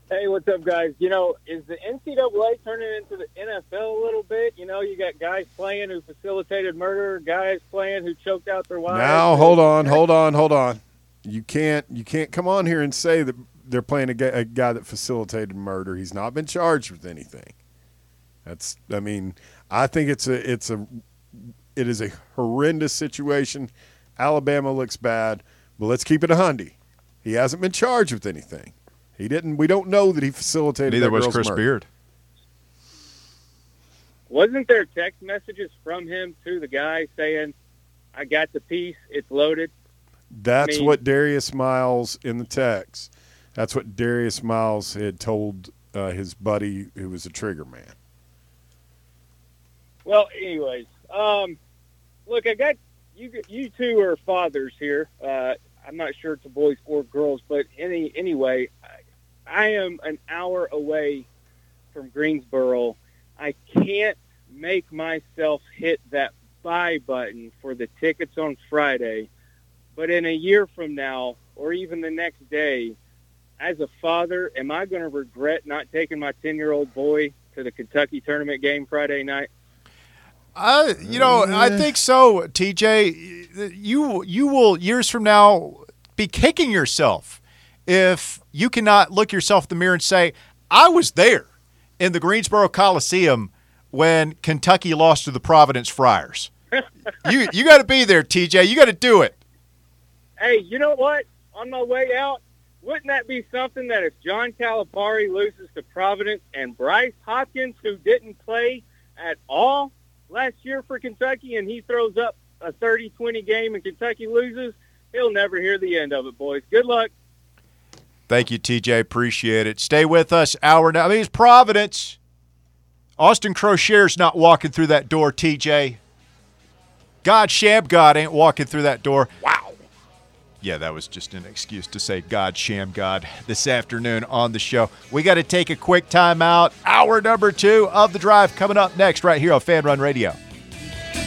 Hey, 0.09 0.29
what's 0.29 0.49
up, 0.49 0.64
guys? 0.64 0.95
You 0.99 1.11
know, 1.11 1.35
is 1.47 1.62
the 1.66 1.77
NCAA 1.87 2.59
turning 2.64 2.89
into 2.97 3.18
the 3.18 3.27
NFL 3.39 4.01
a 4.01 4.03
little 4.03 4.22
bit? 4.22 4.55
You 4.57 4.64
know, 4.64 4.81
you 4.81 4.97
got 4.97 5.18
guys 5.18 5.45
playing 5.59 5.91
who 5.91 6.01
facilitated 6.01 6.74
murder, 6.74 7.20
guys 7.20 7.61
playing 7.70 8.05
who 8.05 8.14
choked 8.14 8.49
out 8.49 8.66
their 8.68 8.81
wives. 8.81 8.97
Now 8.97 9.37
hold 9.37 9.59
on, 9.59 9.85
hold 9.85 10.11
on, 10.11 10.33
hold 10.33 10.53
on. 10.53 10.81
You 11.22 11.43
can't 11.43 11.85
you 11.93 12.05
can't 12.05 12.33
come 12.33 12.49
on 12.49 12.64
here 12.64 12.81
and 12.81 12.95
say 12.95 13.22
that 13.22 13.37
they're 13.66 13.83
playing 13.83 14.09
a 14.09 14.14
guy, 14.14 14.29
a 14.29 14.45
guy 14.47 14.72
that 14.72 14.87
facilitated 14.87 15.55
murder. 15.55 15.97
He's 15.97 16.14
not 16.14 16.33
been 16.33 16.47
charged 16.47 16.91
with 16.91 17.05
anything. 17.05 17.53
That's 18.47 18.77
I 18.91 19.01
mean, 19.01 19.35
I 19.71 19.87
think 19.87 20.09
it's 20.09 20.27
a 20.27 20.51
it's 20.51 20.71
a 20.71 20.87
it 21.75 21.89
is 21.89 22.01
a 22.01 22.11
horrendous 22.35 22.93
situation. 22.93 23.71
Alabama 24.19 24.73
looks 24.73 24.97
bad, 24.97 25.43
but 25.79 25.87
let's 25.87 26.05
keep 26.05 26.25
it 26.25 26.31
a 26.31 26.37
hundy. 26.37 26.75
He 27.23 27.33
hasn't 27.33 27.61
been 27.61 27.73
charged 27.73 28.12
with 28.12 28.25
anything. 28.27 28.73
He 29.19 29.29
didn't. 29.29 29.57
We 29.57 29.67
don't 29.67 29.89
know 29.89 30.12
that 30.12 30.23
he 30.23 30.31
facilitated. 30.31 30.93
Neither 30.95 31.07
that 31.07 31.12
was 31.12 31.25
girl's 31.25 31.35
Chris 31.35 31.49
murder. 31.49 31.57
Beard. 31.62 31.87
Wasn't 34.29 34.69
there 34.69 34.85
text 34.85 35.23
messages 35.23 35.71
from 35.85 36.07
him 36.07 36.35
to 36.45 36.61
the 36.61 36.69
guy 36.69 37.07
saying, 37.17 37.55
"I 38.14 38.25
got 38.25 38.53
the 38.53 38.61
piece. 38.61 38.97
It's 39.11 39.31
loaded." 39.31 39.71
That's 40.31 40.77
I 40.77 40.79
mean- 40.79 40.87
what 40.87 41.05
Darius 41.05 41.55
Miles 41.55 42.19
in 42.25 42.39
the 42.39 42.45
text. 42.45 43.12
That's 43.55 43.75
what 43.75 43.97
Darius 43.97 44.43
Miles 44.43 44.95
had 44.95 45.19
told 45.19 45.71
uh, 45.95 46.11
his 46.11 46.35
buddy 46.35 46.89
who 46.95 47.09
was 47.09 47.25
a 47.25 47.31
trigger 47.31 47.64
man. 47.64 47.95
Well, 50.07 50.29
anyways, 50.41 50.87
um, 51.11 51.59
look, 52.29 52.47
I 52.47 52.55
got 52.55 52.77
you. 53.17 53.43
You 53.49 53.71
two 53.71 53.99
are 53.99 54.17
fathers 54.17 54.73
here. 54.79 55.09
Uh, 55.23 55.55
I'm 55.87 55.97
not 55.97 56.15
sure 56.15 56.35
it's 56.35 56.47
boys 56.47 56.77
or 56.85 57.03
girls, 57.03 57.41
but 57.49 57.67
any 57.77 58.13
anyway, 58.15 58.69
I, 58.85 59.63
I 59.65 59.67
am 59.73 59.99
an 60.05 60.19
hour 60.29 60.69
away 60.71 61.27
from 61.93 62.11
Greensboro. 62.11 62.97
I 63.37 63.57
can't 63.75 64.17
make 64.49 64.93
myself 64.93 65.61
hit 65.75 66.01
that 66.11 66.35
buy 66.63 66.99
button 66.99 67.51
for 67.61 67.75
the 67.75 67.89
tickets 67.99 68.39
on 68.39 68.57
Friday. 68.71 69.29
But 69.97 70.11
in 70.11 70.25
a 70.25 70.33
year 70.33 70.69
from 70.69 70.95
now, 70.95 71.35
or 71.57 71.73
even 71.73 72.01
the 72.01 72.13
next 72.13 72.49
day, 72.49 72.95
as 73.59 73.81
a 73.81 73.89
father, 74.01 74.53
am 74.57 74.71
I 74.71 74.87
going 74.87 75.03
to 75.03 75.09
regret 75.09 75.67
not 75.67 75.87
taking 75.91 76.21
my 76.21 76.31
10 76.43 76.55
year 76.55 76.71
old 76.71 76.95
boy 76.95 77.33
to 77.57 77.65
the 77.65 77.73
Kentucky 77.73 78.21
tournament 78.21 78.63
game 78.63 78.87
Friday 78.87 79.25
night? 79.25 79.49
Uh, 80.57 80.95
you 81.03 81.19
know, 81.19 81.45
I 81.47 81.69
think 81.69 81.99
so, 81.99 82.49
TJ. 82.49 83.75
You 83.77 84.25
you 84.25 84.47
will 84.47 84.79
years 84.79 85.09
from 85.11 85.23
now 85.23 85.85
be 86.17 86.27
kicking 86.27 86.71
yourself 86.71 87.43
if 87.87 88.41
you 88.53 88.71
cannot 88.71 89.13
look 89.13 89.33
yourself 89.33 89.65
in 89.65 89.69
the 89.69 89.75
mirror 89.75 89.93
and 89.93 90.03
say, 90.03 90.33
"I 90.71 90.89
was 90.89 91.13
there 91.13 91.47
in 91.99 92.13
the 92.13 92.21
Greensboro 92.21 92.69
Coliseum 92.69 93.51
when 93.91 94.33
Kentucky 94.37 94.95
lost 94.95 95.25
to 95.25 95.31
the 95.31 95.41
Providence 95.41 95.91
Friars." 95.91 96.51
you 96.73 97.47
you 97.53 97.65
got 97.65 97.79
to 97.79 97.85
be 97.85 98.05
there, 98.05 98.23
TJ. 98.23 98.67
You 98.67 98.77
got 98.77 98.87
to 98.87 98.95
do 98.95 99.21
it. 99.21 99.37
Hey, 100.39 100.59
you 100.59 100.79
know 100.79 100.95
what? 100.95 101.27
On 101.53 101.69
my 101.69 101.83
way 101.83 102.17
out, 102.17 102.41
wouldn't 102.81 103.09
that 103.09 103.29
be 103.29 103.45
something 103.51 103.89
that 103.89 104.05
if 104.05 104.15
John 104.25 104.53
Calipari 104.53 105.31
loses 105.31 105.69
to 105.75 105.83
Providence 105.83 106.43
and 106.55 106.75
Bryce 106.75 107.13
Hopkins, 107.27 107.75
who 107.83 107.97
didn't 107.99 108.39
play 108.45 108.83
at 109.19 109.37
all 109.49 109.93
last 110.29 110.55
year 110.62 110.83
for 110.83 110.99
Kentucky, 110.99 111.57
and 111.57 111.68
he 111.68 111.81
throws 111.81 112.16
up 112.16 112.37
a 112.61 112.72
30-20 112.72 113.47
game 113.47 113.74
and 113.74 113.85
Kentucky 113.85 114.27
loses, 114.27 114.74
he'll 115.12 115.33
never 115.33 115.61
hear 115.61 115.79
the 115.79 115.99
end 115.99 116.12
of 116.12 116.27
it, 116.27 116.37
boys. 116.39 116.62
Good 116.70 116.87
luck. 116.87 117.11
Thank 118.29 118.51
you, 118.51 118.59
TJ. 118.59 119.01
Appreciate 119.01 119.66
it. 119.66 119.79
Stay 119.79 120.05
with 120.05 120.33
us. 120.33 120.57
Hour 120.62 120.91
now. 120.93 121.07
I 121.07 121.09
mean, 121.09 121.20
it's 121.20 121.29
Providence. 121.29 122.18
Austin 123.18 123.55
Croshere's 123.55 124.18
not 124.18 124.37
walking 124.37 124.70
through 124.70 124.89
that 124.89 125.09
door, 125.09 125.33
TJ. 125.33 125.97
God 127.22 127.49
Shammgod 127.49 128.16
ain't 128.16 128.33
walking 128.33 128.66
through 128.66 128.83
that 128.83 129.03
door. 129.03 129.29
Wow. 129.43 129.56
Yeah, 130.61 130.79
that 130.79 130.93
was 130.95 131.07
just 131.07 131.35
an 131.35 131.45
excuse 131.45 131.87
to 131.89 132.01
say 132.01 132.23
God 132.23 132.55
Shammgod 132.55 133.27
this 133.47 133.67
afternoon 133.67 134.25
on 134.25 134.53
the 134.53 134.59
show. 134.59 134.91
We 135.13 135.23
got 135.23 135.35
to 135.35 135.43
take 135.43 135.71
a 135.71 135.77
quick 135.77 136.09
time 136.09 136.43
out. 136.43 136.73
Hour 136.85 137.21
number 137.21 137.53
two 137.53 137.89
of 137.93 138.13
the 138.13 138.19
drive 138.19 138.57
coming 138.57 138.77
up 138.77 138.97
next 138.97 139.23
right 139.23 139.41
here 139.41 139.53
on 139.53 139.61
Fan 139.61 139.85
Run 139.85 140.01
Radio. 140.01 140.35